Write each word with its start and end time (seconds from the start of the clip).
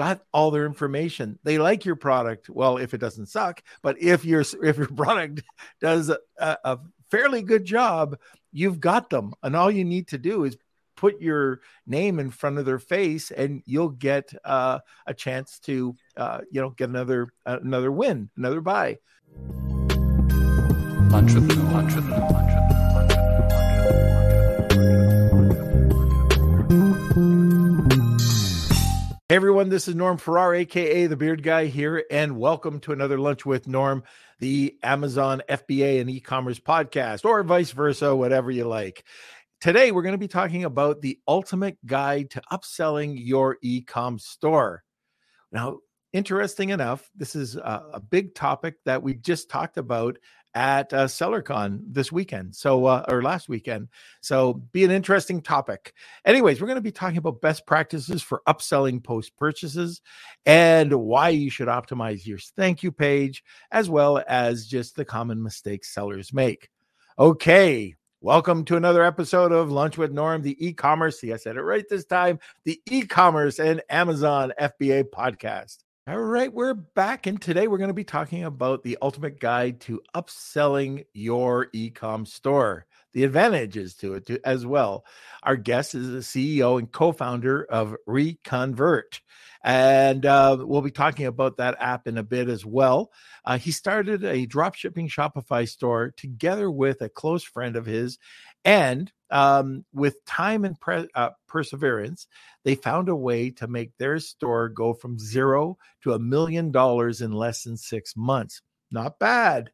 got 0.00 0.22
all 0.32 0.50
their 0.50 0.64
information. 0.64 1.38
They 1.44 1.58
like 1.58 1.84
your 1.84 1.94
product. 1.94 2.48
Well, 2.48 2.78
if 2.78 2.94
it 2.94 3.02
doesn't 3.02 3.26
suck, 3.26 3.62
but 3.82 4.00
if 4.00 4.24
your 4.24 4.40
if 4.62 4.78
your 4.78 4.86
product 4.86 5.42
does 5.78 6.08
a, 6.08 6.18
a 6.38 6.78
fairly 7.10 7.42
good 7.42 7.66
job, 7.66 8.18
you've 8.50 8.80
got 8.80 9.10
them, 9.10 9.34
and 9.42 9.54
all 9.54 9.70
you 9.70 9.84
need 9.84 10.08
to 10.08 10.16
do 10.16 10.44
is 10.44 10.56
put 10.96 11.20
your 11.20 11.60
name 11.86 12.18
in 12.18 12.30
front 12.30 12.56
of 12.56 12.64
their 12.64 12.78
face, 12.78 13.30
and 13.30 13.62
you'll 13.66 13.90
get 13.90 14.32
uh, 14.42 14.78
a 15.06 15.12
chance 15.12 15.58
to 15.64 15.94
uh, 16.16 16.40
you 16.50 16.62
know 16.62 16.70
get 16.70 16.88
another 16.88 17.28
uh, 17.44 17.58
another 17.62 17.92
win, 17.92 18.30
another 18.38 18.62
buy. 18.62 18.96
Lunch 21.10 21.34
with 21.34 21.52
lunch 21.72 22.69
Hey 29.30 29.36
everyone, 29.36 29.68
this 29.68 29.86
is 29.86 29.94
Norm 29.94 30.18
Farrar, 30.18 30.56
aka 30.56 31.06
the 31.06 31.14
Beard 31.14 31.44
Guy 31.44 31.66
here, 31.66 32.04
and 32.10 32.36
welcome 32.36 32.80
to 32.80 32.90
another 32.90 33.16
Lunch 33.16 33.46
with 33.46 33.68
Norm, 33.68 34.02
the 34.40 34.76
Amazon 34.82 35.40
FBA 35.48 36.00
and 36.00 36.10
e-commerce 36.10 36.58
podcast, 36.58 37.24
or 37.24 37.44
vice 37.44 37.70
versa, 37.70 38.16
whatever 38.16 38.50
you 38.50 38.64
like. 38.64 39.04
Today 39.60 39.92
we're 39.92 40.02
going 40.02 40.14
to 40.14 40.18
be 40.18 40.26
talking 40.26 40.64
about 40.64 41.00
the 41.00 41.16
ultimate 41.28 41.78
guide 41.86 42.30
to 42.30 42.42
upselling 42.50 43.14
your 43.24 43.56
e-com 43.62 44.18
store. 44.18 44.82
Now, 45.52 45.78
interesting 46.12 46.70
enough, 46.70 47.08
this 47.14 47.36
is 47.36 47.54
a, 47.54 47.84
a 47.92 48.00
big 48.00 48.34
topic 48.34 48.78
that 48.84 49.00
we 49.00 49.14
just 49.14 49.48
talked 49.48 49.78
about 49.78 50.18
at 50.54 50.92
uh, 50.92 51.06
SellerCon 51.06 51.80
this 51.86 52.10
weekend. 52.10 52.56
So, 52.56 52.86
uh, 52.86 53.04
or 53.08 53.22
last 53.22 53.48
weekend. 53.48 53.88
So, 54.20 54.54
be 54.54 54.84
an 54.84 54.90
interesting 54.90 55.42
topic. 55.42 55.94
Anyways, 56.24 56.60
we're 56.60 56.66
going 56.66 56.76
to 56.76 56.82
be 56.82 56.92
talking 56.92 57.18
about 57.18 57.40
best 57.40 57.66
practices 57.66 58.22
for 58.22 58.42
upselling 58.48 59.02
post 59.02 59.36
purchases 59.36 60.00
and 60.46 60.92
why 60.92 61.30
you 61.30 61.50
should 61.50 61.68
optimize 61.68 62.26
your 62.26 62.38
thank 62.56 62.82
you 62.82 62.92
page, 62.92 63.44
as 63.70 63.88
well 63.88 64.22
as 64.26 64.66
just 64.66 64.96
the 64.96 65.04
common 65.04 65.42
mistakes 65.42 65.94
sellers 65.94 66.32
make. 66.32 66.68
Okay. 67.18 67.94
Welcome 68.22 68.66
to 68.66 68.76
another 68.76 69.02
episode 69.02 69.50
of 69.50 69.70
Lunch 69.70 69.96
with 69.96 70.12
Norm, 70.12 70.42
the 70.42 70.54
e 70.62 70.74
commerce. 70.74 71.20
See, 71.20 71.32
I 71.32 71.36
said 71.36 71.56
it 71.56 71.62
right 71.62 71.88
this 71.88 72.04
time 72.04 72.38
the 72.64 72.78
e 72.90 73.02
commerce 73.02 73.58
and 73.58 73.80
Amazon 73.88 74.52
FBA 74.60 75.04
podcast. 75.04 75.78
All 76.10 76.18
right, 76.18 76.52
we're 76.52 76.74
back, 76.74 77.28
and 77.28 77.40
today 77.40 77.68
we're 77.68 77.78
going 77.78 77.86
to 77.86 77.94
be 77.94 78.02
talking 78.02 78.42
about 78.42 78.82
the 78.82 78.98
ultimate 79.00 79.38
guide 79.38 79.80
to 79.82 80.02
upselling 80.12 81.04
your 81.12 81.68
e-com 81.72 82.26
store, 82.26 82.86
the 83.12 83.22
advantages 83.22 83.94
to 83.98 84.14
it 84.14 84.28
as 84.44 84.66
well. 84.66 85.04
Our 85.44 85.54
guest 85.54 85.94
is 85.94 86.10
the 86.10 86.18
CEO 86.58 86.80
and 86.80 86.90
co-founder 86.90 87.64
of 87.64 87.94
Reconvert, 88.08 89.20
and 89.62 90.26
uh, 90.26 90.56
we'll 90.58 90.82
be 90.82 90.90
talking 90.90 91.26
about 91.26 91.58
that 91.58 91.76
app 91.78 92.08
in 92.08 92.18
a 92.18 92.24
bit 92.24 92.48
as 92.48 92.66
well. 92.66 93.12
Uh, 93.44 93.58
he 93.58 93.70
started 93.70 94.24
a 94.24 94.48
dropshipping 94.48 95.08
Shopify 95.08 95.68
store 95.68 96.12
together 96.16 96.68
with 96.68 97.02
a 97.02 97.08
close 97.08 97.44
friend 97.44 97.76
of 97.76 97.86
his, 97.86 98.18
and 98.64 99.12
um, 99.30 99.84
with 99.92 100.24
time 100.24 100.64
and 100.64 100.78
pre- 100.80 101.08
uh, 101.14 101.30
perseverance, 101.46 102.26
they 102.64 102.74
found 102.74 103.08
a 103.08 103.16
way 103.16 103.50
to 103.50 103.68
make 103.68 103.96
their 103.96 104.18
store 104.18 104.68
go 104.68 104.92
from 104.92 105.18
zero 105.18 105.76
to 106.02 106.12
a 106.12 106.18
million 106.18 106.70
dollars 106.70 107.20
in 107.20 107.32
less 107.32 107.64
than 107.64 107.76
six 107.76 108.16
months. 108.16 108.62
Not 108.90 109.18
bad. 109.18 109.70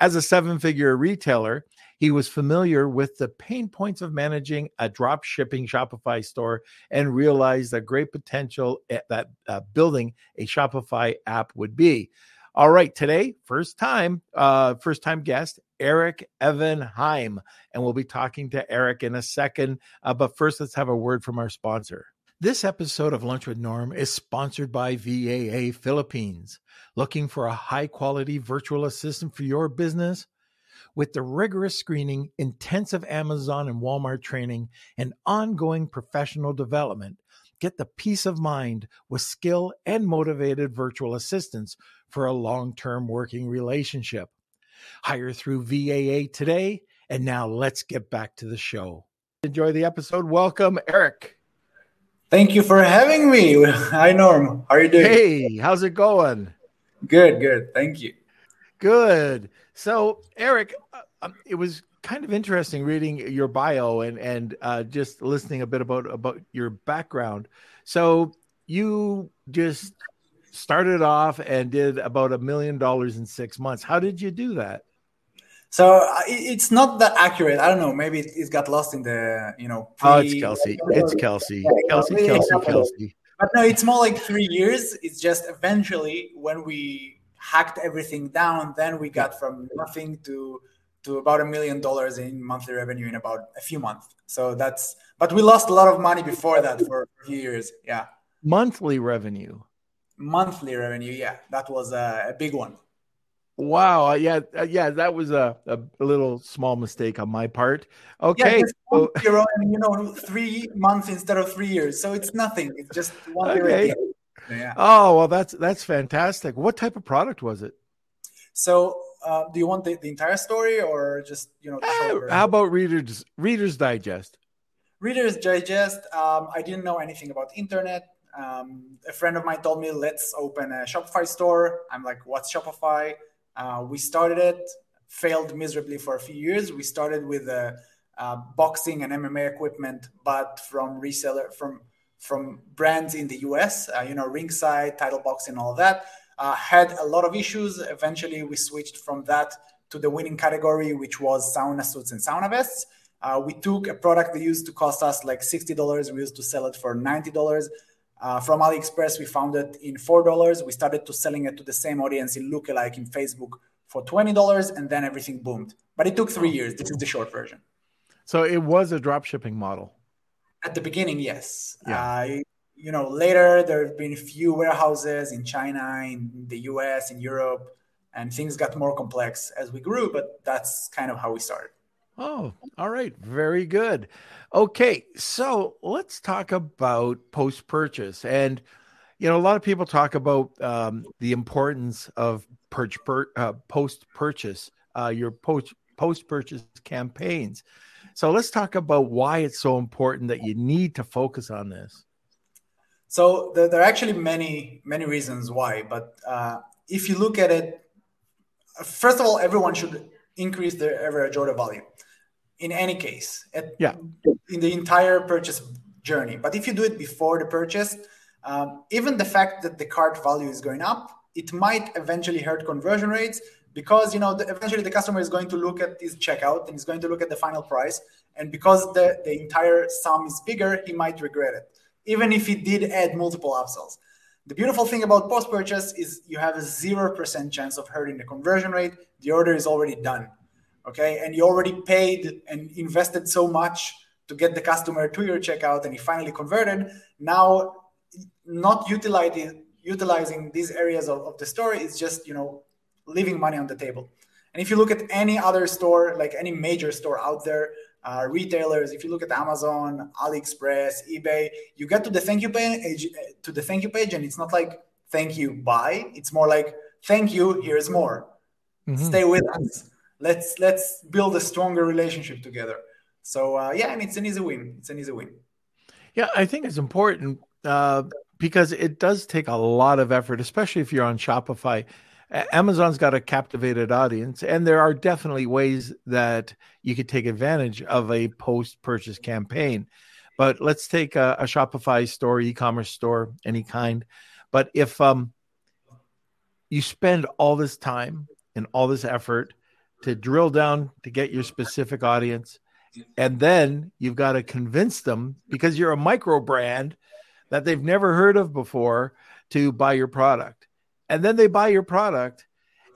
As 0.00 0.16
a 0.16 0.22
seven 0.22 0.58
figure 0.58 0.96
retailer, 0.96 1.64
he 1.98 2.10
was 2.10 2.28
familiar 2.28 2.88
with 2.88 3.16
the 3.16 3.28
pain 3.28 3.68
points 3.68 4.02
of 4.02 4.12
managing 4.12 4.68
a 4.78 4.88
drop 4.88 5.24
shipping 5.24 5.66
Shopify 5.66 6.24
store 6.24 6.62
and 6.90 7.14
realized 7.14 7.70
the 7.72 7.80
great 7.80 8.12
potential 8.12 8.80
that 8.90 9.28
uh, 9.48 9.60
building 9.72 10.12
a 10.36 10.46
Shopify 10.46 11.14
app 11.26 11.52
would 11.54 11.76
be. 11.76 12.10
All 12.56 12.70
right, 12.70 12.94
today, 12.94 13.34
first 13.46 13.78
time, 13.78 14.22
uh, 14.32 14.76
first 14.76 15.02
time 15.02 15.22
guest, 15.22 15.58
Eric 15.80 16.30
Even 16.40 16.80
Haim. 16.80 17.40
And 17.72 17.82
we'll 17.82 17.94
be 17.94 18.04
talking 18.04 18.50
to 18.50 18.70
Eric 18.70 19.02
in 19.02 19.16
a 19.16 19.22
second. 19.22 19.80
Uh, 20.04 20.14
but 20.14 20.36
first, 20.36 20.60
let's 20.60 20.76
have 20.76 20.88
a 20.88 20.94
word 20.94 21.24
from 21.24 21.40
our 21.40 21.48
sponsor. 21.48 22.06
This 22.40 22.62
episode 22.62 23.12
of 23.12 23.24
Lunch 23.24 23.48
with 23.48 23.58
Norm 23.58 23.92
is 23.92 24.12
sponsored 24.12 24.70
by 24.70 24.94
VAA 24.94 25.76
Philippines. 25.76 26.60
Looking 26.94 27.26
for 27.26 27.46
a 27.46 27.54
high 27.54 27.88
quality 27.88 28.38
virtual 28.38 28.84
assistant 28.84 29.34
for 29.34 29.42
your 29.42 29.68
business? 29.68 30.28
With 30.94 31.12
the 31.12 31.22
rigorous 31.22 31.76
screening, 31.76 32.30
intensive 32.38 33.04
Amazon 33.06 33.68
and 33.68 33.82
Walmart 33.82 34.22
training, 34.22 34.68
and 34.96 35.12
ongoing 35.26 35.88
professional 35.88 36.52
development, 36.52 37.16
get 37.64 37.78
the 37.78 37.86
peace 37.86 38.26
of 38.26 38.38
mind 38.38 38.86
with 39.08 39.22
skill 39.22 39.72
and 39.86 40.06
motivated 40.06 40.76
virtual 40.76 41.14
assistants 41.14 41.78
for 42.10 42.26
a 42.26 42.32
long 42.32 42.74
term 42.74 43.08
working 43.08 43.48
relationship. 43.48 44.28
Hire 45.02 45.32
through 45.32 45.64
VAA 45.64 46.28
today. 46.30 46.82
And 47.08 47.24
now 47.24 47.46
let's 47.46 47.82
get 47.82 48.10
back 48.10 48.36
to 48.36 48.46
the 48.46 48.58
show. 48.58 49.06
Enjoy 49.44 49.72
the 49.72 49.86
episode. 49.86 50.26
Welcome, 50.26 50.78
Eric. 50.86 51.38
Thank 52.28 52.54
you 52.54 52.62
for 52.62 52.82
having 52.82 53.30
me. 53.30 53.62
Hi, 53.66 54.12
Norm. 54.12 54.66
How 54.68 54.76
are 54.76 54.82
you 54.82 54.90
doing? 54.90 55.06
Hey, 55.06 55.56
how's 55.56 55.82
it 55.82 55.94
going? 55.94 56.52
Good, 57.06 57.40
good. 57.40 57.72
Thank 57.72 58.02
you. 58.02 58.12
Good. 58.78 59.48
So, 59.72 60.20
Eric, 60.36 60.74
uh, 60.92 61.00
um, 61.22 61.34
it 61.46 61.54
was 61.54 61.82
kind 62.04 62.22
of 62.22 62.32
interesting 62.32 62.84
reading 62.84 63.18
your 63.18 63.48
bio 63.48 64.02
and 64.02 64.18
and 64.18 64.54
uh, 64.62 64.84
just 64.84 65.22
listening 65.22 65.62
a 65.62 65.66
bit 65.66 65.80
about 65.80 66.08
about 66.08 66.40
your 66.52 66.70
background. 66.70 67.48
So, 67.82 68.32
you 68.66 69.30
just 69.50 69.92
started 70.52 71.02
off 71.02 71.40
and 71.40 71.70
did 71.70 71.98
about 71.98 72.32
a 72.32 72.38
million 72.38 72.78
dollars 72.78 73.16
in 73.16 73.26
six 73.26 73.58
months. 73.58 73.82
How 73.82 73.98
did 73.98 74.20
you 74.20 74.30
do 74.30 74.54
that? 74.54 74.82
So 75.70 75.96
uh, 75.96 76.20
it's 76.28 76.70
not 76.70 77.00
that 77.00 77.14
accurate. 77.16 77.58
I 77.58 77.66
don't 77.66 77.80
know. 77.80 77.92
Maybe 77.92 78.20
it, 78.20 78.50
got 78.52 78.68
lost 78.68 78.94
in 78.94 79.02
the 79.02 79.54
you 79.58 79.66
know. 79.66 79.90
Pre- 79.96 80.10
oh, 80.10 80.18
it's 80.18 80.34
Kelsey. 80.34 80.78
It's 80.90 81.14
Kelsey. 81.16 81.64
Kelsey. 81.90 82.14
Kelsey. 82.14 82.60
Kelsey. 82.64 83.16
But 83.40 83.48
no, 83.56 83.62
it's 83.64 83.82
more 83.82 83.98
like 83.98 84.16
three 84.16 84.46
years. 84.48 84.96
It's 85.02 85.20
just 85.20 85.48
eventually 85.48 86.30
when 86.36 86.62
we 86.62 87.20
hacked 87.34 87.78
everything 87.82 88.28
down, 88.28 88.74
then 88.76 89.00
we 89.00 89.10
got 89.10 89.38
from 89.38 89.68
nothing 89.74 90.18
to 90.24 90.60
to 91.04 91.18
about 91.18 91.40
a 91.40 91.44
million 91.44 91.80
dollars 91.80 92.18
in 92.18 92.42
monthly 92.42 92.74
revenue 92.74 93.06
in 93.06 93.14
about 93.14 93.40
a 93.56 93.60
few 93.60 93.78
months. 93.78 94.08
So 94.26 94.54
that's. 94.54 94.96
But 95.18 95.32
we 95.32 95.42
lost 95.42 95.68
a 95.70 95.74
lot 95.74 95.88
of 95.92 96.00
money 96.00 96.22
before 96.22 96.60
that 96.60 96.80
for 96.86 97.02
a 97.02 97.26
few 97.26 97.38
years. 97.38 97.70
Yeah. 97.84 98.06
Monthly 98.42 98.98
revenue 98.98 99.60
monthly 100.16 100.74
revenue 100.74 101.12
yeah 101.12 101.36
that 101.50 101.70
was 101.70 101.92
a, 101.92 102.26
a 102.28 102.34
big 102.34 102.54
one 102.54 102.76
wow 103.56 104.10
uh, 104.10 104.14
yeah 104.14 104.40
uh, 104.56 104.62
yeah 104.62 104.90
that 104.90 105.14
was 105.14 105.30
a, 105.30 105.56
a, 105.66 105.78
little 106.04 106.38
small 106.38 106.76
mistake 106.76 107.18
on 107.18 107.28
my 107.28 107.46
part 107.46 107.86
okay 108.22 108.58
yeah, 108.58 108.64
so, 108.92 109.10
you 109.62 109.78
know 109.78 110.12
three 110.12 110.66
months 110.74 111.08
instead 111.08 111.36
of 111.36 111.52
three 111.52 111.66
years 111.66 112.00
so 112.00 112.12
it's 112.12 112.34
nothing 112.34 112.72
it's 112.76 112.94
just 112.94 113.12
one 113.32 113.58
okay. 113.58 113.92
yeah. 114.50 114.74
oh 114.76 115.16
well 115.16 115.28
that's 115.28 115.52
that's 115.52 115.84
fantastic 115.84 116.56
what 116.56 116.76
type 116.76 116.96
of 116.96 117.04
product 117.04 117.42
was 117.42 117.62
it 117.62 117.74
so 118.52 119.00
uh, 119.24 119.44
do 119.52 119.58
you 119.58 119.66
want 119.66 119.84
the, 119.84 119.96
the 120.00 120.08
entire 120.08 120.36
story 120.36 120.80
or 120.80 121.22
just 121.26 121.50
you 121.62 121.70
know 121.70 121.78
uh, 121.82 122.30
how 122.30 122.44
about 122.44 122.70
readers 122.70 123.24
readers 123.36 123.76
digest 123.76 124.38
readers 125.00 125.36
digest 125.36 126.00
um, 126.12 126.48
i 126.54 126.62
didn't 126.62 126.84
know 126.84 126.96
anything 126.96 127.30
about 127.30 127.48
internet 127.56 128.14
um, 128.36 128.98
a 129.08 129.12
friend 129.12 129.36
of 129.36 129.44
mine 129.44 129.62
told 129.62 129.80
me, 129.80 129.90
let's 129.90 130.34
open 130.36 130.72
a 130.72 130.84
Shopify 130.84 131.26
store. 131.26 131.82
I'm 131.90 132.02
like, 132.02 132.26
what's 132.26 132.52
Shopify? 132.52 133.14
Uh, 133.56 133.84
we 133.88 133.98
started 133.98 134.38
it, 134.38 134.68
failed 135.06 135.56
miserably 135.56 135.98
for 135.98 136.16
a 136.16 136.20
few 136.20 136.34
years. 136.34 136.72
We 136.72 136.82
started 136.82 137.24
with 137.24 137.48
uh, 137.48 137.72
boxing 138.56 139.02
and 139.02 139.12
MMA 139.12 139.54
equipment, 139.54 140.08
but 140.24 140.60
from 140.60 141.00
reseller, 141.00 141.52
from 141.54 141.80
from 142.18 142.60
brands 142.74 143.14
in 143.14 143.28
the 143.28 143.36
US, 143.40 143.90
uh, 143.90 144.00
you 144.00 144.14
know, 144.14 144.26
Ringside, 144.26 144.96
Title 144.96 145.20
Boxing, 145.22 145.58
all 145.58 145.74
that. 145.74 146.06
Uh, 146.38 146.54
had 146.54 146.92
a 146.92 147.04
lot 147.04 147.24
of 147.24 147.34
issues. 147.34 147.78
Eventually, 147.78 148.42
we 148.42 148.56
switched 148.56 148.98
from 148.98 149.24
that 149.24 149.54
to 149.90 149.98
the 149.98 150.10
winning 150.10 150.36
category, 150.36 150.92
which 150.94 151.20
was 151.20 151.54
sauna 151.56 151.84
suits 151.84 152.12
and 152.12 152.20
sauna 152.20 152.50
vests. 152.50 152.86
Uh, 153.22 153.40
we 153.44 153.54
took 153.54 153.86
a 153.86 153.94
product 153.94 154.34
that 154.34 154.42
used 154.42 154.66
to 154.66 154.72
cost 154.72 155.02
us 155.02 155.24
like 155.24 155.40
$60. 155.40 156.12
We 156.12 156.20
used 156.20 156.36
to 156.36 156.42
sell 156.42 156.66
it 156.66 156.76
for 156.76 156.94
$90 156.94 157.68
uh, 158.24 158.40
from 158.40 158.60
AliExpress, 158.60 159.18
we 159.18 159.26
found 159.26 159.54
it 159.54 159.76
in 159.82 159.96
$4. 159.96 160.64
We 160.64 160.72
started 160.72 161.04
to 161.06 161.12
selling 161.12 161.44
it 161.44 161.56
to 161.58 161.62
the 161.62 161.74
same 161.74 162.00
audience 162.00 162.36
in 162.36 162.50
lookalike 162.50 162.96
in 162.96 163.06
Facebook 163.06 163.58
for 163.86 164.02
$20, 164.02 164.76
and 164.76 164.88
then 164.88 165.04
everything 165.04 165.40
boomed. 165.40 165.74
But 165.96 166.06
it 166.06 166.16
took 166.16 166.30
three 166.30 166.48
years. 166.48 166.74
This 166.74 166.90
is 166.90 166.96
the 166.96 167.06
short 167.06 167.30
version. 167.30 167.60
So 168.24 168.44
it 168.44 168.62
was 168.62 168.92
a 168.92 169.00
drop 169.00 169.24
shipping 169.24 169.56
model. 169.56 169.92
At 170.64 170.74
the 170.74 170.80
beginning, 170.80 171.20
yes. 171.20 171.76
Yeah. 171.86 172.02
Uh, 172.02 172.42
you 172.76 172.92
know, 172.92 173.08
later 173.08 173.62
there 173.62 173.86
have 173.86 173.96
been 173.96 174.12
a 174.12 174.16
few 174.16 174.54
warehouses 174.54 175.32
in 175.32 175.44
China, 175.44 176.02
in 176.04 176.30
the 176.48 176.60
US, 176.60 177.10
in 177.10 177.20
Europe, 177.20 177.76
and 178.14 178.32
things 178.32 178.56
got 178.56 178.76
more 178.76 178.94
complex 178.94 179.50
as 179.58 179.72
we 179.72 179.80
grew, 179.80 180.12
but 180.12 180.40
that's 180.44 180.88
kind 180.88 181.10
of 181.10 181.18
how 181.18 181.32
we 181.32 181.40
started. 181.40 181.70
Oh, 182.16 182.52
all 182.78 182.90
right. 182.90 183.14
Very 183.18 183.66
good. 183.66 184.08
Okay. 184.54 185.04
So 185.16 185.76
let's 185.82 186.20
talk 186.20 186.52
about 186.52 187.18
post 187.32 187.66
purchase. 187.66 188.24
And, 188.24 188.62
you 189.18 189.28
know, 189.28 189.36
a 189.36 189.42
lot 189.42 189.56
of 189.56 189.62
people 189.62 189.84
talk 189.84 190.14
about 190.14 190.50
um, 190.62 191.04
the 191.18 191.32
importance 191.32 192.08
of 192.16 192.46
per, 192.70 192.88
uh, 193.36 193.54
post 193.66 194.06
purchase, 194.14 194.70
uh, 194.94 195.12
your 195.14 195.32
post 195.32 195.74
post 195.96 196.28
purchase 196.28 196.64
campaigns. 196.84 197.64
So 198.14 198.30
let's 198.30 198.50
talk 198.50 198.76
about 198.76 199.10
why 199.10 199.38
it's 199.38 199.60
so 199.60 199.78
important 199.78 200.28
that 200.28 200.44
you 200.44 200.54
need 200.54 200.94
to 200.96 201.04
focus 201.04 201.50
on 201.50 201.68
this. 201.68 202.04
So 203.14 203.52
there, 203.54 203.68
there 203.68 203.80
are 203.80 203.88
actually 203.92 204.14
many 204.14 204.82
many 204.84 205.04
reasons 205.04 205.48
why, 205.48 205.82
but 205.82 206.18
uh, 206.26 206.56
if 206.88 207.08
you 207.08 207.16
look 207.16 207.38
at 207.38 207.52
it, 207.52 207.66
first 208.82 209.20
of 209.20 209.24
all, 209.26 209.38
everyone 209.38 209.74
should 209.74 210.10
increase 210.36 210.74
their 210.74 210.94
average 211.06 211.36
order 211.36 211.54
value 211.54 211.82
in 212.58 212.72
any 212.72 212.96
case 212.96 213.46
at, 213.54 213.66
yeah. 213.78 213.94
in 214.48 214.58
the 214.58 214.72
entire 214.72 215.20
purchase 215.20 215.62
journey. 216.02 216.36
But 216.36 216.56
if 216.56 216.66
you 216.66 216.72
do 216.72 216.82
it 216.82 216.98
before 216.98 217.38
the 217.38 217.46
purchase, 217.46 217.96
um, 218.42 218.82
even 218.90 219.16
the 219.16 219.24
fact 219.36 219.62
that 219.62 219.78
the 219.78 219.86
cart 219.86 220.20
value 220.24 220.48
is 220.48 220.60
going 220.60 220.82
up, 220.82 221.08
it 221.36 221.52
might 221.52 221.92
eventually 221.94 222.40
hurt 222.40 222.66
conversion 222.66 223.10
rates 223.10 223.40
because 223.74 224.12
you 224.12 224.18
know 224.18 224.34
the, 224.34 224.44
eventually 224.48 224.82
the 224.82 224.90
customer 224.90 225.20
is 225.20 225.28
going 225.28 225.48
to 225.50 225.56
look 225.56 225.80
at 225.80 225.90
his 226.00 226.16
checkout 226.16 226.66
and 226.66 226.72
he's 226.74 226.84
going 226.84 227.00
to 227.00 227.06
look 227.06 227.22
at 227.22 227.28
the 227.28 227.36
final 227.36 227.62
price, 227.62 228.00
and 228.34 228.50
because 228.50 228.92
the, 228.92 229.06
the 229.24 229.40
entire 229.40 229.86
sum 230.02 230.26
is 230.26 230.42
bigger, 230.44 230.82
he 230.84 230.92
might 230.92 231.20
regret 231.20 231.54
it, 231.54 231.73
even 232.06 232.32
if 232.32 232.46
he 232.46 232.54
did 232.54 232.90
add 232.90 233.16
multiple 233.16 233.52
upsells. 233.52 233.98
The 234.46 234.54
beautiful 234.54 234.84
thing 234.84 235.02
about 235.02 235.30
post 235.30 235.50
purchase 235.50 235.94
is 235.94 236.20
you 236.26 236.38
have 236.38 236.56
a 236.56 236.60
0% 236.60 237.50
chance 237.50 237.78
of 237.78 237.88
hurting 237.88 238.18
the 238.18 238.24
conversion 238.24 238.72
rate. 238.72 238.92
The 239.20 239.30
order 239.30 239.54
is 239.54 239.66
already 239.66 239.94
done. 239.96 240.28
Okay. 240.86 241.22
And 241.24 241.34
you 241.34 241.44
already 241.44 241.80
paid 241.86 242.42
and 242.46 242.70
invested 242.72 243.26
so 243.26 243.48
much 243.48 243.94
to 244.28 244.34
get 244.34 244.54
the 244.54 244.60
customer 244.60 245.08
to 245.08 245.24
your 245.24 245.38
checkout 245.38 245.84
and 245.84 245.94
he 245.94 245.98
finally 245.98 246.32
converted. 246.32 246.90
Now, 247.18 247.74
not 248.44 248.88
utilizing 248.90 249.64
utilizing 249.84 250.50
these 250.52 250.70
areas 250.70 251.08
of, 251.08 251.20
of 251.26 251.38
the 251.38 251.46
store 251.46 251.74
is 251.74 251.98
just, 251.98 252.26
you 252.26 252.34
know, 252.34 252.62
leaving 253.06 253.38
money 253.38 253.58
on 253.58 253.66
the 253.66 253.76
table. 253.76 254.08
And 254.54 254.62
if 254.62 254.70
you 254.70 254.76
look 254.76 254.90
at 254.90 255.02
any 255.10 255.38
other 255.38 255.66
store, 255.66 256.16
like 256.18 256.34
any 256.38 256.50
major 256.50 256.90
store 256.90 257.20
out 257.20 257.44
there, 257.44 257.72
uh, 258.04 258.26
retailers, 258.28 258.92
if 258.92 259.02
you 259.02 259.10
look 259.10 259.22
at 259.22 259.30
Amazon, 259.30 260.10
AliExpress, 260.22 261.08
eBay, 261.10 261.48
you 261.76 261.86
get 261.86 262.04
to 262.04 262.10
the 262.10 262.20
thank 262.20 262.42
you 262.42 262.50
page 262.50 263.06
to 263.42 263.52
the 263.52 263.62
thank 263.62 263.82
you 263.82 263.88
page, 263.88 264.14
and 264.14 264.24
it's 264.24 264.38
not 264.38 264.52
like 264.52 264.80
thank 265.10 265.36
you, 265.36 265.54
buy. 265.54 266.06
It's 266.14 266.32
more 266.32 266.46
like 266.46 266.74
thank 267.04 267.32
you, 267.32 267.60
here's 267.62 267.88
more. 267.88 268.26
Mm-hmm. 268.88 269.04
Stay 269.04 269.24
with 269.24 269.44
us. 269.56 269.90
Let's 270.20 270.58
let's 270.58 271.02
build 271.10 271.34
a 271.36 271.40
stronger 271.40 271.84
relationship 271.84 272.42
together. 272.42 272.76
So 273.22 273.56
uh, 273.56 273.72
yeah, 273.72 273.92
and 273.92 274.02
it's 274.02 274.16
an 274.16 274.26
easy 274.26 274.40
win. 274.40 274.76
It's 274.78 274.90
an 274.90 274.98
easy 274.98 275.12
win. 275.12 275.30
Yeah, 276.14 276.28
I 276.36 276.44
think 276.44 276.66
it's 276.66 276.78
important 276.78 277.40
uh, 277.64 278.04
because 278.38 278.72
it 278.72 278.98
does 278.98 279.26
take 279.26 279.48
a 279.48 279.56
lot 279.56 279.98
of 279.98 280.12
effort, 280.12 280.40
especially 280.40 280.82
if 280.82 280.92
you're 280.92 281.04
on 281.04 281.18
Shopify. 281.18 281.84
Amazon's 282.52 282.98
got 282.98 283.14
a 283.14 283.20
captivated 283.20 283.92
audience, 283.92 284.42
and 284.42 284.66
there 284.66 284.80
are 284.80 284.92
definitely 284.92 285.46
ways 285.46 285.92
that 286.06 286.54
you 286.82 286.96
could 286.96 287.08
take 287.08 287.26
advantage 287.26 287.80
of 287.82 288.10
a 288.10 288.28
post 288.28 288.82
purchase 288.82 289.18
campaign. 289.18 289.86
But 290.36 290.60
let's 290.60 290.88
take 290.88 291.14
a, 291.14 291.36
a 291.38 291.44
Shopify 291.44 292.08
store, 292.08 292.40
e 292.40 292.52
commerce 292.52 292.90
store, 292.90 293.32
any 293.44 293.62
kind. 293.62 294.04
But 294.50 294.70
if 294.74 295.00
um, 295.00 295.32
you 296.70 296.82
spend 296.82 297.26
all 297.38 297.54
this 297.54 297.76
time 297.76 298.26
and 298.56 298.66
all 298.72 298.88
this 298.88 299.04
effort 299.04 299.54
to 300.02 300.16
drill 300.16 300.50
down 300.50 300.90
to 301.04 301.10
get 301.10 301.30
your 301.30 301.44
specific 301.44 302.02
audience, 302.02 302.58
and 303.16 303.38
then 303.38 303.92
you've 304.00 304.16
got 304.16 304.32
to 304.32 304.42
convince 304.42 305.02
them 305.02 305.36
because 305.48 305.78
you're 305.78 305.92
a 305.92 305.96
micro 305.96 306.40
brand 306.40 306.96
that 307.50 307.64
they've 307.64 307.82
never 307.82 308.14
heard 308.14 308.36
of 308.36 308.52
before 308.52 309.14
to 309.50 309.70
buy 309.70 309.92
your 309.92 310.08
product 310.08 310.63
and 311.08 311.24
then 311.24 311.36
they 311.36 311.46
buy 311.46 311.68
your 311.68 311.82
product. 311.82 312.46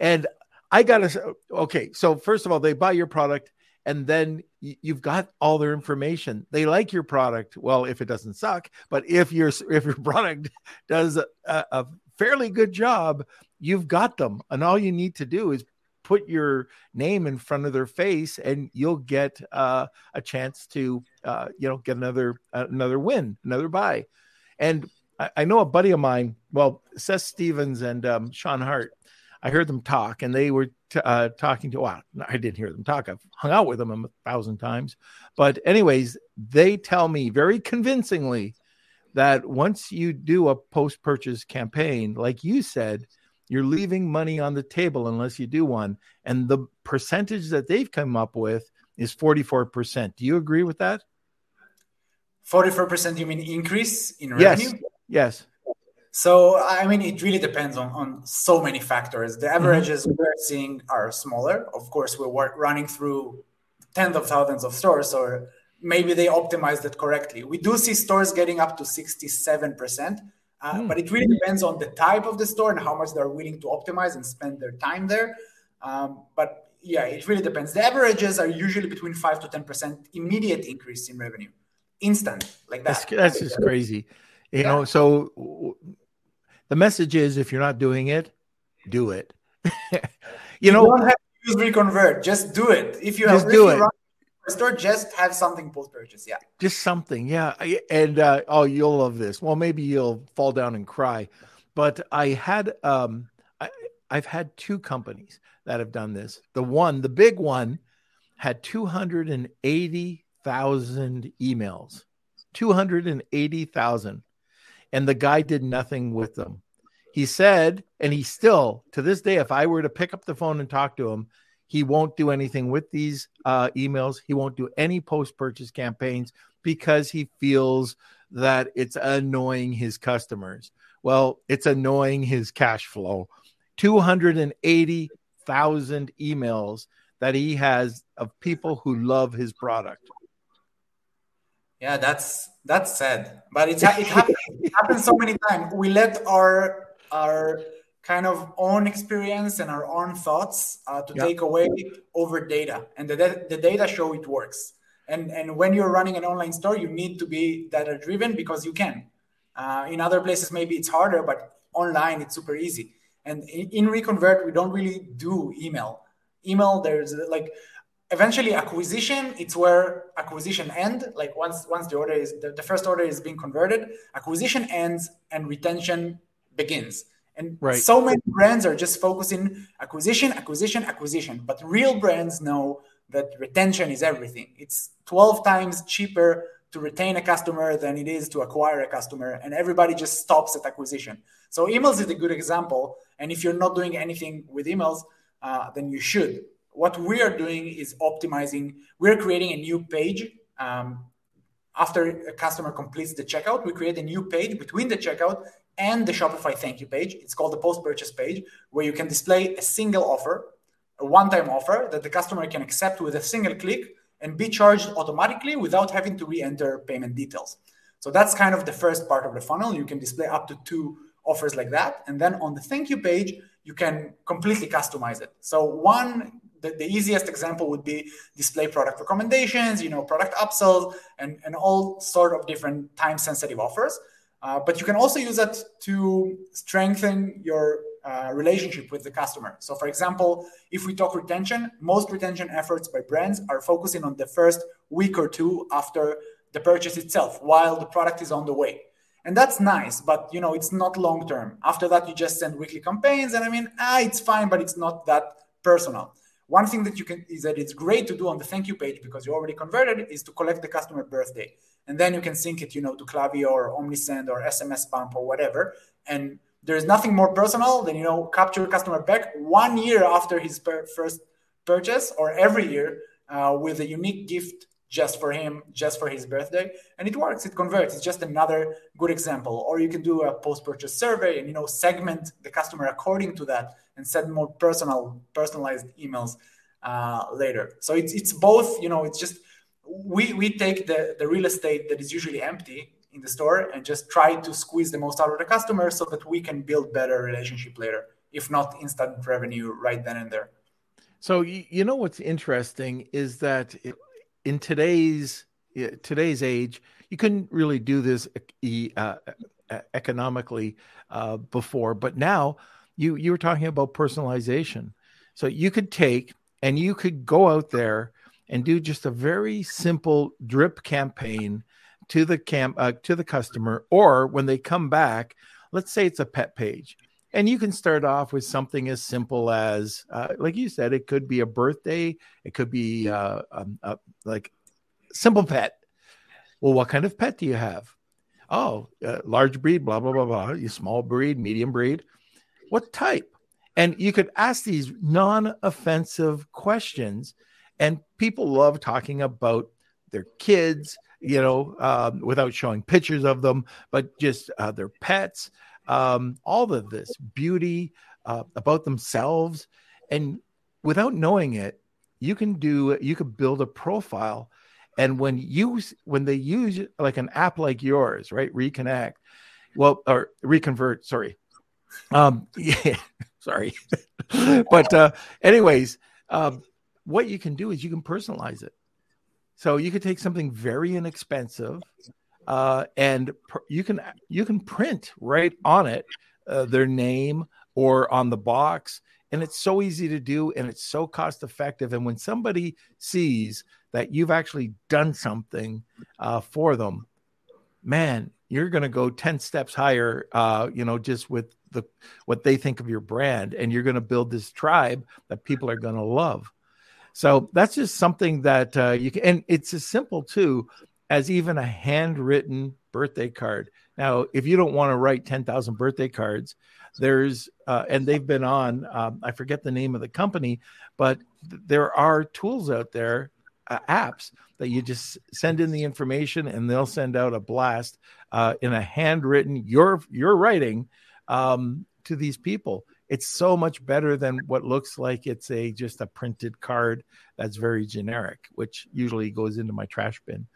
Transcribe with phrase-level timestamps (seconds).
[0.01, 0.27] And
[0.71, 3.51] i gotta okay so first of all they buy your product
[3.87, 6.47] and then you've got all their information.
[6.51, 7.57] They like your product.
[7.57, 10.51] Well if it doesn't suck but if your if your product
[10.89, 11.87] does a, a
[12.19, 13.25] fairly good job
[13.61, 14.41] you've got them.
[14.51, 15.65] And all you need to do is
[16.05, 21.03] put your name in front of their face and you'll get uh, a chance to
[21.25, 24.07] uh, you know get another uh, another win another buy.
[24.59, 24.89] And
[25.19, 28.93] I, I know a buddy of mine, well, Seth Stevens and um, Sean Hart.
[29.43, 31.81] I heard them talk, and they were t- uh, talking to.
[31.81, 33.09] Well, I didn't hear them talk.
[33.09, 34.97] I've hung out with them a thousand times,
[35.37, 38.55] but anyways, they tell me very convincingly
[39.15, 43.07] that once you do a post-purchase campaign, like you said,
[43.49, 47.91] you're leaving money on the table unless you do one, and the percentage that they've
[47.91, 50.17] come up with is 44%.
[50.17, 51.03] Do you agree with that?
[52.51, 54.79] 44% you mean increase in revenue?
[55.09, 55.47] Yes.
[56.11, 59.37] So I mean, it really depends on, on so many factors.
[59.39, 60.17] The averages mm-hmm.
[60.19, 61.67] we're seeing are smaller.
[61.75, 63.45] Of course, we're running through
[63.95, 65.49] tens of thousands of stores, or
[65.81, 67.45] maybe they optimized it correctly.
[67.45, 70.19] We do see stores getting up to 67%,
[70.61, 70.89] uh, mm.
[70.89, 73.61] but it really depends on the type of the store and how much they're willing
[73.61, 75.37] to optimize and spend their time there.
[75.83, 77.73] Um, but yeah, it really depends.
[77.73, 81.51] The averages are usually between 5 to 10% immediate increase in revenue,
[82.01, 82.95] instant, like that.
[82.95, 84.07] That's, that's just crazy.
[84.53, 84.69] You yeah.
[84.69, 85.77] know, so
[86.69, 88.33] the message is if you're not doing it,
[88.89, 89.33] do it.
[89.93, 90.01] you,
[90.61, 92.23] you know, don't have to use reconvert.
[92.23, 92.97] Just do it.
[93.03, 93.83] If you just have, do it.
[94.49, 96.27] Store, just have something post purchase.
[96.27, 96.39] Yeah.
[96.59, 97.29] Just something.
[97.29, 97.53] Yeah.
[97.91, 99.43] And uh, oh, you'll love this.
[99.43, 101.29] Well, maybe you'll fall down and cry.
[101.75, 103.29] But I had um
[103.61, 103.69] I,
[104.11, 106.41] I've had two companies that have done this.
[106.55, 107.79] The one, the big one,
[108.37, 112.05] had 280,000 emails.
[112.55, 114.23] 280,000
[114.93, 116.63] and the guy did nothing with them.
[117.13, 120.35] He said, and he still, to this day, if I were to pick up the
[120.35, 121.29] phone and talk to him,
[121.67, 124.19] he won't do anything with these uh, emails.
[124.27, 127.97] He won't do any post purchase campaigns because he feels
[128.31, 130.73] that it's annoying his customers.
[131.03, 133.29] Well, it's annoying his cash flow.
[133.77, 136.87] 280,000 emails
[137.21, 140.09] that he has of people who love his product.
[141.81, 144.37] Yeah, that's that's sad, but it's it happens,
[144.81, 145.73] happens so many times.
[145.75, 147.61] We let our our
[148.03, 151.69] kind of own experience and our own thoughts uh, to take away
[152.15, 153.17] over data, and the
[153.49, 154.75] the data show it works.
[155.09, 158.65] And and when you're running an online store, you need to be data driven because
[158.65, 159.07] you can.
[159.57, 162.95] Uh, in other places, maybe it's harder, but online it's super easy.
[163.25, 166.01] And in, in Reconvert, we don't really do email.
[166.47, 167.51] Email, there's like
[168.11, 172.87] eventually acquisition it's where acquisition end like once once the order is the, the first
[172.87, 176.19] order is being converted acquisition ends and retention
[176.57, 177.05] begins.
[177.37, 177.77] And right.
[177.77, 183.91] so many brands are just focusing acquisition acquisition acquisition but real brands know that retention
[183.91, 184.49] is everything.
[184.59, 189.41] It's 12 times cheaper to retain a customer than it is to acquire a customer
[189.43, 191.19] and everybody just stops at acquisition.
[191.51, 195.03] So emails is a good example and if you're not doing anything with emails
[195.43, 196.45] uh, then you should
[196.79, 198.67] what we are doing is optimizing.
[199.01, 200.21] We're creating a new page.
[200.61, 200.87] Um,
[201.77, 205.45] after a customer completes the checkout, we create a new page between the checkout
[205.77, 207.15] and the Shopify thank you page.
[207.15, 210.35] It's called the post purchase page, where you can display a single offer,
[211.01, 214.49] a one time offer that the customer can accept with a single click and be
[214.49, 217.57] charged automatically without having to re enter payment details.
[217.99, 219.75] So that's kind of the first part of the funnel.
[219.75, 222.05] You can display up to two offers like that.
[222.07, 225.33] And then on the thank you page, you can completely customize it.
[225.41, 230.95] So one the, the easiest example would be display product recommendations, you know, product upsells,
[231.19, 233.99] and, and all sort of different time sensitive offers.
[234.43, 239.57] Uh, but you can also use it to strengthen your uh, relationship with the customer.
[239.59, 244.17] So, for example, if we talk retention, most retention efforts by brands are focusing on
[244.17, 244.61] the first
[244.91, 246.19] week or two after
[246.53, 248.83] the purchase itself, while the product is on the way.
[249.25, 251.59] And that's nice, but you know it's not long term.
[251.65, 254.77] After that, you just send weekly campaigns, and I mean, ah, it's fine, but it's
[254.77, 255.25] not that
[255.63, 256.15] personal.
[256.49, 258.75] One thing that you can is that it's great to do on the thank you
[258.75, 261.53] page because you already converted is to collect the customer birthday.
[261.87, 265.15] And then you can sync it, you know, to Klaviyo or OmniSend or SMS Bump
[265.15, 265.75] or whatever.
[266.07, 270.59] And there's nothing more personal than, you know, capture customer back one year after his
[270.59, 271.21] per- first
[271.67, 276.25] purchase or every year uh, with a unique gift just for him, just for his
[276.25, 276.71] birthday.
[276.99, 277.95] And it works, it converts.
[277.95, 279.67] It's just another good example.
[279.69, 283.45] Or you can do a post-purchase survey and, you know, segment the customer according to
[283.45, 286.37] that and send more personal, personalized emails
[286.83, 287.73] uh, later.
[287.81, 288.81] So it's it's both.
[288.83, 289.37] You know, it's just
[289.85, 293.85] we we take the the real estate that is usually empty in the store and
[293.85, 296.93] just try to squeeze the most out of the customer so that we can build
[296.93, 300.51] better relationship later, if not instant revenue right then and there.
[301.21, 303.75] So you know what's interesting is that
[304.45, 305.45] in today's
[306.03, 308.29] today's age, you couldn't really do this
[308.97, 309.17] uh,
[309.95, 310.77] economically
[311.11, 312.57] uh, before, but now
[312.99, 314.93] you you were talking about personalization.
[315.35, 318.13] So you could take and you could go out there
[318.49, 321.63] and do just a very simple drip campaign
[322.09, 325.37] to the camp uh, to the customer or when they come back
[325.71, 326.97] let's say it's a pet page.
[327.35, 331.07] And you can start off with something as simple as uh, like you said it
[331.07, 333.79] could be a birthday it could be uh, um,
[334.25, 334.51] like
[335.13, 335.75] simple pet.
[336.61, 337.89] Well what kind of pet do you have?
[338.51, 340.53] Oh uh, large breed blah blah blah blah.
[340.53, 342.03] You small breed medium breed
[342.71, 343.35] what type?
[343.77, 347.35] And you could ask these non offensive questions.
[347.79, 349.71] And people love talking about
[350.11, 355.53] their kids, you know, um, without showing pictures of them, but just uh, their pets,
[355.87, 357.93] um, all of this beauty
[358.27, 359.69] uh, about themselves.
[360.11, 360.41] And
[360.83, 361.81] without knowing it,
[362.19, 364.51] you can do, you could build a profile.
[364.99, 368.53] And when you, when they use like an app like yours, right?
[368.53, 369.13] Reconnect,
[369.77, 371.39] well, or reconvert, sorry,
[372.11, 372.97] um, yeah,
[373.41, 373.75] sorry,
[374.71, 375.99] but uh, anyways,
[376.31, 376.63] um,
[377.05, 378.73] what you can do is you can personalize it.
[379.57, 381.83] So you could take something very inexpensive,
[382.47, 386.07] uh, and pr- you can you can print right on it
[386.47, 389.01] uh, their name or on the box,
[389.33, 391.93] and it's so easy to do, and it's so cost effective.
[391.93, 395.83] And when somebody sees that you've actually done something
[396.19, 397.07] uh, for them,
[397.83, 401.83] man, you're going to go 10 steps higher uh, you know just with the
[402.27, 405.71] what they think of your brand and you're going to build this tribe that people
[405.71, 406.51] are going to love.
[407.13, 410.69] So that's just something that uh, you can and it's as simple too
[411.11, 413.71] as even a handwritten birthday card.
[413.97, 416.55] Now if you don't want to write 10,000 birthday cards
[416.99, 420.59] there's uh, and they've been on um, i forget the name of the company
[420.97, 423.31] but th- there are tools out there
[423.69, 427.99] uh, apps that you just send in the information and they'll send out a blast
[428.33, 430.89] uh, in a handwritten your your writing
[431.29, 432.85] um, to these people.
[433.09, 437.05] It's so much better than what looks like it's a just a printed card
[437.37, 440.47] that's very generic, which usually goes into my trash bin.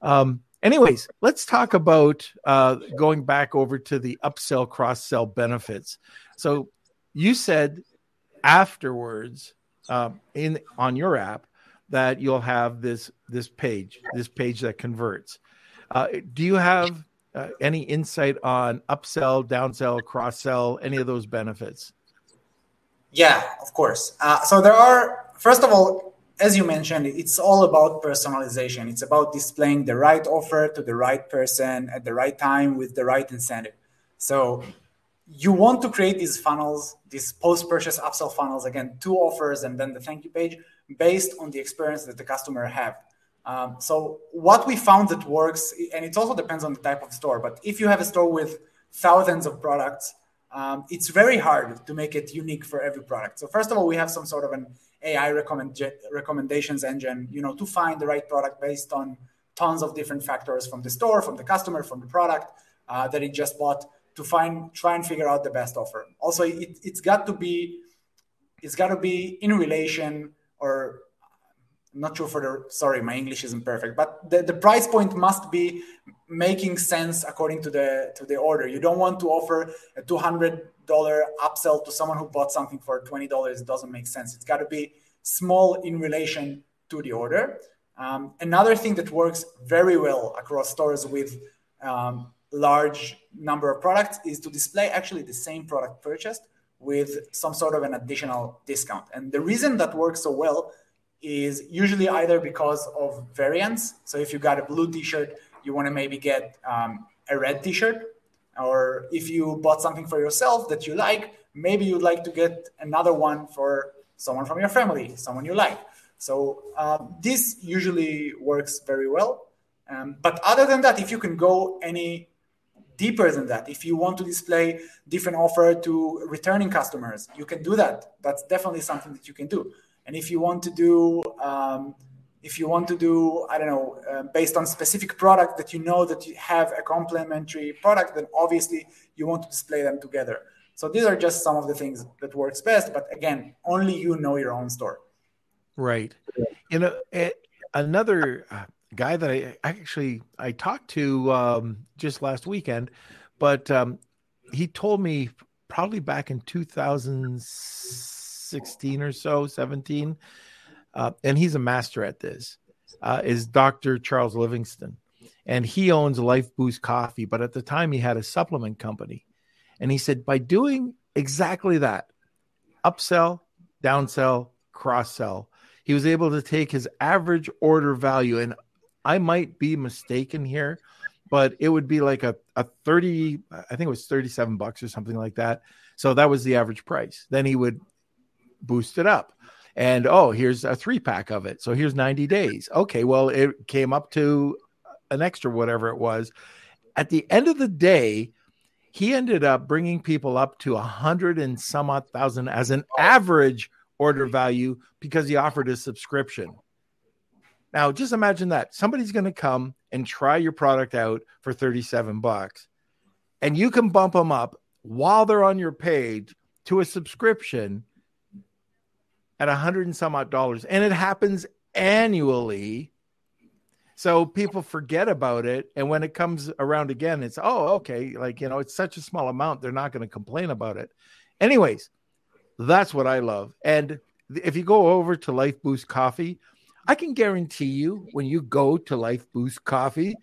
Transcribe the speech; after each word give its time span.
Um, 0.00 0.40
anyways, 0.62 1.08
let's 1.20 1.44
talk 1.44 1.74
about 1.74 2.30
uh, 2.44 2.76
going 2.96 3.24
back 3.24 3.54
over 3.54 3.78
to 3.78 3.98
the 3.98 4.18
upsell 4.24 4.68
cross 4.68 5.04
sell 5.04 5.26
benefits. 5.26 5.98
So 6.36 6.68
you 7.14 7.34
said 7.34 7.82
afterwards 8.42 9.54
uh, 9.88 10.10
in 10.34 10.60
on 10.78 10.96
your 10.96 11.16
app 11.16 11.46
that 11.92 12.20
you'll 12.20 12.40
have 12.40 12.82
this 12.82 13.10
this 13.28 13.48
page, 13.48 14.00
this 14.14 14.28
page 14.28 14.60
that 14.60 14.76
converts. 14.78 15.38
Uh, 15.90 16.08
do 16.34 16.42
you 16.42 16.56
have 16.56 17.04
uh, 17.34 17.48
any 17.60 17.82
insight 17.82 18.36
on 18.42 18.80
upsell, 18.88 19.46
downsell, 19.46 20.02
cross 20.04 20.40
sell, 20.40 20.78
any 20.82 20.96
of 20.96 21.06
those 21.06 21.26
benefits? 21.26 21.92
Yeah, 23.12 23.42
of 23.60 23.72
course. 23.74 24.16
Uh, 24.20 24.40
so 24.42 24.60
there 24.60 24.72
are, 24.72 25.26
first 25.38 25.62
of 25.62 25.70
all, 25.70 26.14
as 26.40 26.56
you 26.56 26.64
mentioned, 26.64 27.06
it's 27.06 27.38
all 27.38 27.64
about 27.64 28.02
personalization. 28.02 28.88
It's 28.88 29.02
about 29.02 29.32
displaying 29.32 29.84
the 29.84 29.96
right 29.96 30.26
offer 30.26 30.68
to 30.74 30.82
the 30.82 30.94
right 30.94 31.28
person 31.28 31.90
at 31.94 32.04
the 32.04 32.14
right 32.14 32.36
time 32.38 32.76
with 32.76 32.94
the 32.94 33.04
right 33.04 33.30
incentive. 33.30 33.74
So 34.16 34.64
you 35.34 35.52
want 35.52 35.82
to 35.82 35.88
create 35.88 36.18
these 36.18 36.38
funnels, 36.38 36.96
these 37.08 37.32
post-purchase 37.32 37.98
upsell 37.98 38.32
funnels, 38.32 38.66
again, 38.66 38.96
two 39.00 39.14
offers 39.16 39.62
and 39.64 39.78
then 39.78 39.92
the 39.92 40.00
thank 40.00 40.24
you 40.24 40.30
page 40.30 40.56
based 40.98 41.34
on 41.40 41.50
the 41.50 41.58
experience 41.58 42.04
that 42.04 42.18
the 42.18 42.24
customer 42.24 42.66
have. 42.66 42.96
Um, 43.44 43.76
so 43.80 44.20
what 44.30 44.66
we 44.66 44.76
found 44.76 45.08
that 45.08 45.24
works, 45.26 45.74
and 45.94 46.04
it 46.04 46.16
also 46.16 46.34
depends 46.34 46.64
on 46.64 46.74
the 46.74 46.80
type 46.80 47.02
of 47.02 47.12
store, 47.12 47.40
but 47.40 47.58
if 47.64 47.80
you 47.80 47.88
have 47.88 48.00
a 48.00 48.04
store 48.04 48.30
with 48.30 48.58
thousands 48.92 49.46
of 49.46 49.60
products, 49.60 50.14
um, 50.52 50.84
it's 50.90 51.08
very 51.08 51.38
hard 51.38 51.86
to 51.86 51.94
make 51.94 52.14
it 52.14 52.34
unique 52.34 52.64
for 52.64 52.82
every 52.82 53.02
product. 53.02 53.38
So 53.38 53.46
first 53.46 53.70
of 53.70 53.78
all, 53.78 53.86
we 53.86 53.96
have 53.96 54.10
some 54.10 54.26
sort 54.26 54.44
of 54.44 54.52
an 54.52 54.66
AI 55.02 55.30
recommend, 55.30 55.80
recommendations 56.12 56.84
engine, 56.84 57.28
you 57.30 57.40
know, 57.40 57.54
to 57.54 57.64
find 57.64 57.98
the 57.98 58.06
right 58.06 58.28
product 58.28 58.60
based 58.60 58.92
on 58.92 59.16
tons 59.54 59.82
of 59.82 59.94
different 59.94 60.22
factors 60.22 60.66
from 60.66 60.82
the 60.82 60.90
store, 60.90 61.22
from 61.22 61.36
the 61.36 61.44
customer, 61.44 61.82
from 61.82 62.00
the 62.00 62.06
product 62.06 62.52
uh, 62.88 63.08
that 63.08 63.22
it 63.22 63.32
just 63.32 63.58
bought 63.58 63.86
to 64.16 64.24
find 64.24 64.72
try 64.74 64.94
and 64.94 65.06
figure 65.06 65.28
out 65.28 65.44
the 65.44 65.50
best 65.50 65.76
offer. 65.76 66.06
Also, 66.20 66.44
it, 66.44 66.78
it's 66.82 67.00
got 67.00 67.26
to 67.26 67.32
be 67.32 67.80
it's 68.62 68.74
got 68.74 68.88
to 68.88 68.96
be 68.96 69.38
in 69.40 69.56
relation 69.56 70.32
or 70.58 71.00
I'm 71.94 72.00
not 72.00 72.16
sure 72.16 72.28
for 72.28 72.40
the 72.40 72.64
sorry, 72.70 73.02
my 73.02 73.14
English 73.14 73.44
isn't 73.44 73.64
perfect, 73.64 73.96
but 73.96 74.30
the, 74.30 74.42
the 74.42 74.54
price 74.54 74.86
point 74.86 75.14
must 75.14 75.50
be 75.50 75.82
making 76.28 76.78
sense 76.78 77.22
according 77.22 77.62
to 77.62 77.70
the 77.70 78.12
to 78.16 78.24
the 78.24 78.36
order. 78.36 78.66
You 78.66 78.80
don't 78.80 78.98
want 78.98 79.20
to 79.20 79.28
offer 79.28 79.72
a 79.96 80.02
two 80.02 80.16
hundred 80.16 80.68
dollar 80.86 81.24
upsell 81.40 81.84
to 81.84 81.92
someone 81.92 82.16
who 82.16 82.28
bought 82.28 82.50
something 82.50 82.78
for 82.78 83.00
twenty 83.00 83.28
dollars. 83.28 83.60
It 83.60 83.66
doesn't 83.66 83.92
make 83.92 84.06
sense. 84.06 84.34
It's 84.34 84.44
got 84.44 84.58
to 84.58 84.66
be 84.66 84.94
small 85.22 85.74
in 85.82 86.00
relation 86.00 86.64
to 86.88 87.02
the 87.02 87.12
order. 87.12 87.58
Um, 87.98 88.34
another 88.40 88.74
thing 88.74 88.94
that 88.94 89.10
works 89.10 89.44
very 89.64 89.98
well 89.98 90.34
across 90.38 90.70
stores 90.70 91.06
with 91.06 91.36
um, 91.82 92.32
large 92.52 93.16
number 93.34 93.70
of 93.70 93.80
products 93.80 94.18
is 94.24 94.38
to 94.40 94.50
display 94.50 94.88
actually 94.88 95.22
the 95.22 95.34
same 95.34 95.66
product 95.66 96.02
purchased 96.02 96.42
with 96.78 97.10
some 97.32 97.54
sort 97.54 97.74
of 97.74 97.82
an 97.82 97.94
additional 97.94 98.60
discount. 98.66 99.06
And 99.14 99.32
the 99.32 99.40
reason 99.40 99.76
that 99.78 99.94
works 99.94 100.22
so 100.22 100.30
well 100.32 100.72
is 101.22 101.62
usually 101.70 102.08
either 102.08 102.40
because 102.40 102.86
of 102.98 103.24
variants. 103.34 103.94
So 104.04 104.18
if 104.18 104.32
you 104.32 104.38
got 104.38 104.58
a 104.58 104.64
blue 104.64 104.90
T-shirt, 104.90 105.34
you 105.62 105.72
want 105.72 105.86
to 105.86 105.92
maybe 105.92 106.18
get 106.18 106.58
um, 106.68 107.06
a 107.30 107.38
red 107.38 107.62
T-shirt, 107.62 108.02
or 108.60 109.06
if 109.12 109.30
you 109.30 109.56
bought 109.62 109.80
something 109.80 110.06
for 110.06 110.18
yourself 110.18 110.68
that 110.68 110.86
you 110.86 110.94
like, 110.94 111.34
maybe 111.54 111.84
you'd 111.84 112.02
like 112.02 112.24
to 112.24 112.30
get 112.30 112.68
another 112.80 113.12
one 113.12 113.46
for 113.46 113.92
someone 114.16 114.44
from 114.44 114.58
your 114.58 114.68
family, 114.68 115.14
someone 115.16 115.44
you 115.44 115.54
like. 115.54 115.78
So 116.18 116.62
um, 116.76 117.14
this 117.20 117.58
usually 117.62 118.32
works 118.40 118.80
very 118.86 119.08
well. 119.08 119.46
Um, 119.88 120.16
but 120.20 120.40
other 120.44 120.66
than 120.66 120.80
that, 120.82 121.00
if 121.00 121.10
you 121.10 121.18
can 121.18 121.36
go 121.36 121.78
any 121.82 122.28
deeper 122.96 123.30
than 123.30 123.46
that, 123.46 123.68
if 123.68 123.84
you 123.84 123.96
want 123.96 124.18
to 124.18 124.24
display 124.24 124.80
different 125.08 125.38
offer 125.38 125.74
to 125.74 126.26
returning 126.28 126.70
customers, 126.70 127.28
you 127.36 127.44
can 127.44 127.62
do 127.62 127.76
that. 127.76 128.14
That's 128.22 128.42
definitely 128.44 128.80
something 128.80 129.12
that 129.12 129.28
you 129.28 129.34
can 129.34 129.46
do. 129.46 129.72
And 130.06 130.16
if 130.16 130.30
you 130.30 130.40
want 130.40 130.62
to 130.64 130.70
do, 130.70 131.22
um, 131.42 131.94
if 132.42 132.58
you 132.58 132.68
want 132.68 132.88
to 132.88 132.96
do, 132.96 133.46
I 133.48 133.58
don't 133.58 133.68
know, 133.68 134.00
uh, 134.10 134.22
based 134.34 134.56
on 134.56 134.66
specific 134.66 135.16
product 135.16 135.56
that 135.58 135.72
you 135.72 135.78
know 135.78 136.04
that 136.04 136.26
you 136.26 136.34
have 136.36 136.72
a 136.76 136.82
complementary 136.82 137.72
product, 137.74 138.14
then 138.16 138.26
obviously 138.34 138.86
you 139.14 139.26
want 139.26 139.44
to 139.44 139.48
display 139.48 139.82
them 139.82 140.00
together. 140.00 140.40
So 140.74 140.88
these 140.88 141.04
are 141.04 141.16
just 141.16 141.44
some 141.44 141.56
of 141.56 141.68
the 141.68 141.74
things 141.74 142.04
that 142.20 142.34
works 142.34 142.60
best. 142.60 142.92
But 142.92 143.06
again, 143.12 143.54
only 143.64 143.96
you 143.96 144.16
know 144.16 144.36
your 144.36 144.52
own 144.52 144.70
store. 144.70 145.00
Right. 145.76 146.14
You 146.70 146.78
know, 146.80 146.98
another 147.74 148.46
uh, 148.50 148.64
guy 148.94 149.16
that 149.16 149.30
I 149.30 149.56
actually 149.64 150.22
I 150.38 150.52
talked 150.52 150.90
to 150.90 151.32
um, 151.32 151.86
just 151.96 152.22
last 152.22 152.46
weekend, 152.46 152.90
but 153.38 153.70
um, 153.70 153.98
he 154.52 154.66
told 154.66 155.00
me 155.00 155.30
probably 155.68 156.00
back 156.00 156.30
in 156.30 156.40
2016 156.40 159.02
or 159.02 159.12
so, 159.12 159.46
17. 159.46 160.18
Uh, 160.94 161.12
and 161.24 161.38
he's 161.38 161.54
a 161.54 161.58
master 161.58 162.04
at 162.04 162.20
this, 162.20 162.58
uh, 163.00 163.22
is 163.24 163.46
Dr. 163.46 163.98
Charles 163.98 164.36
Livingston. 164.36 164.98
And 165.46 165.64
he 165.64 165.90
owns 165.90 166.18
Life 166.18 166.54
Boost 166.56 166.82
Coffee, 166.82 167.24
but 167.24 167.40
at 167.40 167.54
the 167.54 167.62
time 167.62 167.90
he 167.90 168.00
had 168.00 168.18
a 168.18 168.22
supplement 168.22 168.78
company. 168.78 169.24
And 169.80 169.90
he 169.90 169.96
said, 169.96 170.26
by 170.26 170.36
doing 170.36 170.92
exactly 171.16 171.78
that, 171.78 172.10
upsell, 172.84 173.40
downsell, 173.82 174.50
cross 174.72 175.14
sell, 175.14 175.48
he 175.84 175.94
was 175.94 176.04
able 176.06 176.32
to 176.32 176.42
take 176.42 176.70
his 176.70 176.86
average 177.00 177.48
order 177.60 177.94
value. 177.94 178.38
And 178.38 178.54
I 179.04 179.18
might 179.18 179.58
be 179.58 179.76
mistaken 179.76 180.44
here, 180.44 180.78
but 181.30 181.56
it 181.60 181.68
would 181.68 181.88
be 181.88 182.00
like 182.00 182.22
a, 182.22 182.36
a 182.56 182.64
30, 182.84 183.40
I 183.50 183.76
think 183.76 183.86
it 183.86 183.90
was 183.90 184.06
37 184.06 184.56
bucks 184.56 184.82
or 184.82 184.88
something 184.88 185.16
like 185.16 185.36
that. 185.36 185.62
So 185.96 186.14
that 186.14 186.30
was 186.30 186.44
the 186.44 186.56
average 186.56 186.84
price. 186.84 187.26
Then 187.30 187.46
he 187.46 187.56
would 187.56 187.80
boost 188.60 188.98
it 188.98 189.06
up. 189.06 189.32
And 189.74 190.06
oh, 190.06 190.30
here's 190.30 190.64
a 190.64 190.76
three 190.76 191.00
pack 191.00 191.30
of 191.30 191.46
it. 191.46 191.62
So 191.62 191.72
here's 191.74 191.94
90 191.94 192.26
days. 192.26 192.68
Okay, 192.74 193.04
well, 193.04 193.30
it 193.30 193.66
came 193.66 193.92
up 193.92 194.10
to 194.12 194.56
an 195.10 195.22
extra 195.22 195.50
whatever 195.50 195.88
it 195.88 195.98
was. 195.98 196.30
At 196.96 197.08
the 197.08 197.26
end 197.30 197.48
of 197.48 197.58
the 197.58 197.68
day, 197.68 198.32
he 198.92 199.14
ended 199.14 199.42
up 199.42 199.66
bringing 199.66 200.02
people 200.02 200.36
up 200.36 200.58
to 200.58 200.76
a 200.76 200.82
hundred 200.82 201.38
and 201.38 201.58
some 201.58 201.88
odd 201.88 202.08
thousand 202.10 202.48
as 202.48 202.70
an 202.70 202.84
average 202.98 203.70
order 203.98 204.26
value 204.26 204.78
because 205.00 205.26
he 205.26 205.36
offered 205.36 205.68
a 205.68 205.76
subscription. 205.76 206.54
Now, 207.72 207.90
just 207.90 208.12
imagine 208.12 208.50
that 208.50 208.74
somebody's 208.74 209.12
going 209.12 209.24
to 209.24 209.32
come 209.32 209.74
and 209.90 210.06
try 210.06 210.36
your 210.36 210.52
product 210.52 210.94
out 210.94 211.22
for 211.40 211.52
37 211.52 212.20
bucks, 212.20 212.68
and 213.40 213.56
you 213.56 213.70
can 213.70 213.88
bump 213.88 214.12
them 214.12 214.30
up 214.30 214.60
while 214.82 215.24
they're 215.24 215.44
on 215.44 215.58
your 215.58 215.72
page 215.72 216.34
to 216.66 216.80
a 216.80 216.84
subscription 216.84 217.84
at 219.40 219.48
a 219.48 219.54
hundred 219.54 219.86
and 219.86 219.96
some 219.96 220.14
odd 220.14 220.30
dollars, 220.30 220.64
and 220.64 220.84
it 220.84 220.92
happens 220.92 221.46
annually. 221.74 222.92
So 223.96 224.26
people 224.26 224.62
forget 224.62 225.08
about 225.08 225.46
it, 225.46 225.70
and 225.74 225.88
when 225.88 226.02
it 226.02 226.14
comes 226.14 226.50
around 226.58 226.90
again, 226.90 227.22
it's 227.22 227.38
oh 227.42 227.74
okay, 227.74 228.16
like 228.16 228.40
you 228.40 228.48
know, 228.48 228.58
it's 228.58 228.74
such 228.74 228.96
a 228.96 229.02
small 229.02 229.28
amount, 229.28 229.62
they're 229.62 229.72
not 229.72 229.92
going 229.92 230.02
to 230.02 230.12
complain 230.12 230.50
about 230.50 230.76
it. 230.76 230.90
Anyways, 231.40 231.90
that's 232.58 232.92
what 232.92 233.06
I 233.06 233.20
love. 233.20 233.52
And 233.64 233.98
if 234.42 234.56
you 234.56 234.62
go 234.62 234.88
over 234.92 235.16
to 235.16 235.32
Life 235.32 235.62
Boost 235.62 235.88
Coffee, 235.88 236.38
I 236.86 236.94
can 236.94 237.14
guarantee 237.14 237.66
you 237.66 238.08
when 238.12 238.26
you 238.26 238.42
go 238.42 238.76
to 238.76 238.96
Life 238.96 239.26
Boost 239.32 239.64
Coffee 239.64 240.16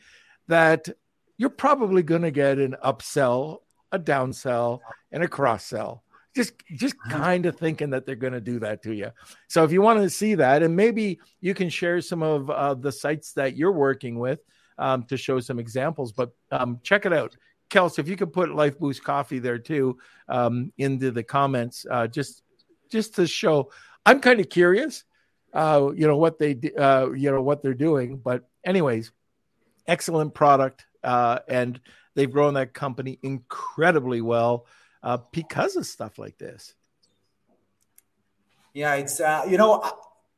that 0.47 0.89
you're 1.37 1.49
probably 1.49 2.03
going 2.03 2.23
to 2.23 2.31
get 2.31 2.57
an 2.57 2.75
upsell, 2.83 3.59
a 3.91 3.99
downsell, 3.99 4.79
and 5.11 5.23
a 5.23 5.27
cross 5.27 5.65
sell 5.65 6.03
just 6.35 6.53
just 6.75 6.95
uh-huh. 7.05 7.17
kind 7.17 7.45
of 7.45 7.57
thinking 7.57 7.89
that 7.89 8.05
they're 8.05 8.15
going 8.15 8.33
to 8.33 8.41
do 8.41 8.59
that 8.59 8.81
to 8.83 8.93
you. 8.93 9.11
So 9.47 9.63
if 9.63 9.71
you 9.71 9.81
want 9.81 10.01
to 10.01 10.09
see 10.09 10.35
that, 10.35 10.63
and 10.63 10.75
maybe 10.75 11.19
you 11.41 11.53
can 11.53 11.69
share 11.69 12.01
some 12.01 12.23
of 12.23 12.49
uh, 12.49 12.75
the 12.75 12.91
sites 12.91 13.33
that 13.33 13.57
you're 13.57 13.71
working 13.71 14.19
with 14.19 14.39
um, 14.77 15.03
to 15.03 15.17
show 15.17 15.39
some 15.39 15.59
examples. 15.59 16.11
But 16.11 16.31
um, 16.51 16.79
check 16.83 17.05
it 17.05 17.13
out, 17.13 17.35
Kels. 17.69 17.99
If 17.99 18.07
you 18.07 18.15
could 18.15 18.31
put 18.31 18.55
Life 18.55 18.79
Boost 18.79 19.03
Coffee 19.03 19.39
there 19.39 19.59
too 19.59 19.97
um, 20.27 20.71
into 20.77 21.11
the 21.11 21.23
comments, 21.23 21.85
uh, 21.89 22.07
just 22.07 22.43
just 22.89 23.15
to 23.15 23.27
show. 23.27 23.71
I'm 24.05 24.21
kind 24.21 24.39
of 24.39 24.49
curious, 24.49 25.03
uh, 25.53 25.91
you 25.95 26.07
know 26.07 26.17
what 26.17 26.39
they 26.39 26.59
uh, 26.77 27.09
you 27.11 27.31
know 27.31 27.41
what 27.41 27.61
they're 27.61 27.73
doing. 27.73 28.17
But 28.17 28.47
anyways, 28.63 29.11
excellent 29.87 30.33
product, 30.33 30.85
uh, 31.03 31.39
and 31.47 31.79
they've 32.15 32.31
grown 32.31 32.53
that 32.55 32.73
company 32.73 33.19
incredibly 33.23 34.21
well 34.21 34.65
uh, 35.03 35.17
because 35.31 35.75
of 35.75 35.85
stuff 35.85 36.17
like 36.17 36.37
this. 36.37 36.73
Yeah, 38.73 38.95
it's 38.95 39.19
uh, 39.19 39.45
you 39.49 39.57
know 39.57 39.83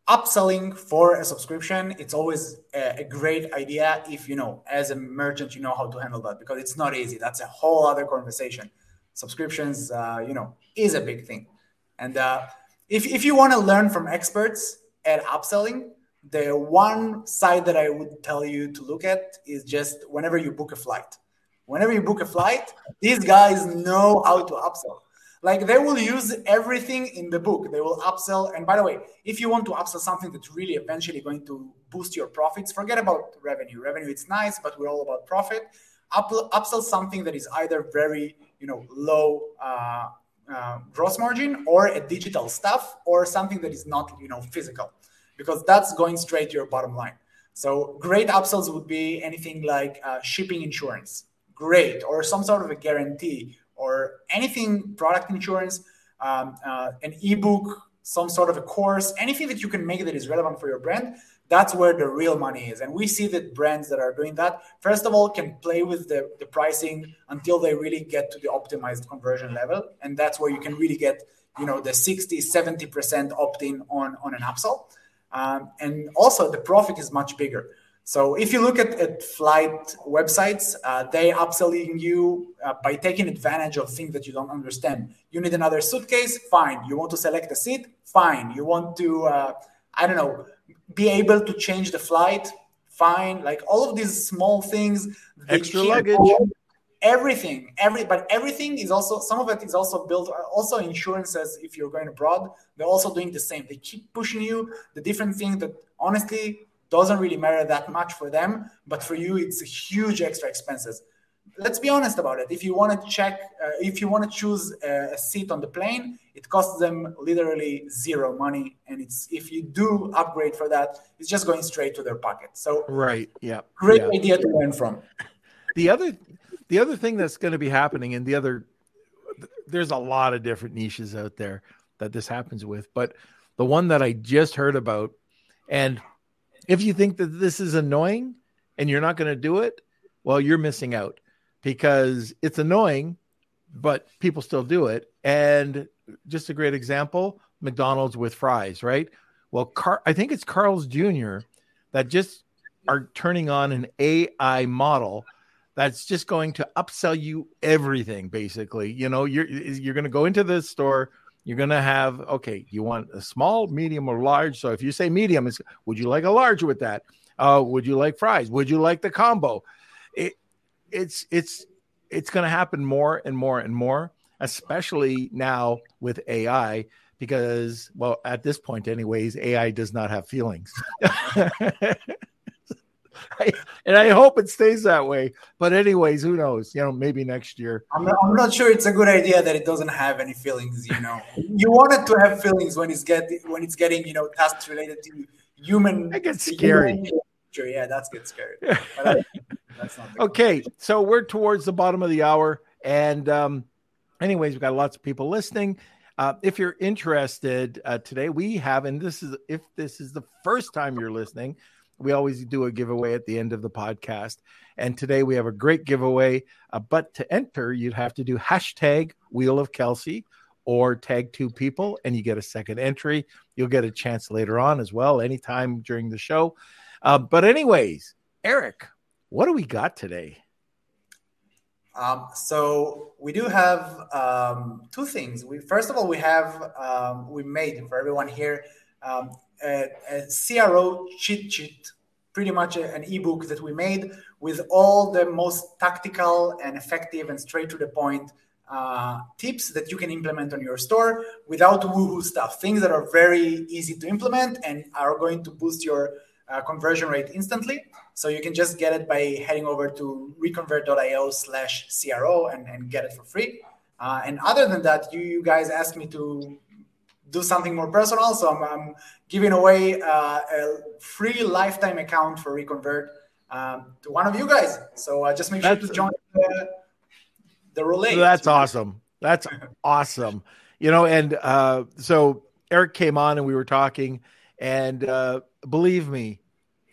upselling 0.08 0.76
for 0.76 1.20
a 1.20 1.26
subscription. 1.26 1.94
It's 2.00 2.14
always 2.14 2.58
a, 2.74 3.02
a, 3.02 3.04
great 3.04 3.54
idea 3.54 4.04
if 4.10 4.28
you 4.28 4.36
know 4.36 4.64
as 4.70 4.90
a 4.92 4.96
merchant 4.96 5.56
you 5.56 5.62
know 5.62 5.76
how 5.76 5.88
to 5.88 6.00
handle 6.00 6.22
that 6.22 6.40
because 6.40 6.60
it's 6.60 6.78
not 6.78 6.96
easy. 6.96 7.18
That's 7.18 7.42
a 7.42 7.48
whole 7.48 7.86
other 7.86 8.06
conversation. 8.06 8.72
Subscriptions, 9.14 9.92
uh, 9.92 10.24
you 10.26 10.34
know, 10.34 10.56
is 10.76 10.94
a 10.94 11.02
big 11.02 11.26
thing, 11.26 11.48
and 12.00 12.16
uh, 12.18 12.44
if 12.88 13.06
if 13.06 13.26
you 13.26 13.36
want 13.36 13.52
to 13.54 13.60
learn 13.60 13.90
from 13.90 14.08
experts 14.08 14.78
at 15.06 15.24
upselling, 15.26 15.90
the 16.30 16.56
one 16.56 17.26
side 17.26 17.66
that 17.66 17.78
I 17.78 17.90
would 17.90 18.24
tell 18.24 18.46
you 18.46 18.72
to 18.74 18.84
look 18.84 19.04
at 19.04 19.38
is 19.48 19.64
just 19.64 19.98
whenever 20.10 20.38
you 20.38 20.52
book 20.52 20.72
a 20.72 20.76
flight 20.76 21.18
whenever 21.72 21.94
you 21.94 22.02
book 22.02 22.22
a 22.22 22.26
flight, 22.26 22.74
these 23.02 23.20
guys 23.20 23.66
know 23.66 24.22
how 24.26 24.44
to 24.44 24.54
upsell. 24.54 25.00
Like 25.42 25.66
they 25.66 25.78
will 25.78 25.98
use 25.98 26.36
everything 26.46 27.08
in 27.08 27.30
the 27.30 27.40
book. 27.40 27.72
They 27.72 27.80
will 27.82 27.98
upsell. 28.00 28.54
And 28.56 28.66
by 28.66 28.76
the 28.76 28.84
way, 28.84 29.00
if 29.24 29.40
you 29.40 29.50
want 29.50 29.66
to 29.68 29.72
upsell 29.72 30.00
something 30.00 30.32
that's 30.34 30.52
really 30.52 30.74
eventually 30.74 31.22
going 31.22 31.46
to 31.48 31.72
boost 31.90 32.16
your 32.16 32.28
profits, 32.28 32.72
forget 32.74 32.98
about 33.00 33.36
revenue. 33.42 33.82
Revenue 33.82 34.10
it's 34.10 34.28
nice, 34.28 34.60
but 34.60 34.78
we're 34.78 34.90
all 34.90 35.02
about 35.02 35.26
profit. 35.26 35.64
Up, 36.12 36.30
upsell 36.30 36.84
something 36.84 37.24
that 37.24 37.36
is 37.36 37.48
either 37.56 37.88
very 37.94 38.36
you 38.60 38.68
know 38.68 38.86
low 38.90 39.42
uh, 39.64 40.08
uh, 40.52 40.80
gross 40.94 41.18
margin 41.18 41.64
or 41.68 41.88
a 41.88 42.00
digital 42.00 42.50
stuff 42.50 42.98
or 43.06 43.26
something 43.26 43.60
that 43.62 43.72
is 43.72 43.86
not 43.86 44.18
you 44.22 44.28
know 44.28 44.42
physical 44.42 44.92
because 45.38 45.64
that's 45.64 45.94
going 45.96 46.18
straight 46.18 46.50
to 46.50 46.56
your 46.56 46.68
bottom 46.68 46.96
line. 46.96 47.14
So 47.54 47.98
great 48.00 48.28
upsells 48.28 48.74
would 48.74 48.88
be 48.88 49.22
anything 49.24 49.64
like 49.64 50.00
uh, 50.04 50.22
shipping 50.22 50.62
insurance, 50.62 51.26
great, 51.54 52.04
or 52.04 52.24
some 52.24 52.44
sort 52.44 52.64
of 52.64 52.72
a 52.72 52.76
guarantee, 52.76 53.58
or 53.76 54.22
anything 54.30 54.94
product 54.96 55.30
insurance, 55.32 55.84
um, 56.20 56.56
uh, 56.66 56.92
an 57.04 57.16
ebook, 57.22 57.82
some 58.04 58.30
sort 58.30 58.50
of 58.50 58.58
a 58.58 58.62
course, 58.62 59.14
anything 59.18 59.48
that 59.48 59.62
you 59.62 59.68
can 59.68 59.86
make 59.86 60.06
that 60.06 60.16
is 60.16 60.28
relevant 60.28 60.60
for 60.60 60.68
your 60.68 60.80
brand. 60.80 61.16
That's 61.52 61.76
where 61.76 61.94
the 61.94 62.08
real 62.08 62.38
money 62.40 62.70
is. 62.70 62.80
And 62.80 62.94
we 62.94 63.08
see 63.08 63.28
that 63.28 63.54
brands 63.54 63.90
that 63.90 64.00
are 64.00 64.14
doing 64.14 64.36
that, 64.36 64.62
first 64.80 65.06
of 65.06 65.14
all, 65.14 65.28
can 65.28 65.56
play 65.62 65.84
with 65.84 66.08
the, 66.08 66.32
the 66.40 66.46
pricing 66.46 67.14
until 67.28 67.60
they 67.60 67.76
really 67.76 68.06
get 68.06 68.32
to 68.32 68.40
the 68.40 68.48
optimized 68.48 69.10
conversion 69.10 69.54
level. 69.54 69.84
And 70.02 70.16
that's 70.16 70.40
where 70.40 70.50
you 70.50 70.62
can 70.62 70.76
really 70.76 70.96
get, 70.96 71.22
you 71.60 71.66
know, 71.66 71.82
the 71.82 71.94
60, 71.94 72.40
70% 72.40 73.34
opt-in 73.34 73.84
on, 73.90 74.16
on 74.24 74.34
an 74.34 74.40
upsell. 74.44 74.86
Um, 75.34 75.72
and 75.82 76.10
also 76.16 76.50
the 76.50 76.58
profit 76.58 76.98
is 76.98 77.12
much 77.12 77.36
bigger. 77.36 77.72
So 78.06 78.36
if 78.36 78.54
you 78.54 78.62
look 78.62 78.80
at, 78.80 78.98
at 78.98 79.22
flight 79.22 79.98
websites, 80.08 80.76
uh, 80.86 81.04
they 81.04 81.32
upselling 81.32 82.00
you 82.00 82.56
uh, 82.64 82.76
by 82.82 82.96
taking 82.96 83.28
advantage 83.28 83.76
of 83.76 83.94
things 83.94 84.14
that 84.14 84.26
you 84.26 84.32
don't 84.32 84.50
understand. 84.50 85.14
You 85.32 85.42
need 85.42 85.54
another 85.54 85.82
suitcase, 85.82 86.38
fine. 86.50 86.86
You 86.88 86.98
want 86.98 87.12
to 87.12 87.18
select 87.18 87.52
a 87.52 87.58
seat, 87.58 87.88
fine. 88.06 88.52
You 88.52 88.64
want 88.64 88.96
to, 88.98 89.26
uh, 89.26 89.54
I 89.94 90.08
don't 90.08 90.16
know, 90.16 90.46
be 90.94 91.10
able 91.10 91.42
to 91.42 91.54
change 91.54 91.92
the 91.92 92.00
flight, 92.00 92.50
fine. 92.90 93.44
Like 93.44 93.62
all 93.68 93.90
of 93.90 93.96
these 93.96 94.28
small 94.28 94.62
things. 94.62 95.08
Extra 95.50 95.82
luggage 95.82 96.18
everything 97.02 97.74
every 97.80 98.04
but 98.04 98.28
everything 98.30 98.78
is 98.78 98.92
also 98.92 99.20
some 99.20 99.40
of 99.40 99.50
it 99.50 99.64
is 99.64 99.74
also 99.74 100.06
built 100.06 100.32
also 100.54 100.78
insurances 100.78 101.58
if 101.62 101.76
you're 101.76 101.90
going 101.90 102.08
abroad 102.08 102.50
they're 102.78 102.88
also 102.88 103.14
doing 103.14 103.32
the 103.32 103.40
same 103.40 103.66
they 103.68 103.76
keep 103.78 104.12
pushing 104.14 104.42
you 104.42 104.72
the 104.94 105.02
different 105.02 105.36
thing 105.36 105.58
that 105.58 105.74
honestly 106.00 106.60
doesn't 106.92 107.18
really 107.18 107.38
matter 107.38 107.64
that 107.64 107.92
much 107.92 108.14
for 108.14 108.30
them 108.30 108.70
but 108.86 109.02
for 109.02 109.16
you 109.16 109.38
it's 109.38 109.62
a 109.64 109.66
huge 109.66 110.22
extra 110.22 110.48
expenses 110.48 111.02
let's 111.62 111.80
be 111.80 111.90
honest 111.90 112.18
about 112.18 112.40
it. 112.40 112.48
If 112.50 112.64
you 112.64 112.74
want 112.76 112.92
to 113.00 113.00
check 113.08 113.40
uh, 113.64 113.70
if 113.80 114.02
you 114.02 114.08
want 114.08 114.24
to 114.26 114.30
choose 114.30 114.74
a, 114.84 115.14
a, 115.14 115.18
seat 115.18 115.52
on 115.52 115.62
the 115.62 115.68
plane 115.68 116.20
it 116.34 116.50
costs 116.50 116.80
them 116.80 117.16
literally 117.20 117.88
zero 117.90 118.38
money 118.38 118.78
and 118.88 119.02
it's 119.02 119.28
if 119.32 119.52
you 119.52 119.62
do 119.64 120.12
upgrade 120.22 120.56
for 120.56 120.68
that 120.70 120.98
it's 121.20 121.30
just 121.30 121.46
going 121.46 121.62
straight 121.62 121.94
to 121.96 122.04
their 122.04 122.20
pocket. 122.28 122.50
So 122.54 122.86
right 122.90 123.30
yeah 123.42 123.62
great 123.76 124.02
yeah. 124.02 124.20
idea 124.20 124.38
to 124.38 124.48
learn 124.48 124.74
from. 124.74 125.02
The 125.74 125.90
other 125.90 126.18
the 126.72 126.80
other 126.80 126.96
thing 126.96 127.18
that's 127.18 127.36
going 127.36 127.52
to 127.52 127.58
be 127.58 127.68
happening, 127.68 128.16
and 128.16 128.26
the 128.26 128.36
other, 128.36 128.66
there's 129.68 129.92
a 129.92 129.98
lot 129.98 130.34
of 130.34 130.42
different 130.42 130.74
niches 130.74 131.14
out 131.14 131.36
there 131.36 131.64
that 131.98 132.14
this 132.14 132.30
happens 132.30 132.64
with, 132.64 132.94
but 132.94 133.14
the 133.58 133.66
one 133.66 133.90
that 133.90 134.02
I 134.02 134.14
just 134.14 134.56
heard 134.56 134.78
about, 134.78 135.12
and 135.68 136.02
if 136.70 136.82
you 136.82 136.94
think 136.94 137.18
that 137.18 137.26
this 137.26 137.60
is 137.60 137.74
annoying 137.74 138.36
and 138.78 138.90
you're 138.90 139.02
not 139.02 139.18
going 139.18 139.28
to 139.28 139.36
do 139.36 139.60
it, 139.60 139.82
well, 140.24 140.40
you're 140.40 140.58
missing 140.58 140.96
out 140.96 141.20
because 141.62 142.34
it's 142.42 142.60
annoying, 142.60 143.18
but 143.74 144.08
people 144.20 144.42
still 144.42 144.64
do 144.64 144.88
it. 144.88 145.12
And 145.24 145.88
just 146.28 146.50
a 146.50 146.54
great 146.54 146.74
example 146.74 147.40
McDonald's 147.62 148.18
with 148.18 148.34
fries, 148.34 148.84
right? 148.84 149.08
Well, 149.52 149.66
Car- 149.66 150.02
I 150.06 150.14
think 150.14 150.32
it's 150.32 150.44
Carl's 150.44 150.88
Jr. 150.88 151.40
that 151.92 152.08
just 152.08 152.44
are 152.88 153.10
turning 153.14 153.50
on 153.50 153.72
an 153.72 153.88
AI 154.00 154.66
model 154.66 155.26
that's 155.76 156.06
just 156.06 156.28
going 156.28 156.54
to 156.54 156.68
upsell 156.76 157.20
you 157.20 157.48
everything 157.64 158.28
basically 158.28 158.92
you 158.92 159.08
know 159.10 159.26
you're 159.26 159.48
you're 159.48 159.94
going 159.94 160.04
to 160.04 160.10
go 160.10 160.26
into 160.26 160.44
the 160.44 160.62
store 160.62 161.10
you're 161.44 161.58
going 161.58 161.70
to 161.70 161.82
have 161.82 162.20
okay 162.22 162.66
you 162.70 162.84
want 162.84 163.10
a 163.14 163.22
small 163.22 163.68
medium 163.68 164.08
or 164.10 164.22
large 164.22 164.60
so 164.60 164.72
if 164.72 164.82
you 164.82 164.92
say 164.92 165.10
medium 165.10 165.48
is 165.48 165.62
would 165.86 165.98
you 165.98 166.08
like 166.08 166.24
a 166.24 166.30
large 166.30 166.64
with 166.64 166.80
that 166.80 167.04
uh, 167.40 167.62
would 167.66 167.86
you 167.86 167.96
like 167.96 168.18
fries 168.18 168.52
would 168.52 168.70
you 168.70 168.80
like 168.80 169.02
the 169.02 169.10
combo 169.10 169.64
it 170.16 170.34
it's 170.92 171.26
it's 171.32 171.66
it's 172.10 172.30
going 172.30 172.44
to 172.44 172.50
happen 172.50 172.86
more 172.86 173.22
and 173.26 173.38
more 173.38 173.60
and 173.60 173.76
more 173.76 174.12
especially 174.40 175.30
now 175.32 175.80
with 176.00 176.20
ai 176.28 176.86
because 177.20 177.92
well 177.96 178.18
at 178.26 178.44
this 178.44 178.58
point 178.58 178.88
anyways 178.88 179.38
ai 179.38 179.72
does 179.72 179.94
not 179.94 180.10
have 180.10 180.28
feelings 180.28 180.74
and 183.86 183.98
I 183.98 184.10
hope 184.10 184.40
it 184.40 184.50
stays 184.50 184.84
that 184.84 185.06
way. 185.06 185.34
But 185.60 185.74
anyways, 185.74 186.22
who 186.22 186.36
knows? 186.36 186.74
You 186.76 186.82
know, 186.82 186.92
maybe 186.92 187.24
next 187.24 187.60
year. 187.60 187.86
I'm 187.94 188.04
not, 188.04 188.16
I'm 188.24 188.34
not 188.36 188.54
sure 188.54 188.72
it's 188.72 188.86
a 188.86 188.92
good 188.92 189.08
idea 189.08 189.42
that 189.42 189.56
it 189.56 189.66
doesn't 189.66 189.88
have 189.88 190.20
any 190.20 190.34
feelings. 190.34 190.88
You 190.88 191.00
know, 191.00 191.22
you 191.36 191.72
want 191.72 191.94
it 191.94 192.06
to 192.08 192.20
have 192.20 192.42
feelings 192.42 192.78
when 192.78 192.92
it's 192.92 193.04
get 193.04 193.30
when 193.46 193.64
it's 193.64 193.76
getting 193.76 194.06
you 194.06 194.14
know 194.14 194.30
tasks 194.36 194.68
related 194.68 194.98
to 195.04 195.26
human. 195.56 196.10
That 196.10 196.24
gets 196.24 196.44
scary. 196.44 197.04
Sure, 197.52 197.68
yeah, 197.68 197.86
that's 197.86 198.10
get 198.10 198.28
scary. 198.28 198.56
that's 198.62 199.98
not 199.98 200.10
okay, 200.20 200.64
so 200.78 201.02
we're 201.02 201.24
towards 201.24 201.66
the 201.66 201.74
bottom 201.74 202.02
of 202.02 202.10
the 202.10 202.24
hour, 202.24 202.62
and 202.84 203.28
um, 203.30 203.66
anyways, 204.22 204.54
we've 204.54 204.62
got 204.62 204.74
lots 204.74 204.96
of 204.96 205.04
people 205.04 205.30
listening. 205.30 205.78
Uh, 206.18 206.34
if 206.44 206.60
you're 206.60 206.76
interested 206.80 207.82
uh, 207.86 207.98
today, 207.98 208.30
we 208.30 208.58
have, 208.58 208.86
and 208.86 209.02
this 209.02 209.24
is 209.24 209.36
if 209.50 209.62
this 209.76 210.00
is 210.00 210.14
the 210.14 210.24
first 210.44 210.74
time 210.74 211.00
you're 211.00 211.12
listening, 211.12 211.56
we 211.98 212.12
always 212.12 212.46
do 212.46 212.66
a 212.66 212.72
giveaway 212.72 213.14
at 213.14 213.26
the 213.26 213.38
end 213.38 213.54
of 213.54 213.62
the 213.62 213.70
podcast. 213.70 214.38
And 214.78 214.98
today 214.98 215.24
we 215.24 215.36
have 215.36 215.46
a 215.46 215.52
great 215.52 215.86
giveaway. 215.86 216.44
Uh, 216.72 216.80
but 216.80 217.14
to 217.16 217.34
enter, 217.34 217.74
you'd 217.74 217.94
have 217.94 218.14
to 218.16 218.24
do 218.24 218.38
hashtag 218.38 219.12
Wheel 219.32 219.60
of 219.60 219.72
Kelsey 219.72 220.26
or 220.66 220.96
tag 220.96 221.34
two 221.34 221.50
people, 221.50 222.00
and 222.06 222.16
you 222.16 222.22
get 222.22 222.38
a 222.38 222.42
second 222.42 222.80
entry. 222.80 223.26
You'll 223.56 223.68
get 223.68 223.84
a 223.84 223.92
chance 223.92 224.30
later 224.30 224.60
on 224.60 224.80
as 224.80 224.94
well, 224.94 225.22
anytime 225.22 225.82
during 225.82 226.10
the 226.10 226.18
show. 226.18 226.56
Uh, 227.02 227.18
but, 227.18 227.44
anyways, 227.44 228.14
Eric, 228.44 228.88
what 229.30 229.46
do 229.46 229.54
we 229.54 229.64
got 229.64 229.96
today? 229.96 230.38
Um, 231.96 232.28
so 232.34 233.14
we 233.20 233.34
do 233.34 233.46
have 233.46 234.08
um, 234.14 234.84
two 234.92 235.06
things. 235.06 235.44
We 235.44 235.60
first 235.60 235.90
of 235.90 235.98
all 235.98 236.08
we 236.08 236.18
have 236.18 236.72
um, 236.80 237.30
we 237.30 237.44
made 237.44 237.84
for 237.90 238.00
everyone 238.00 238.28
here 238.30 238.64
um, 239.04 239.32
a, 239.64 239.88
a 240.10 240.22
CRO 240.30 241.06
cheat 241.18 241.52
sheet, 241.52 241.92
pretty 242.34 242.52
much 242.52 242.78
an 242.78 243.04
ebook 243.04 243.48
that 243.48 243.62
we 243.62 243.74
made 243.74 244.12
with 244.40 244.62
all 244.70 245.12
the 245.12 245.26
most 245.26 245.80
tactical 245.80 246.58
and 246.64 246.78
effective 246.78 247.30
and 247.30 247.40
straight 247.40 247.70
to 247.70 247.78
the 247.78 247.88
point 247.88 248.32
uh, 248.70 249.20
tips 249.38 249.74
that 249.74 249.92
you 249.92 249.98
can 249.98 250.10
implement 250.10 250.54
on 250.54 250.62
your 250.62 250.78
store 250.78 251.26
without 251.48 251.82
woohoo 251.82 252.24
stuff. 252.24 252.62
Things 252.62 252.80
that 252.82 252.92
are 252.92 253.12
very 253.12 253.66
easy 253.70 253.96
to 253.96 254.08
implement 254.08 254.60
and 254.64 254.86
are 254.96 255.18
going 255.18 255.44
to 255.44 255.52
boost 255.52 255.84
your 255.84 256.14
uh, 256.52 256.62
conversion 256.62 257.10
rate 257.10 257.30
instantly. 257.34 257.84
So 258.14 258.28
you 258.28 258.42
can 258.42 258.54
just 258.54 258.78
get 258.78 258.94
it 258.94 259.08
by 259.08 259.44
heading 259.46 259.66
over 259.66 259.90
to 259.90 260.36
reconvert.io 260.38 261.30
slash 261.32 261.88
CRO 261.90 262.48
and, 262.48 262.68
and 262.68 262.90
get 262.90 263.06
it 263.06 263.14
for 263.14 263.24
free. 263.24 263.62
Uh, 264.00 264.22
and 264.26 264.40
other 264.46 264.68
than 264.68 264.82
that, 264.82 265.14
you, 265.14 265.20
you 265.22 265.44
guys 265.44 265.70
asked 265.70 265.96
me 265.96 266.08
to 266.08 266.58
do 267.30 267.42
something 267.42 267.74
more 267.74 267.90
personal. 267.90 268.34
So 268.34 268.50
I'm, 268.50 268.64
I'm 268.64 268.96
giving 269.30 269.54
away 269.54 270.02
uh, 270.02 270.08
a 270.08 270.78
free 271.00 271.44
lifetime 271.44 271.98
account 271.98 272.40
for 272.40 272.54
Reconvert 272.54 273.12
um, 273.50 273.94
to 274.02 274.12
one 274.12 274.28
of 274.28 274.36
you 274.36 274.48
guys. 274.48 274.80
So 274.96 275.24
uh, 275.24 275.34
just 275.34 275.52
make 275.52 275.62
sure 275.62 275.76
that's, 275.76 275.88
to 275.88 275.94
join 275.94 276.12
the, 276.34 276.70
the 277.76 277.86
relay. 277.86 278.16
That's 278.16 278.48
awesome. 278.48 279.02
That's 279.22 279.48
awesome. 279.84 280.44
You 280.80 280.92
know, 280.92 281.06
and 281.06 281.38
uh, 281.42 281.86
so 281.98 282.44
Eric 282.72 282.94
came 282.94 283.18
on 283.18 283.38
and 283.38 283.46
we 283.46 283.54
were 283.54 283.66
talking, 283.66 284.22
and 284.58 285.04
uh, 285.08 285.42
believe 285.70 286.10
me, 286.10 286.41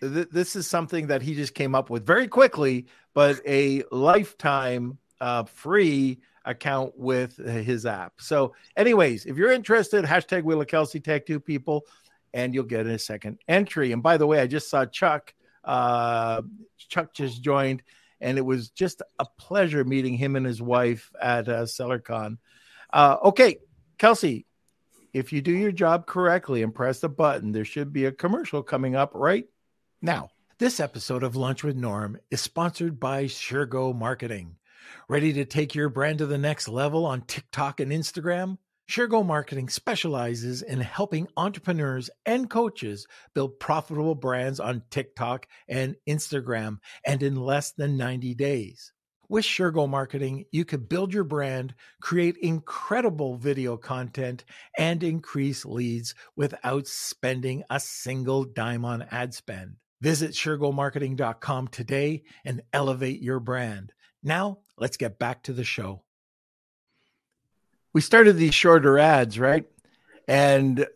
th- 0.01 0.29
this 0.31 0.57
is 0.57 0.67
something 0.67 1.09
that 1.09 1.23
he 1.23 1.35
just 1.35 1.55
came 1.55 1.75
up 1.75 1.91
with 1.91 2.07
very 2.07 2.29
quickly, 2.29 2.87
but 3.15 3.41
a 3.47 3.83
lifetime 3.91 4.99
uh, 5.21 5.45
free 5.45 6.21
account 6.45 6.97
with 6.97 7.37
his 7.37 7.87
app. 7.87 8.15
So, 8.19 8.55
anyways, 8.77 9.27
if 9.27 9.37
you're 9.37 9.53
interested, 9.53 10.05
hashtag 10.05 10.45
Wheel 10.45 10.61
of 10.61 10.67
Kelsey, 10.67 11.01
tag 11.01 11.27
two 11.27 11.41
people, 11.41 11.85
and 12.33 12.55
you'll 12.55 12.65
get 12.65 12.87
a 12.87 12.99
second 12.99 13.39
entry. 13.49 13.93
And 13.93 14.03
by 14.03 14.17
the 14.17 14.27
way, 14.27 14.41
I 14.41 14.47
just 14.47 14.71
saw 14.71 14.85
Chuck. 14.87 15.35
Uh, 15.65 16.43
Chuck 16.89 17.13
just 17.13 17.43
joined, 17.43 17.83
and 18.21 18.39
it 18.39 18.45
was 18.45 18.71
just 18.71 19.03
a 19.19 19.27
pleasure 19.39 19.85
meeting 19.85 20.15
him 20.15 20.37
and 20.37 20.47
his 20.47 20.63
wife 20.63 21.11
at 21.21 21.49
uh, 21.49 21.63
SellerCon. 21.65 22.39
Uh, 22.93 23.17
okay, 23.25 23.59
Kelsey, 23.99 24.47
if 25.13 25.33
you 25.33 25.43
do 25.43 25.53
your 25.53 25.73
job 25.73 26.07
correctly 26.07 26.63
and 26.63 26.75
press 26.75 27.01
the 27.01 27.09
button, 27.09 27.53
there 27.53 27.65
should 27.65 27.93
be 27.93 28.07
a 28.07 28.13
commercial 28.13 28.63
coming 28.63 28.97
up 28.97 29.11
right 29.15 29.45
now. 30.01 30.31
This 30.59 30.81
episode 30.81 31.23
of 31.23 31.37
Lunch 31.37 31.63
with 31.63 31.77
Norm 31.77 32.19
is 32.31 32.41
sponsored 32.41 32.99
by 32.99 33.25
Shergo 33.25 33.95
Marketing. 33.95 34.57
Ready 35.09 35.33
to 35.35 35.45
take 35.45 35.75
your 35.75 35.89
brand 35.89 36.19
to 36.19 36.27
the 36.27 36.39
next 36.39 36.69
level 36.69 37.07
on 37.07 37.23
TikTok 37.23 37.81
and 37.81 37.93
Instagram? 37.93 38.59
Shergo 38.91 39.25
Marketing 39.25 39.69
specializes 39.69 40.63
in 40.63 40.81
helping 40.81 41.29
entrepreneurs 41.37 42.11
and 42.27 42.49
coaches 42.49 43.07
build 43.35 43.61
profitable 43.61 44.15
brands 44.15 44.61
on 44.61 44.83
TikTok 44.91 45.47
and 45.69 45.97
Instagram 46.09 46.79
and 47.05 47.23
in 47.23 47.37
less 47.37 47.73
than 47.73 47.97
90 47.97 48.35
days. 48.35 48.93
With 49.29 49.45
Shergo 49.45 49.89
Marketing, 49.89 50.47
you 50.53 50.65
can 50.65 50.81
build 50.81 51.13
your 51.13 51.25
brand, 51.25 51.75
create 52.01 52.39
incredible 52.39 53.37
video 53.37 53.77
content, 53.77 54.45
and 54.79 55.03
increase 55.03 55.67
leads 55.67 56.15
without 56.35 56.87
spending 56.87 57.63
a 57.69 57.79
single 57.79 58.45
dime 58.45 58.87
on 58.87 59.03
ad 59.11 59.35
spend. 59.35 59.77
Visit 60.01 60.33
SureGoMarketing.com 60.33 61.69
today 61.69 62.23
and 62.45 62.63
elevate 62.73 63.21
your 63.21 63.41
brand. 63.41 63.93
Now, 64.23 64.59
let's 64.77 64.97
get 64.97 65.19
back 65.19 65.43
to 65.45 65.53
the 65.53 65.65
show. 65.65 66.03
We 67.93 68.01
started 68.01 68.35
these 68.35 68.55
shorter 68.55 68.99
ads, 68.99 69.39
right? 69.39 69.65
And 70.29 70.87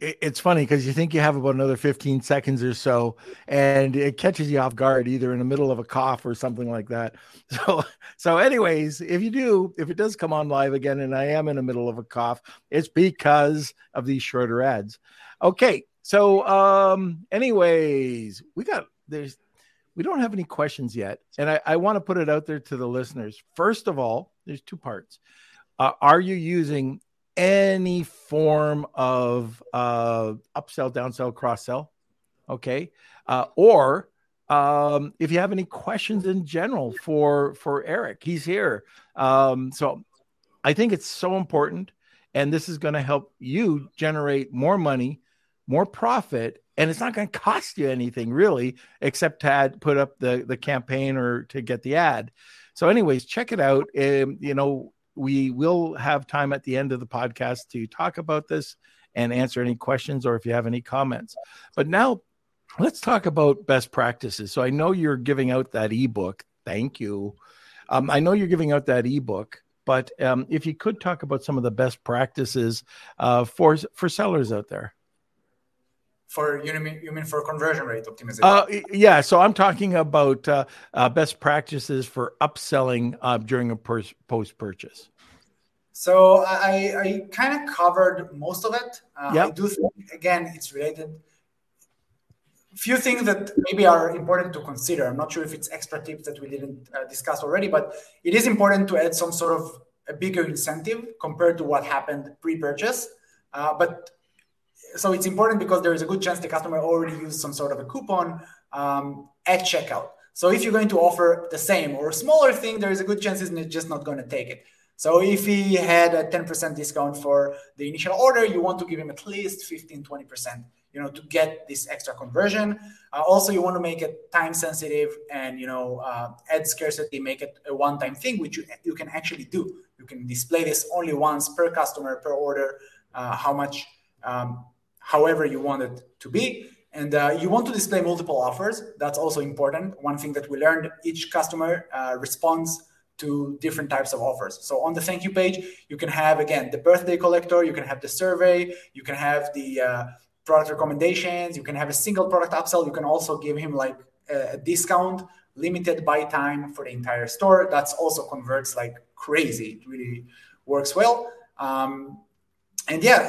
it's 0.00 0.38
funny 0.38 0.62
because 0.62 0.86
you 0.86 0.92
think 0.92 1.12
you 1.12 1.20
have 1.20 1.36
about 1.36 1.54
another 1.54 1.76
15 1.76 2.20
seconds 2.20 2.62
or 2.62 2.72
so 2.72 3.16
and 3.48 3.96
it 3.96 4.16
catches 4.16 4.50
you 4.50 4.58
off 4.58 4.74
guard 4.74 5.08
either 5.08 5.32
in 5.32 5.40
the 5.40 5.44
middle 5.44 5.72
of 5.72 5.78
a 5.78 5.84
cough 5.84 6.24
or 6.24 6.34
something 6.34 6.70
like 6.70 6.88
that 6.88 7.16
so 7.50 7.82
so 8.16 8.38
anyways 8.38 9.00
if 9.00 9.22
you 9.22 9.30
do 9.30 9.74
if 9.76 9.90
it 9.90 9.96
does 9.96 10.14
come 10.14 10.32
on 10.32 10.48
live 10.48 10.72
again 10.72 11.00
and 11.00 11.14
i 11.14 11.24
am 11.24 11.48
in 11.48 11.56
the 11.56 11.62
middle 11.62 11.88
of 11.88 11.98
a 11.98 12.04
cough 12.04 12.40
it's 12.70 12.88
because 12.88 13.74
of 13.92 14.06
these 14.06 14.22
shorter 14.22 14.62
ads 14.62 14.98
okay 15.42 15.82
so 16.08 16.46
um 16.46 17.26
anyways 17.30 18.42
we 18.54 18.64
got 18.64 18.86
there's 19.08 19.36
we 19.94 20.02
don't 20.02 20.20
have 20.20 20.32
any 20.32 20.44
questions 20.44 20.96
yet 20.96 21.20
and 21.38 21.50
i, 21.50 21.60
I 21.66 21.76
want 21.76 21.96
to 21.96 22.00
put 22.00 22.16
it 22.16 22.28
out 22.28 22.46
there 22.46 22.60
to 22.60 22.76
the 22.76 22.88
listeners 22.88 23.42
first 23.54 23.88
of 23.88 23.98
all 23.98 24.32
there's 24.46 24.62
two 24.62 24.76
parts 24.76 25.18
uh, 25.78 25.92
are 26.00 26.20
you 26.20 26.34
using 26.34 27.00
any 27.38 28.02
form 28.02 28.84
of 28.94 29.62
uh, 29.72 30.34
upsell, 30.56 30.92
downsell, 30.92 31.32
cross 31.32 31.64
sell. 31.64 31.92
Okay. 32.50 32.90
Uh, 33.26 33.44
or 33.54 34.08
um, 34.48 35.14
if 35.20 35.30
you 35.30 35.38
have 35.38 35.52
any 35.52 35.64
questions 35.64 36.26
in 36.26 36.44
general 36.44 36.92
for 37.02 37.54
for 37.54 37.84
Eric, 37.84 38.22
he's 38.22 38.44
here. 38.44 38.84
Um, 39.14 39.70
so 39.70 40.04
I 40.64 40.72
think 40.72 40.92
it's 40.92 41.06
so 41.06 41.36
important, 41.36 41.92
and 42.34 42.52
this 42.52 42.68
is 42.68 42.78
going 42.78 42.94
to 42.94 43.02
help 43.02 43.32
you 43.38 43.88
generate 43.96 44.52
more 44.52 44.78
money, 44.78 45.20
more 45.68 45.86
profit, 45.86 46.64
and 46.76 46.90
it's 46.90 46.98
not 46.98 47.14
going 47.14 47.28
to 47.28 47.38
cost 47.38 47.78
you 47.78 47.88
anything 47.88 48.32
really, 48.32 48.76
except 49.00 49.40
to 49.40 49.52
add, 49.52 49.80
put 49.80 49.98
up 49.98 50.18
the 50.18 50.44
the 50.44 50.56
campaign 50.56 51.16
or 51.16 51.44
to 51.44 51.60
get 51.60 51.82
the 51.82 51.96
ad. 51.96 52.32
So, 52.74 52.88
anyways, 52.88 53.24
check 53.24 53.52
it 53.52 53.60
out. 53.60 53.88
Um, 53.96 54.38
you 54.40 54.54
know, 54.54 54.92
we 55.14 55.50
will 55.50 55.94
have 55.94 56.26
time 56.26 56.52
at 56.52 56.64
the 56.64 56.76
end 56.76 56.92
of 56.92 57.00
the 57.00 57.06
podcast 57.06 57.68
to 57.72 57.86
talk 57.86 58.18
about 58.18 58.48
this 58.48 58.76
and 59.14 59.32
answer 59.32 59.60
any 59.60 59.74
questions 59.74 60.24
or 60.24 60.36
if 60.36 60.46
you 60.46 60.52
have 60.52 60.66
any 60.66 60.80
comments. 60.80 61.36
But 61.76 61.88
now 61.88 62.22
let's 62.78 63.00
talk 63.00 63.26
about 63.26 63.66
best 63.66 63.90
practices. 63.90 64.52
So 64.52 64.62
I 64.62 64.70
know 64.70 64.92
you're 64.92 65.16
giving 65.16 65.50
out 65.50 65.72
that 65.72 65.92
ebook. 65.92 66.44
Thank 66.64 67.00
you. 67.00 67.34
Um, 67.88 68.10
I 68.10 68.20
know 68.20 68.32
you're 68.32 68.46
giving 68.46 68.72
out 68.72 68.86
that 68.86 69.06
ebook, 69.06 69.62
but 69.84 70.10
um, 70.20 70.46
if 70.48 70.66
you 70.66 70.74
could 70.74 71.00
talk 71.00 71.22
about 71.22 71.42
some 71.42 71.56
of 71.56 71.62
the 71.62 71.70
best 71.70 72.04
practices 72.04 72.84
uh, 73.18 73.44
for 73.44 73.76
for 73.94 74.08
sellers 74.08 74.52
out 74.52 74.68
there. 74.68 74.94
For 76.28 76.62
you 76.62 76.78
mean 76.78 77.00
you 77.02 77.10
mean 77.10 77.24
for 77.24 77.42
conversion 77.42 77.86
rate 77.86 78.04
optimization? 78.04 78.40
Uh, 78.42 78.66
yeah, 78.92 79.22
so 79.22 79.40
I'm 79.40 79.54
talking 79.54 79.94
about 79.94 80.46
uh, 80.46 80.66
uh, 80.92 81.08
best 81.08 81.40
practices 81.40 82.04
for 82.06 82.34
upselling 82.42 83.16
uh, 83.22 83.38
during 83.38 83.70
a 83.70 83.76
per- 83.76 84.02
post 84.28 84.58
purchase. 84.58 85.08
So 85.92 86.44
I, 86.44 86.94
I 87.00 87.26
kind 87.32 87.54
of 87.58 87.74
covered 87.74 88.28
most 88.36 88.66
of 88.66 88.74
it. 88.74 89.00
Uh, 89.16 89.32
yep. 89.34 89.46
I 89.46 89.50
do 89.52 89.68
think 89.68 89.92
again 90.12 90.52
it's 90.54 90.74
related. 90.74 91.18
Few 92.74 92.98
things 92.98 93.24
that 93.24 93.52
maybe 93.56 93.86
are 93.86 94.14
important 94.14 94.52
to 94.52 94.60
consider. 94.60 95.06
I'm 95.06 95.16
not 95.16 95.32
sure 95.32 95.42
if 95.42 95.54
it's 95.54 95.70
extra 95.70 95.98
tips 96.04 96.26
that 96.26 96.38
we 96.42 96.50
didn't 96.50 96.90
uh, 96.94 97.08
discuss 97.08 97.42
already, 97.42 97.68
but 97.68 97.94
it 98.22 98.34
is 98.34 98.46
important 98.46 98.86
to 98.88 98.98
add 98.98 99.14
some 99.14 99.32
sort 99.32 99.58
of 99.58 99.80
a 100.06 100.12
bigger 100.12 100.44
incentive 100.44 101.06
compared 101.22 101.56
to 101.56 101.64
what 101.64 101.84
happened 101.84 102.36
pre-purchase. 102.42 103.08
but 103.52 104.10
so 104.96 105.12
it's 105.12 105.26
important 105.26 105.58
because 105.60 105.82
there 105.82 105.94
is 105.94 106.02
a 106.02 106.06
good 106.06 106.22
chance 106.22 106.38
the 106.38 106.48
customer 106.48 106.78
already 106.78 107.16
used 107.16 107.40
some 107.40 107.52
sort 107.52 107.72
of 107.72 107.78
a 107.78 107.84
coupon 107.84 108.40
um, 108.72 109.28
at 109.46 109.60
checkout. 109.60 110.08
So 110.34 110.50
if 110.50 110.62
you're 110.62 110.72
going 110.72 110.88
to 110.88 110.98
offer 110.98 111.48
the 111.50 111.58
same 111.58 111.96
or 111.96 112.10
a 112.10 112.12
smaller 112.12 112.52
thing, 112.52 112.78
there 112.78 112.92
is 112.92 113.00
a 113.00 113.04
good 113.04 113.20
chance 113.20 113.40
he's 113.40 113.50
just 113.66 113.88
not 113.88 114.04
going 114.04 114.18
to 114.18 114.26
take 114.26 114.48
it. 114.48 114.64
So 114.98 115.22
if 115.22 115.46
he 115.46 115.74
had 115.74 116.14
a 116.14 116.24
10% 116.24 116.74
discount 116.76 117.16
for 117.16 117.54
the 117.76 117.88
initial 117.88 118.14
order, 118.14 118.44
you 118.44 118.60
want 118.60 118.80
to 118.80 118.84
give 118.84 118.98
him 118.98 119.10
at 119.10 119.24
least 119.26 119.64
15, 119.66 120.02
20%, 120.02 120.64
you 120.92 121.00
know, 121.00 121.08
to 121.08 121.22
get 121.22 121.68
this 121.68 121.88
extra 121.88 122.14
conversion. 122.14 122.78
Uh, 123.12 123.22
also, 123.22 123.52
you 123.52 123.62
want 123.62 123.76
to 123.76 123.80
make 123.80 124.02
it 124.02 124.30
time 124.32 124.52
sensitive 124.52 125.10
and, 125.32 125.60
you 125.60 125.68
know, 125.68 125.98
uh, 125.98 126.32
add 126.52 126.66
scarcity, 126.66 127.20
make 127.20 127.42
it 127.42 127.58
a 127.68 127.74
one-time 127.74 128.16
thing, 128.16 128.38
which 128.38 128.56
you, 128.56 128.64
you 128.82 128.94
can 128.94 129.08
actually 129.10 129.44
do. 129.44 129.76
You 129.98 130.04
can 130.04 130.26
display 130.26 130.64
this 130.64 130.88
only 130.92 131.12
once 131.12 131.48
per 131.48 131.70
customer, 131.70 132.16
per 132.16 132.32
order, 132.32 132.80
uh, 133.14 133.36
how 133.36 133.52
much 133.52 133.86
um, 134.24 134.64
however 135.14 135.44
you 135.46 135.60
want 135.68 135.82
it 135.82 135.96
to 136.20 136.28
be. 136.28 136.68
And 136.92 137.14
uh, 137.14 137.38
you 137.40 137.48
want 137.48 137.64
to 137.66 137.72
display 137.72 138.00
multiple 138.02 138.38
offers. 138.48 138.76
That's 138.98 139.18
also 139.18 139.40
important. 139.40 139.86
One 140.02 140.18
thing 140.18 140.32
that 140.34 140.50
we 140.50 140.58
learned 140.58 140.90
each 141.02 141.30
customer 141.30 141.86
uh, 141.92 142.16
responds 142.18 142.70
to 143.22 143.58
different 143.60 143.88
types 143.88 144.12
of 144.12 144.20
offers. 144.20 144.54
So 144.68 144.74
on 144.86 144.92
the 144.92 145.00
thank 145.00 145.24
you 145.24 145.30
page, 145.30 145.56
you 145.88 145.96
can 145.96 146.10
have, 146.10 146.40
again, 146.40 146.68
the 146.70 146.78
birthday 146.78 147.16
collector, 147.16 147.64
you 147.64 147.72
can 147.72 147.84
have 147.84 148.00
the 148.02 148.08
survey, 148.08 148.74
you 148.92 149.02
can 149.02 149.14
have 149.14 149.50
the 149.54 149.80
uh, 149.80 150.04
product 150.44 150.70
recommendations, 150.70 151.56
you 151.56 151.62
can 151.62 151.74
have 151.74 151.88
a 151.88 151.98
single 152.06 152.26
product 152.28 152.52
upsell. 152.52 152.84
You 152.84 152.92
can 152.92 153.04
also 153.04 153.38
give 153.38 153.56
him 153.56 153.72
like 153.74 153.96
a 154.28 154.58
discount 154.58 155.22
limited 155.56 156.04
by 156.04 156.24
time 156.24 156.72
for 156.74 156.84
the 156.84 156.92
entire 157.00 157.26
store. 157.26 157.68
That's 157.70 157.94
also 157.94 158.20
converts 158.34 158.76
like 158.76 158.94
crazy. 159.14 159.70
It 159.80 159.88
really 159.88 160.26
works 160.66 160.94
well. 160.94 161.32
Um, 161.58 162.18
and 162.88 163.02
yeah, 163.02 163.22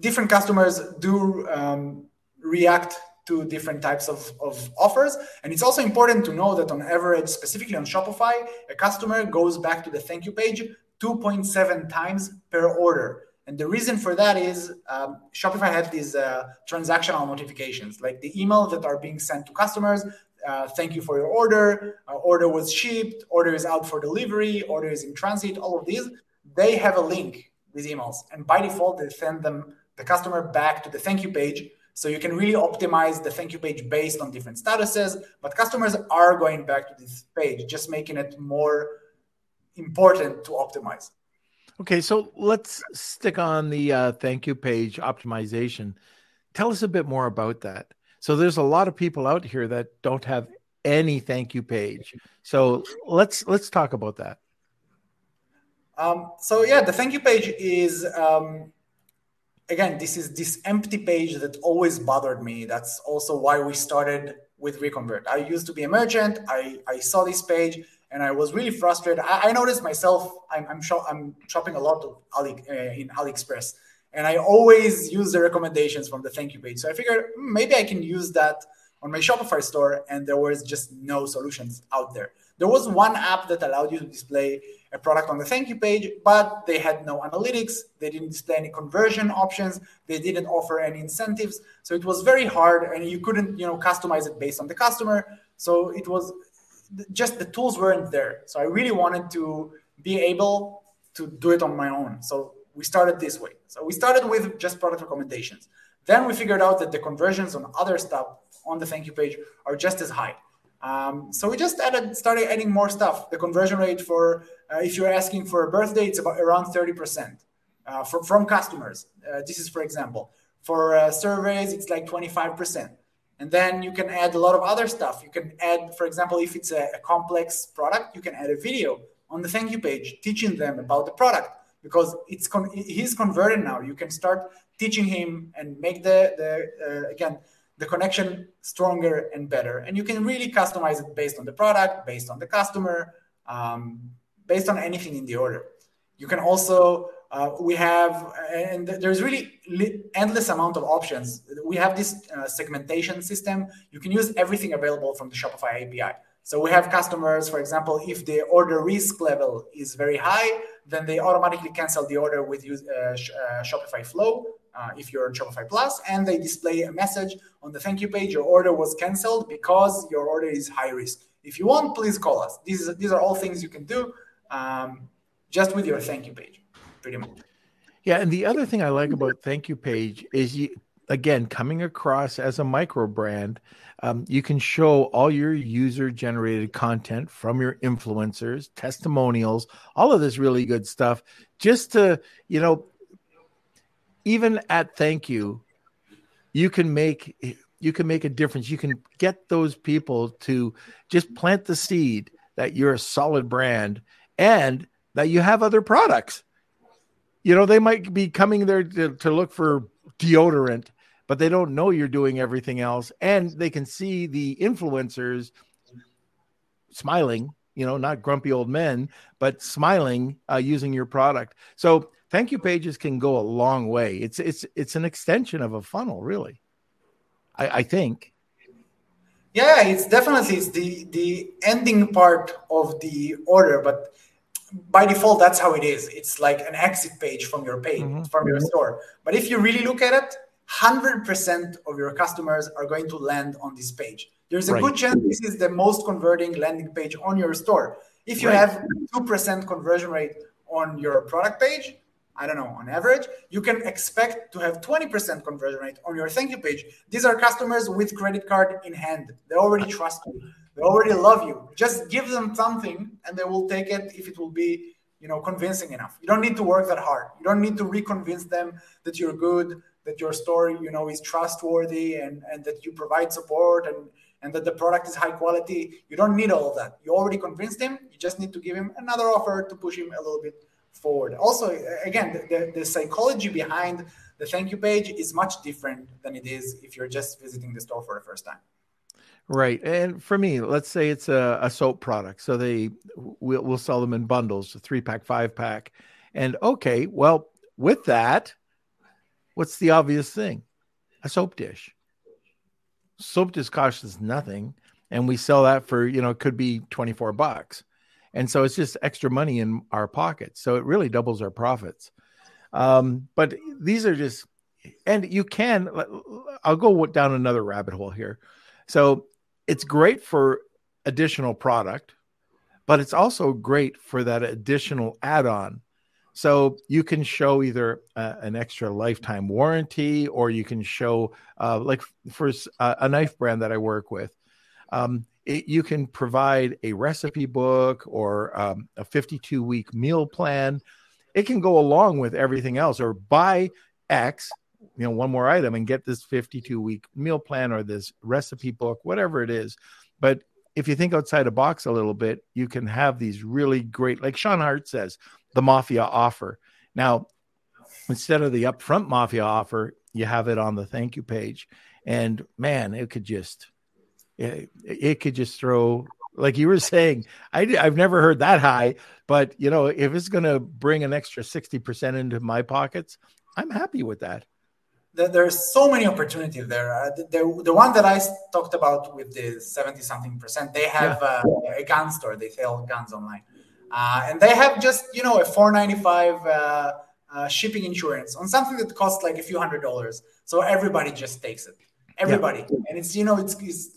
different 0.00 0.30
customers 0.30 0.80
do 0.98 1.48
um, 1.48 2.06
react 2.42 2.96
to 3.26 3.44
different 3.44 3.80
types 3.80 4.08
of, 4.08 4.32
of 4.40 4.70
offers. 4.78 5.16
And 5.44 5.52
it's 5.52 5.62
also 5.62 5.82
important 5.82 6.24
to 6.24 6.34
know 6.34 6.54
that 6.56 6.70
on 6.70 6.82
average, 6.82 7.28
specifically 7.28 7.76
on 7.76 7.84
Shopify, 7.84 8.32
a 8.68 8.74
customer 8.74 9.24
goes 9.24 9.58
back 9.58 9.84
to 9.84 9.90
the 9.90 10.00
thank 10.00 10.24
you 10.24 10.32
page 10.32 10.62
2.7 11.00 11.88
times 11.88 12.32
per 12.50 12.68
order. 12.68 13.24
And 13.46 13.58
the 13.58 13.66
reason 13.66 13.96
for 13.96 14.14
that 14.14 14.36
is 14.36 14.72
um, 14.88 15.20
Shopify 15.32 15.72
has 15.72 15.90
these 15.90 16.14
uh, 16.14 16.48
transactional 16.68 17.26
notifications, 17.26 18.00
like 18.00 18.20
the 18.20 18.40
email 18.40 18.66
that 18.68 18.84
are 18.84 18.98
being 18.98 19.18
sent 19.18 19.46
to 19.46 19.52
customers. 19.52 20.04
Uh, 20.46 20.68
thank 20.68 20.94
you 20.94 21.02
for 21.02 21.18
your 21.18 21.26
order. 21.26 22.00
Uh, 22.08 22.14
order 22.14 22.48
was 22.48 22.72
shipped. 22.72 23.24
Order 23.28 23.54
is 23.54 23.64
out 23.64 23.88
for 23.88 24.00
delivery. 24.00 24.62
Order 24.62 24.88
is 24.88 25.04
in 25.04 25.14
transit. 25.14 25.58
All 25.58 25.78
of 25.78 25.86
these, 25.86 26.08
they 26.56 26.76
have 26.76 26.96
a 26.96 27.00
link. 27.00 27.52
These 27.72 27.86
emails, 27.86 28.16
and 28.32 28.44
by 28.44 28.60
default, 28.60 28.98
they 28.98 29.08
send 29.10 29.44
them 29.44 29.74
the 30.00 30.06
customer 30.06 30.40
back 30.42 30.82
to 30.84 30.90
the 30.90 30.98
thank 30.98 31.22
you 31.22 31.30
page. 31.30 31.60
So 31.92 32.08
you 32.08 32.18
can 32.18 32.34
really 32.34 32.54
optimize 32.54 33.22
the 33.22 33.30
thank 33.30 33.52
you 33.52 33.58
page 33.58 33.88
based 33.88 34.20
on 34.22 34.30
different 34.30 34.56
statuses, 34.56 35.22
but 35.42 35.54
customers 35.54 35.94
are 36.10 36.38
going 36.38 36.64
back 36.64 36.88
to 36.88 36.94
this 36.98 37.24
page, 37.38 37.68
just 37.68 37.90
making 37.90 38.16
it 38.16 38.40
more 38.40 38.76
important 39.76 40.44
to 40.44 40.52
optimize. 40.52 41.10
Okay, 41.80 42.00
so 42.00 42.32
let's 42.36 42.82
stick 42.94 43.38
on 43.38 43.70
the 43.70 43.92
uh, 43.92 44.12
thank 44.12 44.46
you 44.46 44.54
page 44.54 44.96
optimization. 44.96 45.94
Tell 46.54 46.70
us 46.70 46.82
a 46.82 46.88
bit 46.88 47.06
more 47.06 47.26
about 47.26 47.60
that. 47.62 47.92
So 48.20 48.36
there's 48.36 48.58
a 48.58 48.62
lot 48.62 48.88
of 48.88 48.96
people 48.96 49.26
out 49.26 49.44
here 49.44 49.68
that 49.68 49.86
don't 50.02 50.24
have 50.24 50.48
any 50.84 51.20
thank 51.20 51.54
you 51.54 51.62
page. 51.62 52.14
So 52.42 52.84
let's 53.06 53.46
let's 53.46 53.68
talk 53.70 53.92
about 53.92 54.16
that. 54.16 54.38
Um, 55.98 56.32
so 56.38 56.64
yeah, 56.64 56.80
the 56.82 56.92
thank 56.92 57.12
you 57.12 57.20
page 57.20 57.52
is 57.58 58.06
um, 58.14 58.72
again, 59.70 59.98
this 59.98 60.16
is 60.16 60.34
this 60.34 60.60
empty 60.64 60.98
page 60.98 61.34
that 61.36 61.56
always 61.62 61.98
bothered 61.98 62.42
me. 62.42 62.64
That's 62.64 63.00
also 63.06 63.38
why 63.38 63.60
we 63.60 63.74
started 63.74 64.34
with 64.58 64.80
Reconvert. 64.80 65.26
I 65.28 65.36
used 65.36 65.66
to 65.66 65.72
be 65.72 65.84
a 65.84 65.88
merchant. 65.88 66.38
I, 66.48 66.78
I 66.86 66.98
saw 66.98 67.24
this 67.24 67.40
page 67.42 67.78
and 68.10 68.22
I 68.22 68.30
was 68.32 68.52
really 68.52 68.70
frustrated. 68.70 69.24
I, 69.24 69.48
I 69.48 69.52
noticed 69.52 69.82
myself, 69.82 70.32
I'm, 70.50 70.66
I'm, 70.68 70.80
I'm 71.08 71.36
shopping 71.48 71.76
a 71.76 71.80
lot 71.80 72.04
of 72.04 72.18
Ali, 72.36 72.62
uh, 72.68 72.74
in 72.74 73.08
AliExpress 73.08 73.74
and 74.12 74.26
I 74.26 74.36
always 74.36 75.12
use 75.12 75.32
the 75.32 75.40
recommendations 75.40 76.08
from 76.08 76.22
the 76.22 76.30
thank 76.30 76.52
you 76.52 76.60
page. 76.60 76.78
So 76.78 76.90
I 76.90 76.92
figured 76.92 77.26
hmm, 77.36 77.52
maybe 77.52 77.74
I 77.74 77.84
can 77.84 78.02
use 78.02 78.32
that 78.32 78.56
on 79.02 79.10
my 79.10 79.18
Shopify 79.18 79.62
store 79.62 80.04
and 80.10 80.26
there 80.26 80.36
was 80.36 80.62
just 80.62 80.92
no 80.92 81.26
solutions 81.26 81.82
out 81.92 82.12
there. 82.14 82.32
There 82.60 82.68
was 82.68 82.86
one 82.86 83.16
app 83.16 83.48
that 83.48 83.62
allowed 83.62 83.90
you 83.90 83.98
to 84.00 84.04
display 84.04 84.60
a 84.92 84.98
product 84.98 85.30
on 85.30 85.38
the 85.38 85.46
thank 85.46 85.70
you 85.70 85.76
page, 85.76 86.10
but 86.22 86.66
they 86.66 86.78
had 86.78 87.06
no 87.06 87.20
analytics. 87.20 87.74
They 87.98 88.10
didn't 88.10 88.28
display 88.28 88.56
any 88.56 88.68
conversion 88.68 89.30
options. 89.30 89.80
They 90.06 90.18
didn't 90.18 90.44
offer 90.44 90.78
any 90.78 91.00
incentives. 91.00 91.62
So 91.84 91.94
it 91.94 92.04
was 92.04 92.20
very 92.20 92.44
hard, 92.44 92.82
and 92.92 93.08
you 93.08 93.18
couldn't, 93.18 93.58
you 93.58 93.66
know, 93.66 93.78
customize 93.78 94.26
it 94.26 94.38
based 94.38 94.60
on 94.60 94.66
the 94.68 94.74
customer. 94.74 95.26
So 95.56 95.88
it 95.88 96.06
was 96.06 96.34
just 97.12 97.38
the 97.38 97.46
tools 97.46 97.78
weren't 97.78 98.10
there. 98.10 98.42
So 98.44 98.60
I 98.60 98.64
really 98.64 98.90
wanted 98.90 99.30
to 99.30 99.72
be 100.02 100.20
able 100.20 100.82
to 101.14 101.28
do 101.28 101.52
it 101.52 101.62
on 101.62 101.74
my 101.74 101.88
own. 101.88 102.22
So 102.22 102.52
we 102.74 102.84
started 102.84 103.18
this 103.18 103.40
way. 103.40 103.52
So 103.68 103.82
we 103.82 103.94
started 103.94 104.28
with 104.28 104.58
just 104.58 104.78
product 104.78 105.00
recommendations. 105.00 105.70
Then 106.04 106.26
we 106.26 106.34
figured 106.34 106.60
out 106.60 106.78
that 106.80 106.92
the 106.92 106.98
conversions 106.98 107.54
on 107.54 107.72
other 107.78 107.96
stuff 107.96 108.26
on 108.66 108.78
the 108.78 108.84
thank 108.84 109.06
you 109.06 109.12
page 109.12 109.38
are 109.64 109.76
just 109.76 110.02
as 110.02 110.10
high. 110.10 110.36
Um, 110.82 111.32
so 111.32 111.48
we 111.50 111.56
just 111.56 111.78
added, 111.78 112.16
started 112.16 112.50
adding 112.50 112.70
more 112.70 112.88
stuff. 112.88 113.30
The 113.30 113.36
conversion 113.36 113.78
rate 113.78 114.00
for 114.00 114.44
uh, 114.72 114.78
if 114.78 114.96
you're 114.96 115.12
asking 115.12 115.46
for 115.46 115.66
a 115.66 115.70
birthday, 115.70 116.06
it's 116.06 116.18
about 116.18 116.40
around 116.40 116.66
30% 116.66 117.38
uh, 117.86 118.04
from, 118.04 118.22
from 118.24 118.46
customers. 118.46 119.06
Uh, 119.28 119.42
this 119.46 119.58
is 119.58 119.68
for 119.68 119.82
example. 119.82 120.30
For 120.62 120.94
uh, 120.94 121.10
surveys, 121.10 121.72
it's 121.72 121.88
like 121.88 122.06
25%. 122.06 122.90
And 123.38 123.50
then 123.50 123.82
you 123.82 123.92
can 123.92 124.10
add 124.10 124.34
a 124.34 124.38
lot 124.38 124.54
of 124.54 124.62
other 124.62 124.86
stuff. 124.86 125.22
You 125.24 125.30
can 125.30 125.52
add, 125.60 125.96
for 125.96 126.06
example, 126.06 126.38
if 126.38 126.54
it's 126.54 126.72
a, 126.72 126.88
a 126.94 126.98
complex 127.02 127.66
product, 127.66 128.14
you 128.14 128.20
can 128.20 128.34
add 128.34 128.50
a 128.50 128.56
video 128.56 129.00
on 129.30 129.40
the 129.40 129.48
thank 129.48 129.70
you 129.70 129.78
page 129.78 130.16
teaching 130.22 130.56
them 130.56 130.78
about 130.78 131.06
the 131.06 131.12
product 131.12 131.48
because 131.82 132.14
it's 132.28 132.46
con- 132.46 132.70
he's 132.74 133.14
converted 133.14 133.64
now. 133.64 133.80
You 133.80 133.94
can 133.94 134.10
start 134.10 134.50
teaching 134.78 135.04
him 135.04 135.52
and 135.56 135.78
make 135.80 136.02
the 136.02 136.34
the 136.36 136.50
uh, 136.86 137.10
again 137.10 137.38
the 137.80 137.86
connection 137.86 138.46
stronger 138.60 139.30
and 139.34 139.48
better. 139.48 139.78
And 139.78 139.96
you 139.96 140.04
can 140.04 140.22
really 140.24 140.52
customize 140.52 141.00
it 141.00 141.16
based 141.16 141.38
on 141.40 141.46
the 141.46 141.52
product, 141.52 142.06
based 142.06 142.28
on 142.30 142.38
the 142.38 142.46
customer, 142.46 143.14
um, 143.46 143.82
based 144.46 144.68
on 144.68 144.76
anything 144.78 145.16
in 145.16 145.24
the 145.24 145.36
order. 145.36 145.62
You 146.18 146.26
can 146.26 146.38
also 146.38 147.08
uh, 147.30 147.50
we 147.60 147.74
have 147.76 148.32
and 148.52 148.86
there's 148.86 149.22
really 149.22 149.42
endless 150.14 150.48
amount 150.50 150.76
of 150.76 150.82
options. 150.82 151.42
We 151.64 151.76
have 151.76 151.96
this 151.96 152.10
uh, 152.36 152.46
segmentation 152.46 153.22
system. 153.22 153.66
You 153.92 154.00
can 154.00 154.12
use 154.12 154.28
everything 154.36 154.72
available 154.74 155.14
from 155.14 155.30
the 155.30 155.36
Shopify 155.36 155.72
API. 155.84 156.12
So 156.42 156.60
we 156.60 156.70
have 156.70 156.90
customers, 156.90 157.48
for 157.48 157.60
example, 157.60 158.00
if 158.06 158.26
the 158.26 158.42
order 158.42 158.82
risk 158.82 159.20
level 159.20 159.64
is 159.72 159.94
very 159.94 160.16
high, 160.16 160.50
then 160.86 161.06
they 161.06 161.18
automatically 161.18 161.70
cancel 161.70 162.06
the 162.06 162.16
order 162.16 162.42
with 162.42 162.64
use, 162.64 162.82
uh, 162.88 163.12
uh, 163.12 163.62
Shopify 163.62 164.04
Flow 164.04 164.44
uh, 164.74 164.90
if 164.96 165.12
you're 165.12 165.26
on 165.26 165.34
Shopify 165.34 165.68
Plus, 165.68 166.00
and 166.08 166.26
they 166.26 166.38
display 166.38 166.82
a 166.82 166.92
message 166.92 167.36
on 167.62 167.72
the 167.72 167.80
thank 167.80 168.00
you 168.00 168.08
page. 168.08 168.32
Your 168.32 168.44
order 168.44 168.72
was 168.72 168.94
canceled 168.94 169.48
because 169.48 170.06
your 170.10 170.26
order 170.26 170.48
is 170.48 170.68
high 170.68 170.90
risk. 170.90 171.20
If 171.42 171.58
you 171.58 171.66
want, 171.66 171.94
please 171.94 172.18
call 172.18 172.42
us. 172.42 172.58
These 172.64 172.94
these 172.96 173.12
are 173.12 173.20
all 173.20 173.34
things 173.34 173.62
you 173.62 173.68
can 173.68 173.84
do 173.84 174.12
um, 174.50 175.08
just 175.50 175.74
with 175.74 175.86
your 175.86 176.00
thank 176.00 176.26
you 176.26 176.32
page, 176.32 176.62
pretty 177.02 177.16
much. 177.16 177.30
Yeah, 178.04 178.18
and 178.18 178.30
the 178.30 178.46
other 178.46 178.66
thing 178.66 178.82
I 178.82 178.88
like 178.88 179.12
about 179.12 179.42
thank 179.42 179.68
you 179.68 179.76
page 179.76 180.24
is 180.32 180.56
you 180.56 180.70
again 181.08 181.46
coming 181.46 181.82
across 181.82 182.38
as 182.38 182.58
a 182.58 182.64
micro 182.64 183.06
brand 183.06 183.60
um, 184.02 184.24
you 184.28 184.42
can 184.42 184.58
show 184.58 185.04
all 185.04 185.30
your 185.30 185.52
user 185.52 186.10
generated 186.10 186.72
content 186.72 187.30
from 187.30 187.60
your 187.60 187.74
influencers, 187.76 188.70
testimonials, 188.74 189.66
all 189.94 190.12
of 190.12 190.20
this 190.20 190.38
really 190.38 190.64
good 190.64 190.86
stuff, 190.86 191.22
just 191.58 191.92
to, 191.92 192.20
you 192.48 192.60
know, 192.60 192.86
even 194.24 194.60
at 194.68 194.96
thank 194.96 195.28
you, 195.28 195.62
you 196.52 196.70
can 196.70 196.92
make 196.92 197.36
you 197.78 197.92
can 197.92 198.06
make 198.06 198.24
a 198.24 198.28
difference. 198.28 198.68
You 198.68 198.78
can 198.78 199.02
get 199.18 199.48
those 199.48 199.74
people 199.74 200.30
to 200.40 200.74
just 201.08 201.34
plant 201.34 201.64
the 201.64 201.76
seed 201.76 202.30
that 202.56 202.76
you're 202.76 202.92
a 202.92 202.98
solid 202.98 203.48
brand 203.48 204.02
and 204.36 204.86
that 205.14 205.28
you 205.28 205.40
have 205.40 205.62
other 205.62 205.80
products. 205.80 206.42
You 207.42 207.54
know, 207.54 207.64
they 207.64 207.78
might 207.78 208.12
be 208.12 208.28
coming 208.28 208.66
there 208.66 208.84
to, 208.84 209.14
to 209.16 209.30
look 209.30 209.52
for 209.52 209.88
deodorant 210.18 210.88
but 211.30 211.38
they 211.38 211.48
don't 211.48 211.76
know 211.76 211.90
you're 211.90 212.08
doing 212.08 212.40
everything 212.40 212.80
else. 212.80 213.12
And 213.20 213.50
they 213.50 213.70
can 213.70 213.86
see 213.86 214.26
the 214.26 214.58
influencers 214.60 215.52
smiling, 216.90 217.50
you 217.76 217.86
know, 217.86 217.98
not 217.98 218.20
grumpy 218.20 218.50
old 218.50 218.68
men, 218.68 219.10
but 219.38 219.62
smiling 219.62 220.38
uh, 220.50 220.56
using 220.56 220.92
your 220.92 221.06
product. 221.06 221.54
So 221.76 222.10
thank 222.30 222.52
you 222.52 222.58
pages 222.58 222.96
can 222.96 223.18
go 223.18 223.38
a 223.38 223.40
long 223.40 223.88
way. 223.88 224.16
It's 224.16 224.38
it's 224.38 224.64
it's 224.74 224.96
an 224.96 225.04
extension 225.04 225.62
of 225.62 225.72
a 225.74 225.82
funnel, 225.82 226.22
really. 226.22 226.60
I, 227.54 227.68
I 227.68 227.82
think. 227.82 228.32
Yeah, 229.52 229.82
it's 229.86 230.06
definitely 230.06 230.56
it's 230.56 230.70
the 230.70 231.04
the 231.10 231.50
ending 231.64 232.08
part 232.08 232.52
of 232.70 233.00
the 233.00 233.36
order, 233.46 233.82
but 233.82 234.14
by 234.90 235.04
default 235.06 235.40
that's 235.40 235.58
how 235.58 235.74
it 235.74 235.82
is. 235.84 236.08
It's 236.08 236.38
like 236.38 236.60
an 236.60 236.74
exit 236.74 237.12
page 237.20 237.46
from 237.46 237.64
your 237.64 237.80
page 237.80 238.02
mm-hmm. 238.02 238.24
from 238.24 238.46
your 238.46 238.60
store. 238.60 239.00
But 239.24 239.34
if 239.34 239.50
you 239.50 239.58
really 239.58 239.84
look 239.84 240.02
at 240.02 240.14
it, 240.14 240.36
100% 240.70 241.76
of 241.88 241.98
your 241.98 242.12
customers 242.12 242.70
are 242.76 242.86
going 242.86 243.08
to 243.08 243.16
land 243.16 243.56
on 243.60 243.74
this 243.74 243.90
page. 243.90 244.30
There's 244.50 244.68
a 244.68 244.74
right. 244.74 244.82
good 244.82 244.96
chance 244.96 245.20
this 245.26 245.42
is 245.42 245.58
the 245.58 245.68
most 245.68 246.04
converting 246.04 246.52
landing 246.54 246.92
page 246.94 247.16
on 247.22 247.36
your 247.36 247.54
store. 247.54 247.98
If 248.26 248.42
you 248.42 248.48
right. 248.48 248.56
have 248.56 248.84
2% 249.14 249.66
conversion 249.66 250.10
rate 250.10 250.34
on 250.68 250.98
your 250.98 251.22
product 251.22 251.60
page, 251.60 251.96
I 252.36 252.46
don't 252.46 252.56
know, 252.56 252.76
on 252.78 252.88
average, 252.88 253.26
you 253.50 253.60
can 253.60 253.82
expect 253.86 254.52
to 254.52 254.58
have 254.60 254.80
20% 254.80 255.44
conversion 255.44 255.80
rate 255.80 255.98
on 256.06 256.16
your 256.16 256.28
thank 256.28 256.50
you 256.50 256.58
page. 256.58 256.84
These 257.10 257.24
are 257.24 257.34
customers 257.38 257.88
with 257.90 258.14
credit 258.14 258.46
card 258.46 258.80
in 258.84 258.94
hand. 258.94 259.32
They 259.48 259.56
already 259.56 259.90
trust 259.90 260.22
you. 260.26 260.40
They 260.76 260.82
already 260.82 261.12
love 261.12 261.46
you. 261.46 261.68
Just 261.76 262.08
give 262.08 262.30
them 262.30 262.54
something 262.54 263.10
and 263.26 263.36
they 263.36 263.44
will 263.44 263.68
take 263.68 263.88
it 263.88 264.12
if 264.14 264.28
it 264.28 264.38
will 264.38 264.50
be, 264.50 264.94
you 265.20 265.28
know, 265.28 265.40
convincing 265.40 265.92
enough. 265.92 266.18
You 266.22 266.28
don't 266.28 266.40
need 266.40 266.56
to 266.56 266.62
work 266.62 266.88
that 266.88 266.98
hard. 266.98 267.26
You 267.38 267.44
don't 267.44 267.60
need 267.60 267.76
to 267.76 267.84
reconvince 267.84 268.48
them 268.48 268.80
that 269.04 269.18
you're 269.18 269.34
good, 269.34 269.82
that 270.04 270.20
your 270.20 270.32
story 270.32 270.76
you 270.80 270.90
know 270.90 271.08
is 271.08 271.20
trustworthy 271.20 272.16
and 272.16 272.42
and 272.50 272.64
that 272.64 272.84
you 272.84 272.92
provide 272.92 273.32
support 273.32 273.86
and 273.86 274.08
and 274.42 274.52
that 274.54 274.64
the 274.64 274.72
product 274.72 275.06
is 275.06 275.14
high 275.14 275.30
quality 275.30 276.04
you 276.08 276.16
don't 276.16 276.36
need 276.36 276.50
all 276.50 276.70
of 276.70 276.76
that 276.76 276.98
you 277.04 277.14
already 277.14 277.36
convinced 277.36 277.80
him 277.80 277.98
you 278.10 278.18
just 278.18 278.38
need 278.40 278.52
to 278.52 278.60
give 278.60 278.76
him 278.76 278.92
another 278.96 279.24
offer 279.24 279.66
to 279.68 279.76
push 279.76 279.96
him 279.96 280.12
a 280.18 280.22
little 280.22 280.40
bit 280.42 280.64
forward 280.92 281.34
also 281.34 281.70
again 282.04 282.32
the, 282.32 282.40
the, 282.48 282.72
the 282.80 282.84
psychology 282.84 283.48
behind 283.48 284.04
the 284.38 284.46
thank 284.46 284.70
you 284.70 284.76
page 284.76 285.10
is 285.10 285.32
much 285.34 285.62
different 285.62 286.08
than 286.22 286.36
it 286.36 286.46
is 286.46 286.76
if 286.82 286.96
you're 286.96 287.08
just 287.08 287.40
visiting 287.40 287.72
the 287.72 287.80
store 287.80 288.02
for 288.02 288.14
the 288.14 288.24
first 288.24 288.44
time 288.44 288.58
Right. 289.52 289.82
And 289.82 290.22
for 290.22 290.38
me, 290.38 290.60
let's 290.60 290.88
say 290.88 291.10
it's 291.10 291.28
a, 291.28 291.58
a 291.60 291.68
soap 291.68 292.00
product. 292.00 292.40
So 292.40 292.56
they 292.56 292.90
we'll, 293.16 293.64
we'll 293.64 293.78
sell 293.78 294.00
them 294.00 294.12
in 294.12 294.26
bundles, 294.26 294.76
three 294.80 295.00
pack, 295.00 295.24
five 295.24 295.56
pack. 295.56 295.90
And 296.34 296.56
okay, 296.62 297.08
well, 297.08 297.48
with 297.76 298.04
that, 298.04 298.54
What's 299.60 299.76
the 299.76 299.90
obvious 299.90 300.30
thing? 300.30 300.62
A 301.22 301.28
soap 301.28 301.56
dish. 301.56 301.94
Soap 303.18 303.52
dish 303.52 303.68
costs 303.68 304.18
nothing, 304.20 304.74
and 305.10 305.28
we 305.28 305.36
sell 305.36 305.64
that 305.64 305.86
for 305.86 306.06
you 306.06 306.22
know 306.22 306.30
it 306.30 306.38
could 306.38 306.56
be 306.56 306.80
twenty 306.88 307.12
four 307.12 307.32
bucks, 307.34 307.84
and 308.32 308.50
so 308.50 308.64
it's 308.64 308.76
just 308.76 308.96
extra 309.02 309.30
money 309.30 309.58
in 309.58 309.82
our 309.90 310.08
pockets. 310.08 310.60
So 310.60 310.76
it 310.76 310.84
really 310.84 311.08
doubles 311.08 311.42
our 311.42 311.50
profits. 311.50 312.10
Um, 312.72 313.28
but 313.34 313.54
these 313.80 314.06
are 314.06 314.14
just, 314.14 314.46
and 315.06 315.32
you 315.32 315.44
can. 315.44 315.88
I'll 316.64 316.76
go 316.76 317.06
down 317.06 317.32
another 317.32 317.62
rabbit 317.62 317.94
hole 317.94 318.10
here. 318.10 318.38
So 318.86 319.26
it's 319.66 319.84
great 319.84 320.22
for 320.22 320.60
additional 321.04 321.54
product, 321.54 322.14
but 322.86 323.00
it's 323.00 323.12
also 323.12 323.52
great 323.52 323.96
for 323.98 324.24
that 324.24 324.42
additional 324.42 325.18
add 325.22 325.46
on 325.46 325.80
so 326.32 326.78
you 326.88 327.02
can 327.02 327.22
show 327.22 327.62
either 327.62 328.00
uh, 328.16 328.34
an 328.40 328.56
extra 328.56 328.88
lifetime 328.88 329.48
warranty, 329.48 330.28
or 330.28 330.50
you 330.50 330.64
can 330.64 330.82
show, 330.82 331.32
uh, 331.60 331.78
like 331.78 332.02
for 332.30 332.50
uh, 332.78 332.94
a 333.00 333.08
knife 333.08 333.36
brand 333.36 333.62
that 333.62 333.72
I 333.72 333.76
work 333.78 334.10
with, 334.10 334.34
um, 334.92 335.26
it, 335.46 335.68
you 335.68 335.82
can 335.82 336.06
provide 336.06 336.78
a 336.82 336.92
recipe 336.92 337.46
book 337.46 338.04
or 338.06 338.58
um, 338.58 338.88
a 338.96 339.04
52 339.04 339.62
week 339.62 339.92
meal 339.94 340.26
plan. 340.26 340.80
It 341.34 341.44
can 341.44 341.60
go 341.60 341.78
along 341.78 342.18
with 342.18 342.34
everything 342.34 342.76
else, 342.78 343.00
or 343.00 343.14
buy 343.14 343.70
X, 344.08 344.50
you 344.96 345.04
know, 345.04 345.10
one 345.10 345.30
more 345.30 345.48
item 345.48 345.74
and 345.74 345.86
get 345.86 346.04
this 346.04 346.24
52 346.24 346.80
week 346.80 347.04
meal 347.14 347.38
plan 347.38 347.72
or 347.72 347.82
this 347.82 348.12
recipe 348.22 348.70
book, 348.70 348.98
whatever 349.02 349.42
it 349.42 349.50
is. 349.50 349.76
But 350.18 350.40
if 350.76 350.88
you 350.88 350.94
think 350.94 351.14
outside 351.14 351.46
a 351.46 351.52
box 351.52 351.86
a 351.86 351.92
little 351.92 352.14
bit, 352.14 352.44
you 352.54 352.68
can 352.68 352.86
have 352.86 353.18
these 353.18 353.42
really 353.42 353.80
great, 353.80 354.22
like 354.22 354.36
Sean 354.36 354.60
Hart 354.60 354.88
says, 354.88 355.18
the 355.54 355.62
mafia 355.62 356.02
offer. 356.02 356.58
Now, 356.94 357.26
instead 358.08 358.42
of 358.42 358.52
the 358.52 358.64
upfront 358.64 359.08
mafia 359.08 359.42
offer, 359.42 359.94
you 360.12 360.26
have 360.26 360.48
it 360.48 360.58
on 360.58 360.74
the 360.74 360.86
thank 360.86 361.16
you 361.16 361.22
page. 361.22 361.68
And 362.06 362.44
man, 362.56 362.94
it 362.94 363.10
could 363.10 363.24
just, 363.24 363.66
it, 364.40 364.70
it 364.84 365.20
could 365.20 365.34
just 365.34 365.58
throw, 365.58 366.06
like 366.36 366.58
you 366.58 366.68
were 366.68 366.80
saying, 366.80 367.26
I, 367.52 367.76
I've 367.78 367.96
never 367.96 368.20
heard 368.22 368.40
that 368.40 368.60
high, 368.60 368.96
but 369.26 369.54
you 369.58 369.70
know, 369.70 369.86
if 369.86 370.14
it's 370.14 370.28
going 370.28 370.44
to 370.44 370.58
bring 370.58 371.04
an 371.04 371.12
extra 371.12 371.42
60% 371.42 372.16
into 372.16 372.40
my 372.40 372.62
pockets, 372.62 373.18
I'm 373.56 373.70
happy 373.70 374.02
with 374.02 374.20
that 374.20 374.44
there's 375.14 375.72
so 375.72 375.90
many 375.90 376.06
opportunities 376.06 376.66
there. 376.68 376.94
Uh, 376.94 377.10
the, 377.16 377.24
the, 377.24 377.62
the, 377.64 377.74
one 377.74 377.92
that 377.92 378.04
I 378.04 378.20
talked 378.52 378.74
about 378.74 379.14
with 379.14 379.34
the 379.34 379.60
70 379.60 380.00
something 380.02 380.38
percent, 380.38 380.72
they 380.72 380.88
have 380.88 381.18
yeah. 381.20 381.42
uh, 381.44 381.78
a 381.78 381.84
gun 381.84 382.10
store. 382.10 382.36
They 382.36 382.48
sell 382.48 382.86
guns 382.86 383.12
online. 383.12 383.42
Uh, 383.90 384.28
and 384.28 384.40
they 384.40 384.54
have 384.54 384.80
just, 384.80 385.04
you 385.12 385.22
know, 385.22 385.40
a 385.40 385.44
495 385.44 386.46
uh, 386.46 386.92
uh, 387.32 387.48
shipping 387.48 387.84
insurance 387.84 388.36
on 388.36 388.46
something 388.46 388.76
that 388.76 388.94
costs 388.94 389.24
like 389.24 389.36
a 389.36 389.42
few 389.42 389.58
hundred 389.58 389.82
dollars. 389.82 390.22
So 390.44 390.60
everybody 390.60 391.10
just 391.10 391.42
takes 391.42 391.66
it. 391.66 391.74
Everybody. 392.20 392.60
Yeah. 392.60 392.78
And 392.88 392.98
it's, 392.98 393.16
you 393.16 393.24
know, 393.24 393.38
it's, 393.38 393.54
it's 393.60 393.90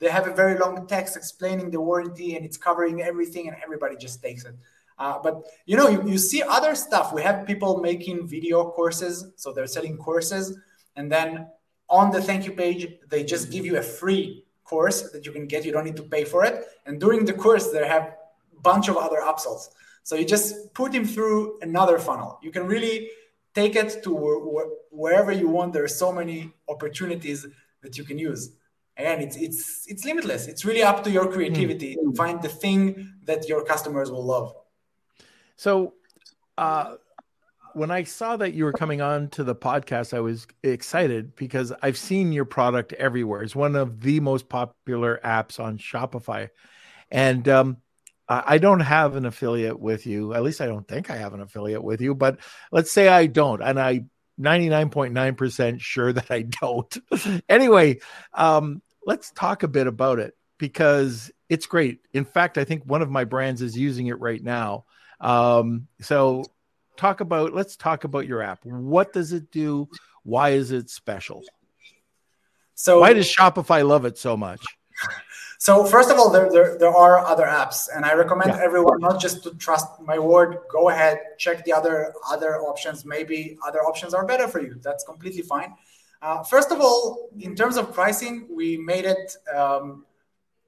they 0.00 0.08
have 0.08 0.26
a 0.26 0.34
very 0.34 0.58
long 0.58 0.86
text 0.86 1.16
explaining 1.16 1.70
the 1.70 1.80
warranty 1.80 2.36
and 2.36 2.44
it's 2.44 2.56
covering 2.56 3.02
everything 3.02 3.48
and 3.48 3.56
everybody 3.64 3.96
just 3.96 4.22
takes 4.22 4.44
it. 4.44 4.54
Uh, 4.98 5.18
but 5.22 5.44
you 5.66 5.76
know, 5.76 5.88
you, 5.88 6.02
you 6.06 6.18
see 6.18 6.42
other 6.42 6.74
stuff. 6.74 7.12
We 7.12 7.22
have 7.22 7.46
people 7.46 7.80
making 7.80 8.26
video 8.26 8.70
courses, 8.70 9.26
so 9.36 9.52
they're 9.52 9.66
selling 9.66 9.96
courses, 9.96 10.58
and 10.96 11.10
then 11.10 11.46
on 11.88 12.10
the 12.10 12.20
thank 12.20 12.44
you 12.44 12.52
page, 12.52 12.86
they 13.08 13.22
just 13.24 13.50
give 13.50 13.64
you 13.64 13.78
a 13.78 13.82
free 13.82 14.44
course 14.64 15.10
that 15.12 15.24
you 15.24 15.32
can 15.32 15.46
get. 15.46 15.64
You 15.64 15.72
don't 15.72 15.84
need 15.84 15.96
to 15.96 16.02
pay 16.02 16.24
for 16.24 16.44
it. 16.44 16.66
And 16.84 17.00
during 17.00 17.24
the 17.24 17.32
course, 17.32 17.70
they 17.70 17.86
have 17.86 18.14
a 18.56 18.60
bunch 18.60 18.88
of 18.88 18.96
other 18.96 19.20
upsells. 19.20 19.68
So 20.02 20.16
you 20.16 20.24
just 20.24 20.74
put 20.74 20.92
him 20.92 21.04
through 21.04 21.58
another 21.62 21.98
funnel. 21.98 22.38
You 22.42 22.50
can 22.50 22.66
really 22.66 23.08
take 23.60 23.74
it 23.82 24.02
to 24.04 24.10
wherever 24.90 25.32
you 25.32 25.48
want. 25.48 25.72
There 25.72 25.84
are 25.88 25.96
so 26.04 26.12
many 26.12 26.38
opportunities 26.68 27.46
that 27.82 27.92
you 27.98 28.04
can 28.04 28.18
use. 28.18 28.42
And 28.96 29.22
it's 29.22 29.36
it's 29.36 29.84
it's 29.86 30.04
limitless. 30.04 30.42
It's 30.48 30.64
really 30.64 30.82
up 30.90 31.04
to 31.04 31.10
your 31.10 31.26
creativity 31.34 31.92
mm-hmm. 31.94 32.10
to 32.10 32.16
find 32.16 32.42
the 32.42 32.52
thing 32.62 32.80
that 33.28 33.48
your 33.48 33.64
customers 33.64 34.10
will 34.10 34.26
love. 34.34 34.48
So, 35.54 35.94
uh, 36.56 36.96
when 37.74 37.90
I 37.92 38.02
saw 38.02 38.36
that 38.36 38.54
you 38.54 38.64
were 38.64 38.72
coming 38.72 39.00
on 39.00 39.28
to 39.36 39.44
the 39.44 39.54
podcast, 39.54 40.14
I 40.14 40.20
was 40.20 40.48
excited 40.64 41.36
because 41.36 41.72
I've 41.80 42.00
seen 42.10 42.32
your 42.32 42.44
product 42.44 42.92
everywhere. 42.94 43.42
It's 43.42 43.54
one 43.54 43.76
of 43.76 44.00
the 44.00 44.18
most 44.18 44.48
popular 44.48 45.20
apps 45.24 45.60
on 45.60 45.78
Shopify, 45.78 46.50
and 47.12 47.48
um, 47.48 47.76
I 48.28 48.58
don't 48.58 48.80
have 48.80 49.16
an 49.16 49.24
affiliate 49.24 49.80
with 49.80 50.06
you. 50.06 50.34
At 50.34 50.42
least 50.42 50.60
I 50.60 50.66
don't 50.66 50.86
think 50.86 51.10
I 51.10 51.16
have 51.16 51.32
an 51.32 51.40
affiliate 51.40 51.82
with 51.82 52.00
you. 52.02 52.14
But 52.14 52.40
let's 52.70 52.92
say 52.92 53.08
I 53.08 53.26
don't, 53.26 53.62
and 53.62 53.80
I 53.80 54.04
99.9% 54.38 55.80
sure 55.80 56.12
that 56.12 56.30
I 56.30 56.42
don't. 56.42 56.96
anyway, 57.48 58.00
um, 58.34 58.82
let's 59.06 59.30
talk 59.30 59.62
a 59.62 59.68
bit 59.68 59.86
about 59.86 60.18
it 60.18 60.36
because 60.58 61.30
it's 61.48 61.66
great. 61.66 62.00
In 62.12 62.24
fact, 62.24 62.58
I 62.58 62.64
think 62.64 62.84
one 62.84 63.02
of 63.02 63.10
my 63.10 63.24
brands 63.24 63.62
is 63.62 63.76
using 63.76 64.08
it 64.08 64.20
right 64.20 64.42
now. 64.42 64.84
Um, 65.20 65.88
so 66.00 66.44
talk 66.96 67.20
about 67.20 67.54
let's 67.54 67.76
talk 67.76 68.04
about 68.04 68.26
your 68.26 68.42
app. 68.42 68.64
What 68.64 69.12
does 69.12 69.32
it 69.32 69.50
do? 69.50 69.88
Why 70.22 70.50
is 70.50 70.70
it 70.70 70.90
special? 70.90 71.42
So 72.74 73.00
why 73.00 73.12
does 73.12 73.26
Shopify 73.26 73.86
love 73.86 74.04
it 74.04 74.18
so 74.18 74.36
much? 74.36 74.60
So 75.60 75.84
first 75.84 76.08
of 76.08 76.18
all, 76.18 76.30
there, 76.30 76.48
there, 76.50 76.78
there 76.78 76.94
are 76.94 77.18
other 77.18 77.44
apps, 77.44 77.88
and 77.94 78.04
I 78.04 78.14
recommend 78.14 78.50
yeah. 78.50 78.62
everyone 78.62 79.00
not 79.00 79.20
just 79.20 79.42
to 79.42 79.50
trust 79.56 79.88
my 80.00 80.16
word. 80.16 80.58
Go 80.70 80.88
ahead, 80.88 81.18
check 81.36 81.64
the 81.64 81.72
other 81.72 82.14
other 82.30 82.60
options. 82.60 83.04
Maybe 83.04 83.58
other 83.66 83.80
options 83.80 84.14
are 84.14 84.24
better 84.24 84.46
for 84.46 84.60
you. 84.60 84.76
That's 84.80 85.02
completely 85.02 85.42
fine. 85.42 85.74
Uh, 86.22 86.44
first 86.44 86.70
of 86.70 86.80
all, 86.80 87.30
in 87.40 87.56
terms 87.56 87.76
of 87.76 87.92
pricing, 87.92 88.46
we 88.48 88.76
made 88.76 89.04
it 89.04 89.36
um, 89.54 90.04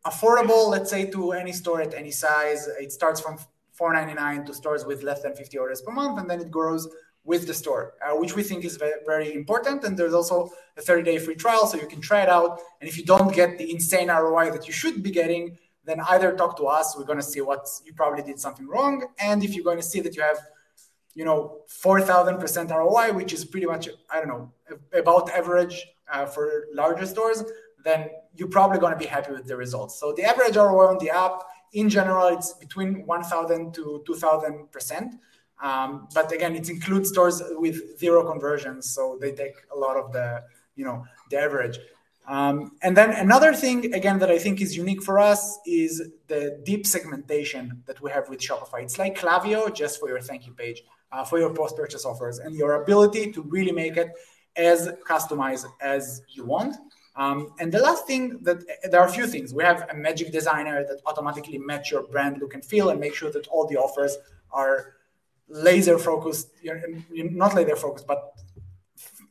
affordable. 0.05 0.69
Let's 0.69 0.91
say 0.91 1.09
to 1.11 1.33
any 1.33 1.53
store 1.53 1.81
at 1.81 1.95
any 1.95 2.11
size. 2.11 2.67
It 2.81 2.91
starts 2.91 3.21
from 3.21 3.39
4.99 3.81 4.47
to 4.47 4.55
stores 4.55 4.85
with 4.85 5.05
less 5.05 5.23
than 5.23 5.37
50 5.37 5.57
orders 5.57 5.83
per 5.83 5.93
month, 5.93 6.19
and 6.19 6.29
then 6.29 6.41
it 6.41 6.51
grows 6.51 6.89
with 7.25 7.47
the 7.47 7.55
store, 7.55 7.95
uh, 8.05 8.17
which 8.17 8.35
we 8.35 8.43
think 8.43 8.65
is 8.65 8.77
very, 8.77 9.01
very 9.07 9.35
important. 9.35 9.85
And 9.85 9.97
there's 9.97 10.15
also 10.15 10.51
a 10.77 10.81
30 10.81 11.03
day 11.03 11.19
free 11.19 11.35
trial, 11.35 11.67
so 11.67 11.79
you 11.79 11.87
can 11.87 12.01
try 12.01 12.23
it 12.23 12.29
out. 12.29 12.61
And 12.81 12.89
if 12.89 12.97
you 12.97 13.05
don't 13.05 13.33
get 13.35 13.59
the 13.59 13.71
insane 13.71 14.09
ROI 14.09 14.51
that 14.53 14.67
you 14.67 14.73
should 14.73 15.03
be 15.03 15.11
getting, 15.11 15.59
then 15.85 16.01
either 16.09 16.35
talk 16.35 16.57
to 16.59 16.65
us. 16.65 16.97
We're 16.97 17.05
going 17.05 17.19
to 17.19 17.25
see 17.25 17.41
what 17.41 17.67
you 17.85 17.93
probably 17.95 18.23
did 18.23 18.39
something 18.39 18.67
wrong. 18.67 19.07
And 19.19 19.45
if 19.45 19.55
you're 19.55 19.65
going 19.65 19.79
to 19.79 19.83
see 19.83 20.01
that 20.01 20.17
you 20.17 20.23
have, 20.23 20.39
you 21.15 21.25
know, 21.25 21.59
4,000% 21.69 22.71
ROI, 22.71 23.13
which 23.13 23.33
is 23.33 23.45
pretty 23.45 23.67
much, 23.67 23.89
I 24.11 24.19
don't 24.19 24.29
know, 24.29 24.53
about 24.93 25.31
average 25.31 25.87
uh, 26.13 26.27
for 26.27 26.67
larger 26.73 27.07
stores, 27.07 27.45
then 27.85 28.09
you're 28.35 28.49
probably 28.49 28.79
going 28.79 28.93
to 28.93 28.99
be 28.99 29.07
happy 29.07 29.33
with 29.33 29.47
the 29.47 29.57
results. 29.57 29.99
So 29.99 30.13
the 30.13 30.25
average 30.25 30.57
ROI 30.57 30.89
on 30.89 30.99
the 30.99 31.11
app 31.11 31.43
in 31.73 31.89
general, 31.89 32.29
it's 32.29 32.55
between 32.55 33.07
1,000 33.07 33.73
to 33.75 34.05
2,000%. 34.09 35.19
Um, 35.63 36.09
but 36.15 36.33
again, 36.33 36.57
it 36.57 36.69
includes 36.71 37.11
stores 37.11 37.43
with 37.51 37.99
zero 37.99 38.25
conversions, 38.31 38.89
so 38.89 39.19
they 39.21 39.33
take 39.33 39.55
a 39.75 39.79
lot 39.79 39.97
of 39.97 40.13
the, 40.13 40.43
you 40.75 40.85
know, 40.85 41.05
the 41.31 41.39
average. 41.39 41.79
Um, 42.27 42.73
and 42.83 42.97
then 42.97 43.11
another 43.11 43.53
thing, 43.55 43.93
again, 43.93 44.19
that 44.21 44.31
I 44.31 44.39
think 44.39 44.61
is 44.61 44.77
unique 44.77 45.03
for 45.03 45.19
us 45.19 45.59
is 45.67 46.03
the 46.29 46.61
deep 46.65 46.87
segmentation 46.87 47.83
that 47.87 48.01
we 48.01 48.11
have 48.11 48.29
with 48.29 48.41
Shopify. 48.41 48.83
It's 48.83 48.99
like 48.99 49.19
Klaviyo, 49.19 49.75
just 49.75 49.99
for 49.99 50.09
your 50.09 50.21
thank 50.21 50.47
you 50.47 50.53
page, 50.53 50.83
uh, 51.13 51.25
for 51.25 51.39
your 51.39 51.53
post 51.53 51.77
purchase 51.77 52.05
offers, 52.05 52.39
and 52.39 52.55
your 52.55 52.83
ability 52.83 53.33
to 53.33 53.43
really 53.43 53.73
make 53.73 53.97
it 53.97 54.11
as 54.57 54.89
customized 55.07 55.67
as 55.81 56.23
you 56.29 56.45
want. 56.45 56.77
Um, 57.17 57.53
and 57.59 57.73
the 57.73 57.81
last 57.81 58.07
thing 58.07 58.39
that 58.43 58.63
there 58.91 59.01
are 59.01 59.09
a 59.09 59.13
few 59.13 59.27
things. 59.27 59.53
We 59.53 59.65
have 59.65 59.89
a 59.91 59.95
magic 59.95 60.31
designer 60.31 60.85
that 60.85 61.01
automatically 61.07 61.59
match 61.59 61.91
your 61.91 62.05
brand 62.05 62.39
look 62.39 62.55
and 62.55 62.65
feel 62.65 62.91
and 62.91 63.01
make 63.01 63.15
sure 63.15 63.31
that 63.33 63.47
all 63.49 63.67
the 63.67 63.77
offers 63.77 64.17
are 64.53 64.95
laser 65.51 65.99
focused, 65.99 66.49
not 67.13 67.55
laser 67.55 67.77
focused, 67.77 68.07
but 68.07 68.33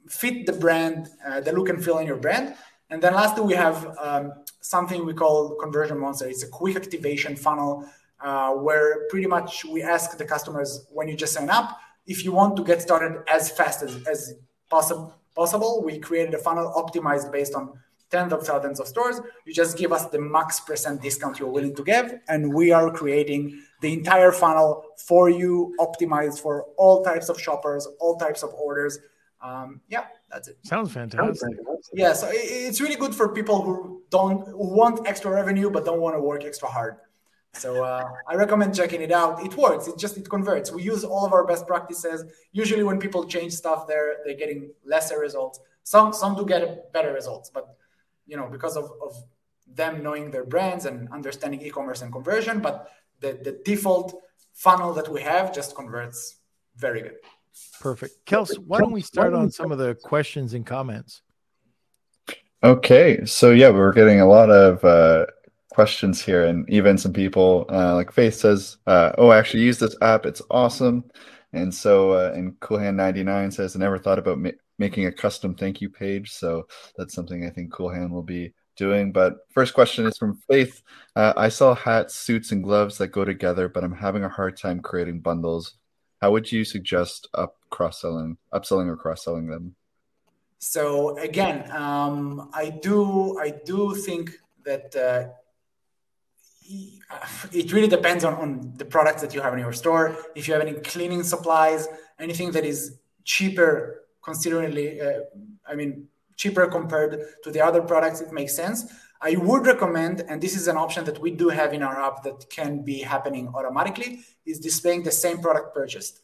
fit 0.08 0.46
the 0.46 0.54
brand, 0.54 1.08
uh, 1.26 1.40
the 1.40 1.52
look 1.52 1.70
and 1.70 1.84
feel 1.84 1.98
in 2.00 2.08
your 2.08 2.18
brand. 2.18 2.56
And 2.90 3.02
then 3.02 3.14
lastly, 3.14 3.44
we 3.44 3.54
have 3.54 3.98
um, 4.00 4.34
something 4.62 5.06
we 5.06 5.14
call 5.14 5.56
Conversion 5.56 5.98
Monster. 6.00 6.28
It's 6.28 6.44
a 6.44 6.48
quick 6.48 6.76
activation 6.76 7.36
funnel 7.36 7.88
uh, 8.20 8.52
where 8.52 9.08
pretty 9.10 9.28
much 9.28 9.64
we 9.66 9.82
ask 9.82 10.18
the 10.18 10.26
customers 10.26 10.86
when 10.92 11.08
you 11.08 11.16
just 11.16 11.34
sign 11.34 11.50
up 11.50 11.80
if 12.06 12.26
you 12.26 12.32
want 12.32 12.58
to 12.58 12.64
get 12.64 12.82
started 12.82 13.24
as 13.32 13.52
fast 13.52 13.84
as, 13.84 13.96
as 14.08 14.34
possible. 14.70 15.16
Possible. 15.36 15.84
We 15.86 16.00
created 16.00 16.34
a 16.34 16.38
funnel 16.40 16.74
optimized 16.76 17.32
based 17.32 17.54
on 17.54 17.80
tens 18.10 18.34
of 18.34 18.46
thousands 18.46 18.80
of 18.82 18.88
stores. 18.88 19.22
You 19.46 19.54
just 19.54 19.78
give 19.78 19.94
us 19.94 20.08
the 20.08 20.20
max 20.20 20.60
percent 20.60 21.02
discount 21.02 21.40
you're 21.40 21.50
willing 21.50 21.76
to 21.76 21.84
give, 21.84 22.20
and 22.28 22.54
we 22.54 22.72
are 22.72 22.92
creating 22.92 23.62
the 23.82 23.94
entire 23.94 24.32
funnel 24.32 24.84
for 24.98 25.30
you, 25.30 25.76
optimized 25.80 26.42
for 26.42 26.66
all 26.78 27.04
types 27.04 27.30
of 27.30 27.40
shoppers, 27.40 27.88
all 28.00 28.18
types 28.18 28.44
of 28.44 28.54
orders. 28.54 29.00
Um, 29.42 29.82
yeah, 29.88 30.06
that's 30.30 30.50
it. 30.50 30.58
Sounds 30.64 30.92
fantastic. 30.92 31.50
Yeah, 31.94 32.14
so 32.14 32.30
it's 32.32 32.82
really 32.82 32.98
good 32.98 33.16
for 33.16 33.30
people 33.30 33.62
who 33.62 34.04
don't 34.10 34.46
who 34.48 34.76
want 34.76 35.08
extra 35.08 35.32
revenue 35.32 35.70
but 35.70 35.86
don't 35.86 36.02
want 36.02 36.16
to 36.16 36.22
work 36.22 36.44
extra 36.44 36.68
hard. 36.68 36.98
So 37.54 37.84
uh, 37.84 38.08
I 38.28 38.36
recommend 38.36 38.76
checking 38.76 39.02
it 39.02 39.12
out. 39.12 39.44
It 39.44 39.56
works. 39.56 39.88
It 39.88 39.98
just 39.98 40.18
it 40.18 40.30
converts. 40.30 40.72
We 40.72 40.84
use 40.84 41.04
all 41.04 41.26
of 41.26 41.34
our 41.34 41.46
best 41.46 41.66
practices. 41.68 42.26
Usually, 42.52 42.84
when 42.84 43.00
people 43.00 43.26
change 43.26 43.54
stuff, 43.54 43.88
there 43.88 44.18
they're 44.26 44.36
getting 44.36 44.72
lesser 44.86 45.20
results. 45.20 45.60
Some 45.84 46.14
some 46.14 46.36
do 46.36 46.46
get 46.46 46.94
better 46.94 47.12
results, 47.12 47.50
but 47.50 47.76
you 48.28 48.38
know 48.38 48.48
because 48.52 48.78
of, 48.78 48.92
of 49.02 49.16
them 49.68 50.04
knowing 50.04 50.32
their 50.32 50.46
brands 50.46 50.86
and 50.86 51.10
understanding 51.12 51.62
e-commerce 51.62 52.02
and 52.02 52.12
conversion. 52.12 52.60
But 52.60 52.92
the, 53.22 53.40
the 53.44 53.60
default 53.64 54.22
funnel 54.54 54.94
that 54.94 55.10
we 55.10 55.22
have 55.22 55.54
just 55.54 55.76
converts 55.76 56.38
very 56.76 57.02
good. 57.02 57.16
Perfect. 57.80 58.26
Kels, 58.26 58.58
why 58.58 58.80
don't 58.80 58.92
we 58.92 59.02
start 59.02 59.34
on 59.34 59.52
some 59.52 59.72
of 59.72 59.78
the 59.78 59.96
questions 59.96 60.54
and 60.54 60.66
comments? 60.66 61.22
Okay. 62.64 63.26
So, 63.26 63.52
yeah, 63.52 63.70
we're 63.70 63.94
getting 63.94 64.22
a 64.22 64.28
lot 64.28 64.50
of 64.50 64.84
uh, 64.84 65.26
questions 65.70 66.22
here, 66.22 66.46
and 66.46 66.70
even 66.70 66.98
some 66.98 67.14
people, 67.14 67.66
uh, 67.70 67.96
like 67.96 68.12
Faith 68.12 68.36
says, 68.36 68.78
uh, 68.86 69.14
Oh, 69.18 69.30
I 69.30 69.38
actually 69.38 69.64
use 69.64 69.80
this 69.80 69.96
app. 70.02 70.26
It's 70.26 70.42
awesome. 70.52 71.06
And 71.54 71.74
so, 71.74 72.12
uh, 72.12 72.32
and 72.36 72.60
Coolhand99 72.60 73.54
says, 73.54 73.76
I 73.76 73.80
never 73.80 73.98
thought 73.98 74.20
about 74.20 74.40
ma- 74.40 74.52
making 74.78 75.06
a 75.06 75.12
custom 75.12 75.56
thank 75.56 75.82
you 75.82 75.90
page. 75.90 76.32
So, 76.32 76.68
that's 76.98 77.14
something 77.14 77.46
I 77.46 77.50
think 77.50 77.72
Coolhand 77.72 78.12
will 78.12 78.24
be 78.24 78.54
doing. 78.80 79.12
But 79.12 79.46
first 79.52 79.76
question 79.76 80.08
is 80.08 80.18
from 80.18 80.42
Faith. 80.50 80.82
Uh, 81.16 81.34
I 81.38 81.50
sell 81.50 81.76
hats, 81.76 82.16
suits, 82.16 82.52
and 82.52 82.64
gloves 82.64 82.98
that 82.98 83.10
go 83.10 83.24
together, 83.24 83.70
but 83.70 83.84
I'm 83.84 83.94
having 83.94 84.24
a 84.24 84.30
hard 84.30 84.58
time 84.58 84.80
creating 84.80 85.20
bundles. 85.20 85.76
How 86.22 86.32
would 86.32 86.52
you 86.52 86.66
suggest 86.66 87.28
up 87.34 87.58
cross 87.70 88.02
selling, 88.02 88.38
upselling, 88.52 88.88
or 88.88 88.98
cross 88.98 89.24
selling 89.24 89.48
them? 89.48 89.76
So 90.58 91.18
again, 91.18 91.70
um, 91.72 92.50
I 92.54 92.70
do 92.70 93.38
I 93.40 93.50
do 93.72 93.96
think 93.96 94.32
that 94.66 94.96
uh, 94.96 95.22
it 97.52 97.72
really 97.72 97.88
depends 97.88 98.24
on, 98.24 98.34
on 98.36 98.74
the 98.76 98.86
products 98.86 99.22
that 99.22 99.34
you 99.34 99.42
have 99.42 99.54
in 99.54 99.60
your 99.60 99.74
store. 99.74 100.18
If 100.36 100.48
you 100.48 100.54
have 100.56 100.62
any 100.62 100.74
cleaning 100.74 101.24
supplies, 101.24 101.88
anything 102.20 102.52
that 102.52 102.66
is 102.66 103.00
cheaper, 103.24 104.04
considerably, 104.22 105.02
uh, 105.02 105.22
I 105.66 105.76
mean, 105.76 106.08
cheaper 106.40 106.66
compared 106.68 107.12
to 107.44 107.52
the 107.52 107.62
other 107.62 107.82
products, 107.82 108.22
it 108.22 108.32
makes 108.32 108.56
sense. 108.56 108.86
I 109.22 109.36
would 109.36 109.66
recommend, 109.66 110.22
and 110.30 110.42
this 110.42 110.56
is 110.56 110.70
an 110.70 110.78
option 110.78 111.04
that 111.04 111.20
we 111.20 111.32
do 111.32 111.50
have 111.50 111.74
in 111.74 111.84
our 111.84 111.98
app 112.08 112.24
that 112.24 112.50
can 112.50 112.72
be 112.84 113.00
happening 113.14 113.52
automatically, 113.54 114.22
is 114.46 114.60
displaying 114.60 115.04
the 115.04 115.12
same 115.12 115.40
product 115.40 115.76
purchased. 115.76 116.22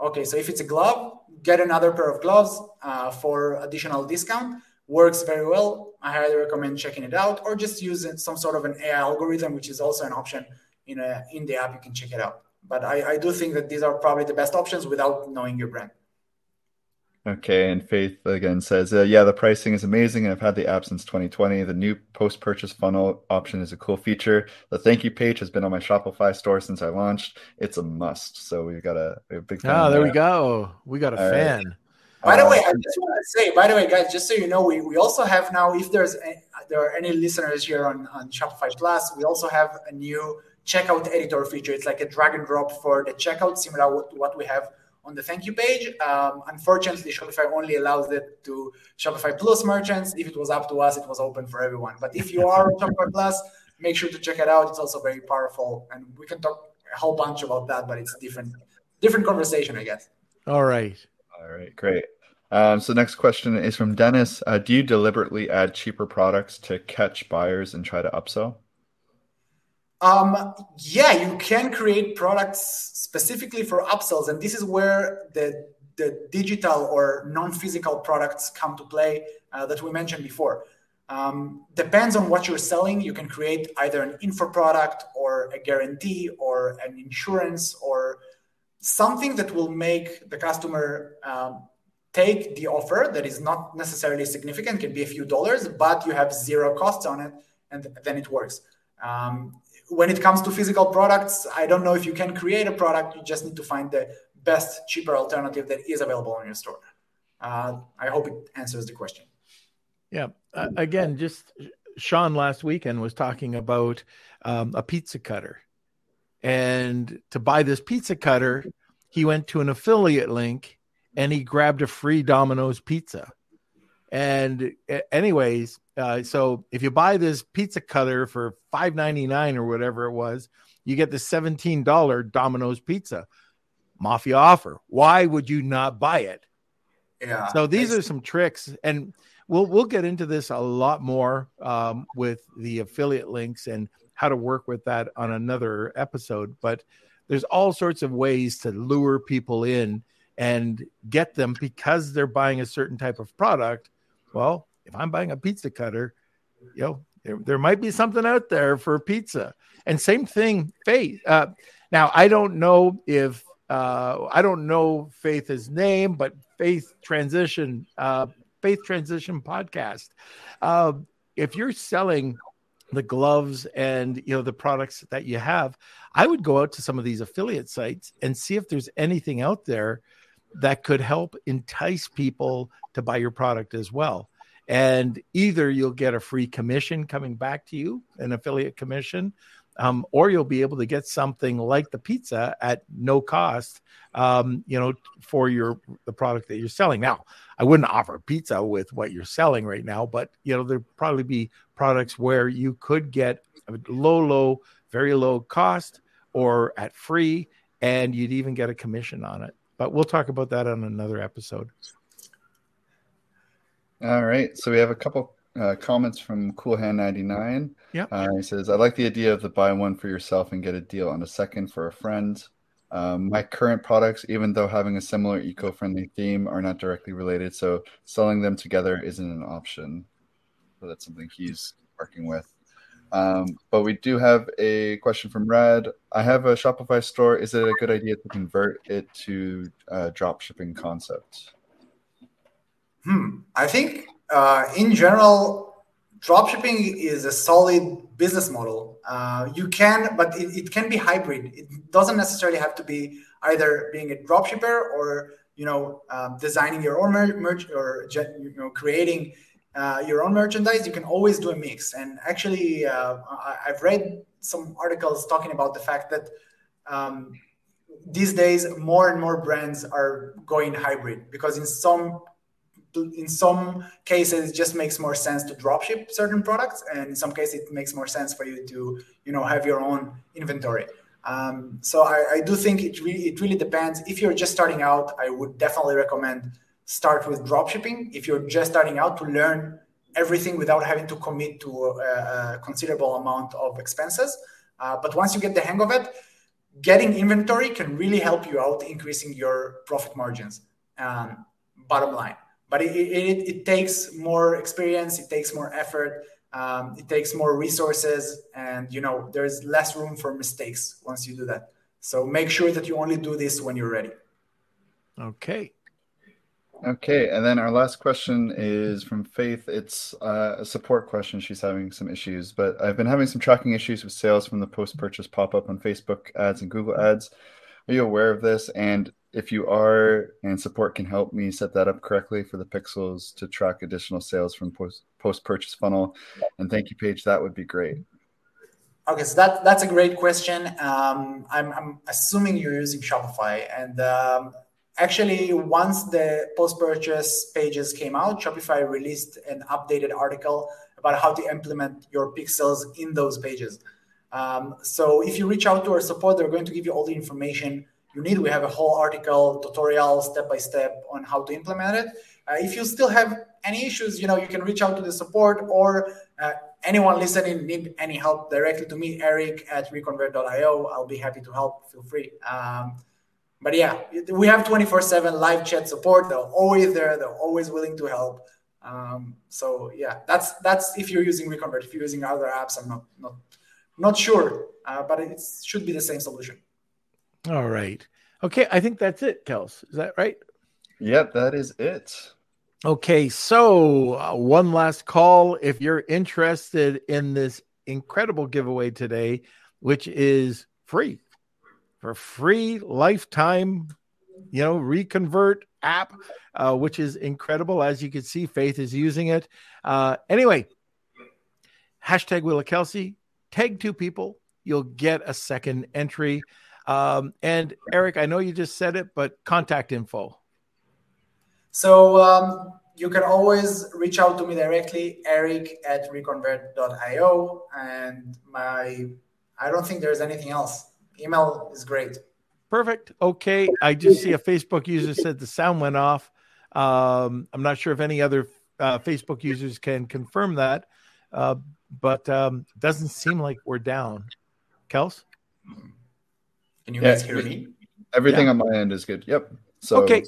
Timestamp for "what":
44.16-44.36, 82.30-82.48, 198.92-199.12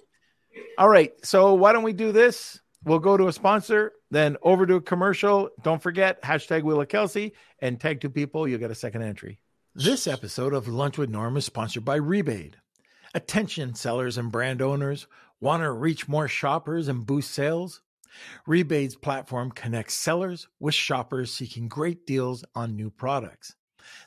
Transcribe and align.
All 0.79 0.89
right. 0.89 1.13
So 1.25 1.55
why 1.55 1.73
don't 1.73 1.83
we 1.83 1.93
do 1.93 2.13
this? 2.13 2.61
We'll 2.85 2.99
go 2.99 3.17
to 3.17 3.29
a 3.29 3.33
sponsor, 3.33 3.93
then 4.11 4.37
over 4.43 4.67
to 4.67 4.75
a 4.75 4.81
commercial. 4.81 5.49
Don't 5.63 5.83
forget 5.83 6.21
hashtag 6.23 6.63
Wheel 6.63 6.83
of 6.83 6.89
Kelsey 6.89 7.33
and 7.61 7.81
tag 7.81 8.01
two 8.01 8.11
people. 8.11 8.47
You'll 8.47 8.59
get 8.61 8.71
a 8.71 8.75
second 8.75 9.03
entry. 9.03 9.39
This 9.75 10.07
episode 10.07 10.55
of 10.55 10.69
Lunch 10.69 10.99
with 10.99 11.11
Norm 11.11 11.37
is 11.37 11.47
sponsored 11.47 11.85
by 11.85 11.99
Rebaid. 11.99 12.55
Attention 13.15 13.75
sellers 13.75 14.17
and 14.17 14.31
brand 14.31 14.63
owners 14.63 15.07
want 15.41 15.63
to 15.63 15.71
reach 15.73 16.09
more 16.09 16.29
shoppers 16.29 16.89
and 16.89 17.05
boost 17.07 17.31
sales. 17.33 17.83
Rebaid's 18.47 18.97
platform 18.97 19.51
connects 19.51 19.95
sellers 19.95 20.49
with 20.61 20.75
shoppers 20.75 21.33
seeking 21.33 21.69
great 21.69 22.07
deals 22.07 22.45
on 22.55 22.77
new 22.77 22.91
products. 22.91 23.57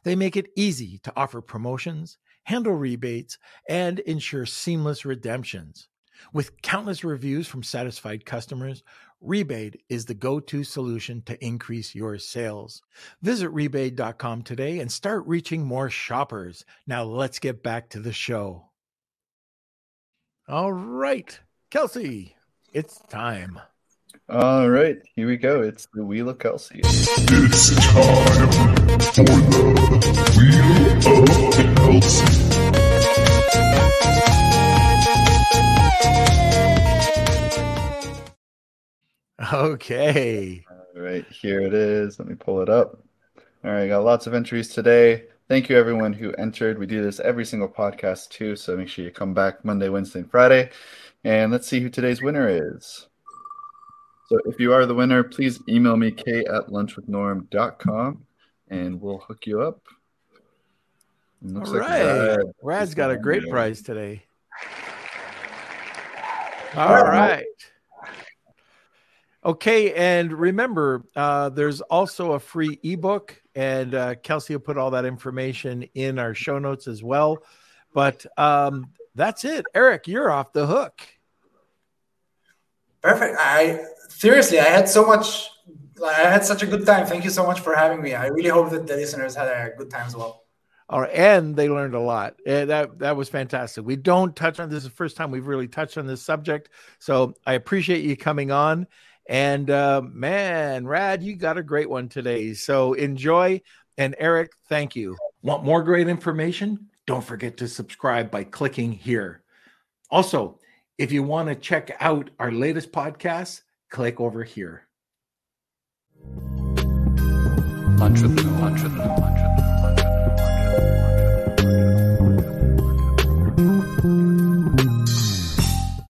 They 0.04 0.16
make 0.16 0.36
it 0.36 0.52
easy 0.56 1.00
to 1.00 1.14
offer 1.16 1.42
promotions 1.42 2.18
handle 2.48 2.74
rebates, 2.74 3.38
and 3.68 4.00
ensure 4.00 4.46
seamless 4.46 5.04
redemptions. 5.04 5.90
With 6.32 6.62
countless 6.62 7.04
reviews 7.04 7.46
from 7.46 7.62
satisfied 7.62 8.26
customers, 8.26 8.84
Rebaid 9.24 9.78
is 9.90 10.06
the 10.06 10.14
go 10.14 10.40
to 10.40 10.64
solution 10.64 11.24
to 11.24 11.44
increase 11.44 11.96
your 11.96 12.18
sales. 12.20 12.84
Visit 13.22 13.52
rebaid.com 13.52 14.44
today 14.44 14.80
and 14.80 14.92
start 14.92 15.26
reaching 15.26 15.66
more 15.66 15.90
shoppers. 15.90 16.64
Now, 16.86 17.04
let's 17.04 17.40
get 17.40 17.64
back 17.64 17.90
to 17.90 18.00
the 18.00 18.14
show. 18.14 18.70
All 20.48 20.72
right, 20.72 21.40
Kelsey, 21.72 22.36
it's 22.74 23.00
time. 23.10 23.60
All 24.30 24.70
right, 24.70 24.98
here 25.16 25.28
we 25.28 25.38
go. 25.38 25.62
It's 25.62 25.88
the 25.94 26.06
Wheel 26.06 26.30
of 26.30 26.40
Kelsey. 26.40 26.82
It's 26.84 27.76
time 27.76 28.48
for 29.00 29.24
the 29.24 30.04
Wheel 30.38 31.24
of 31.24 32.02
Kelsey. 32.02 32.48
Okay. 39.54 40.64
All 40.70 41.02
right, 41.02 41.26
here 41.30 41.62
it 41.62 41.74
is. 41.74 42.20
Let 42.20 42.28
me 42.28 42.36
pull 42.36 42.62
it 42.62 42.70
up. 42.70 43.00
All 43.64 43.72
right, 43.72 43.88
got 43.88 44.04
lots 44.04 44.28
of 44.28 44.34
entries 44.34 44.70
today. 44.70 45.24
Thank 45.48 45.70
you, 45.70 45.78
everyone 45.78 46.14
who 46.14 46.34
entered. 46.34 46.78
We 46.78 46.86
do 46.86 47.02
this 47.02 47.20
every 47.20 47.46
single 47.46 47.70
podcast, 47.70 48.30
too, 48.30 48.56
so 48.56 48.76
make 48.76 48.90
sure 48.90 49.06
you 49.06 49.12
come 49.12 49.34
back 49.34 49.64
Monday, 49.64 49.90
Wednesday, 49.90 50.20
and 50.20 50.30
Friday. 50.30 50.72
And 51.24 51.52
let's 51.52 51.68
see 51.68 51.80
who 51.80 51.90
today's 51.90 52.22
winner 52.22 52.50
is. 52.50 53.08
So 54.28 54.40
if 54.46 54.60
you 54.60 54.74
are 54.74 54.86
the 54.86 54.94
winner, 54.94 55.24
please 55.24 55.60
email 55.70 55.96
me, 55.96 56.12
k 56.12 56.40
at 56.40 56.68
lunchwithnorm.com, 56.68 58.26
and 58.70 59.02
we'll 59.02 59.20
hook 59.20 59.48
you 59.48 59.62
up. 59.62 59.82
All 61.56 61.62
right. 61.62 62.04
Like 62.04 62.04
Rad 62.04 62.40
Rad's 62.62 62.94
got 62.94 63.12
a 63.12 63.18
great 63.18 63.48
prize 63.50 63.82
today. 63.82 64.24
All 66.76 67.04
right. 67.04 67.46
Okay, 69.46 69.94
and 69.94 70.34
remember, 70.34 71.06
uh, 71.16 71.50
there's 71.50 71.82
also 71.82 72.34
a 72.34 72.40
free 72.40 72.80
ebook, 72.84 73.42
and 73.56 73.94
uh, 73.94 74.16
Kelsey 74.16 74.56
will 74.56 74.62
put 74.62 74.78
all 74.78 74.92
that 74.92 75.06
information 75.06 75.84
in 75.94 76.20
our 76.20 76.34
show 76.34 76.60
notes 76.60 76.88
as 76.88 77.04
well. 77.04 77.38
But 77.94 78.26
um, 78.38 78.92
that's 79.16 79.46
it, 79.46 79.66
Eric. 79.74 80.08
You're 80.08 80.32
off 80.32 80.54
the 80.54 80.66
hook. 80.66 81.02
Perfect. 83.02 83.38
I 83.40 83.86
seriously, 84.10 84.60
I 84.60 84.66
had 84.66 84.90
so 84.90 85.06
much. 85.06 85.50
I 86.04 86.14
had 86.14 86.44
such 86.44 86.64
a 86.64 86.68
good 86.68 86.86
time. 86.86 87.06
Thank 87.06 87.24
you 87.24 87.30
so 87.30 87.46
much 87.46 87.60
for 87.60 87.76
having 87.76 88.02
me. 88.02 88.14
I 88.14 88.28
really 88.28 88.50
hope 88.50 88.70
that 88.72 88.86
the 88.86 88.96
listeners 88.96 89.36
had 89.36 89.48
a 89.48 89.72
good 89.78 89.90
time 89.90 90.08
as 90.08 90.16
well. 90.16 90.44
All 90.90 91.02
right, 91.02 91.14
and 91.14 91.56
they 91.56 91.70
learned 91.70 91.96
a 91.96 92.00
lot. 92.00 92.36
Uh, 92.48 92.66
that 92.66 93.00
that 93.00 93.18
was 93.18 93.30
fantastic. 93.30 93.86
We 93.86 93.98
don't 93.98 94.36
touch 94.36 94.60
on 94.60 94.70
this. 94.70 94.80
Is 94.80 94.84
the 94.86 94.90
first 94.90 95.18
time 95.18 95.32
we've 95.32 95.48
really 95.48 95.68
touched 95.68 95.98
on 95.98 96.08
this 96.08 96.22
subject, 96.22 96.70
so 97.00 97.34
I 97.46 97.54
appreciate 97.54 98.04
you 98.04 98.16
coming 98.16 98.52
on. 98.52 98.88
And 99.30 99.70
uh, 99.70 100.02
man, 100.04 100.88
Rad, 100.88 101.22
you 101.22 101.36
got 101.36 101.58
a 101.58 101.64
great 101.64 101.90
one 101.90 102.10
today. 102.10 102.54
So 102.54 102.94
enjoy. 102.94 103.62
And 103.98 104.16
Eric, 104.20 104.52
thank 104.70 104.96
you. 104.96 105.18
Want 105.42 105.64
more 105.64 105.84
great 105.84 106.08
information? 106.08 106.88
Don't 107.06 107.24
forget 107.24 107.58
to 107.58 107.68
subscribe 107.68 108.32
by 108.32 108.44
clicking 108.44 108.92
here. 108.92 109.44
Also, 110.10 110.60
if 110.98 111.12
you 111.12 111.24
want 111.24 111.50
to 111.50 111.56
check 111.56 111.96
out 112.00 112.30
our 112.40 112.52
latest 112.52 112.92
podcast, 112.92 113.62
click 113.90 114.20
over 114.20 114.44
here. 114.44 114.88
Lunch 117.98 118.22
with, 118.22 118.44
lunch 118.60 118.84
with, 118.84 118.98
lunch 118.98 119.40
with. 119.58 119.67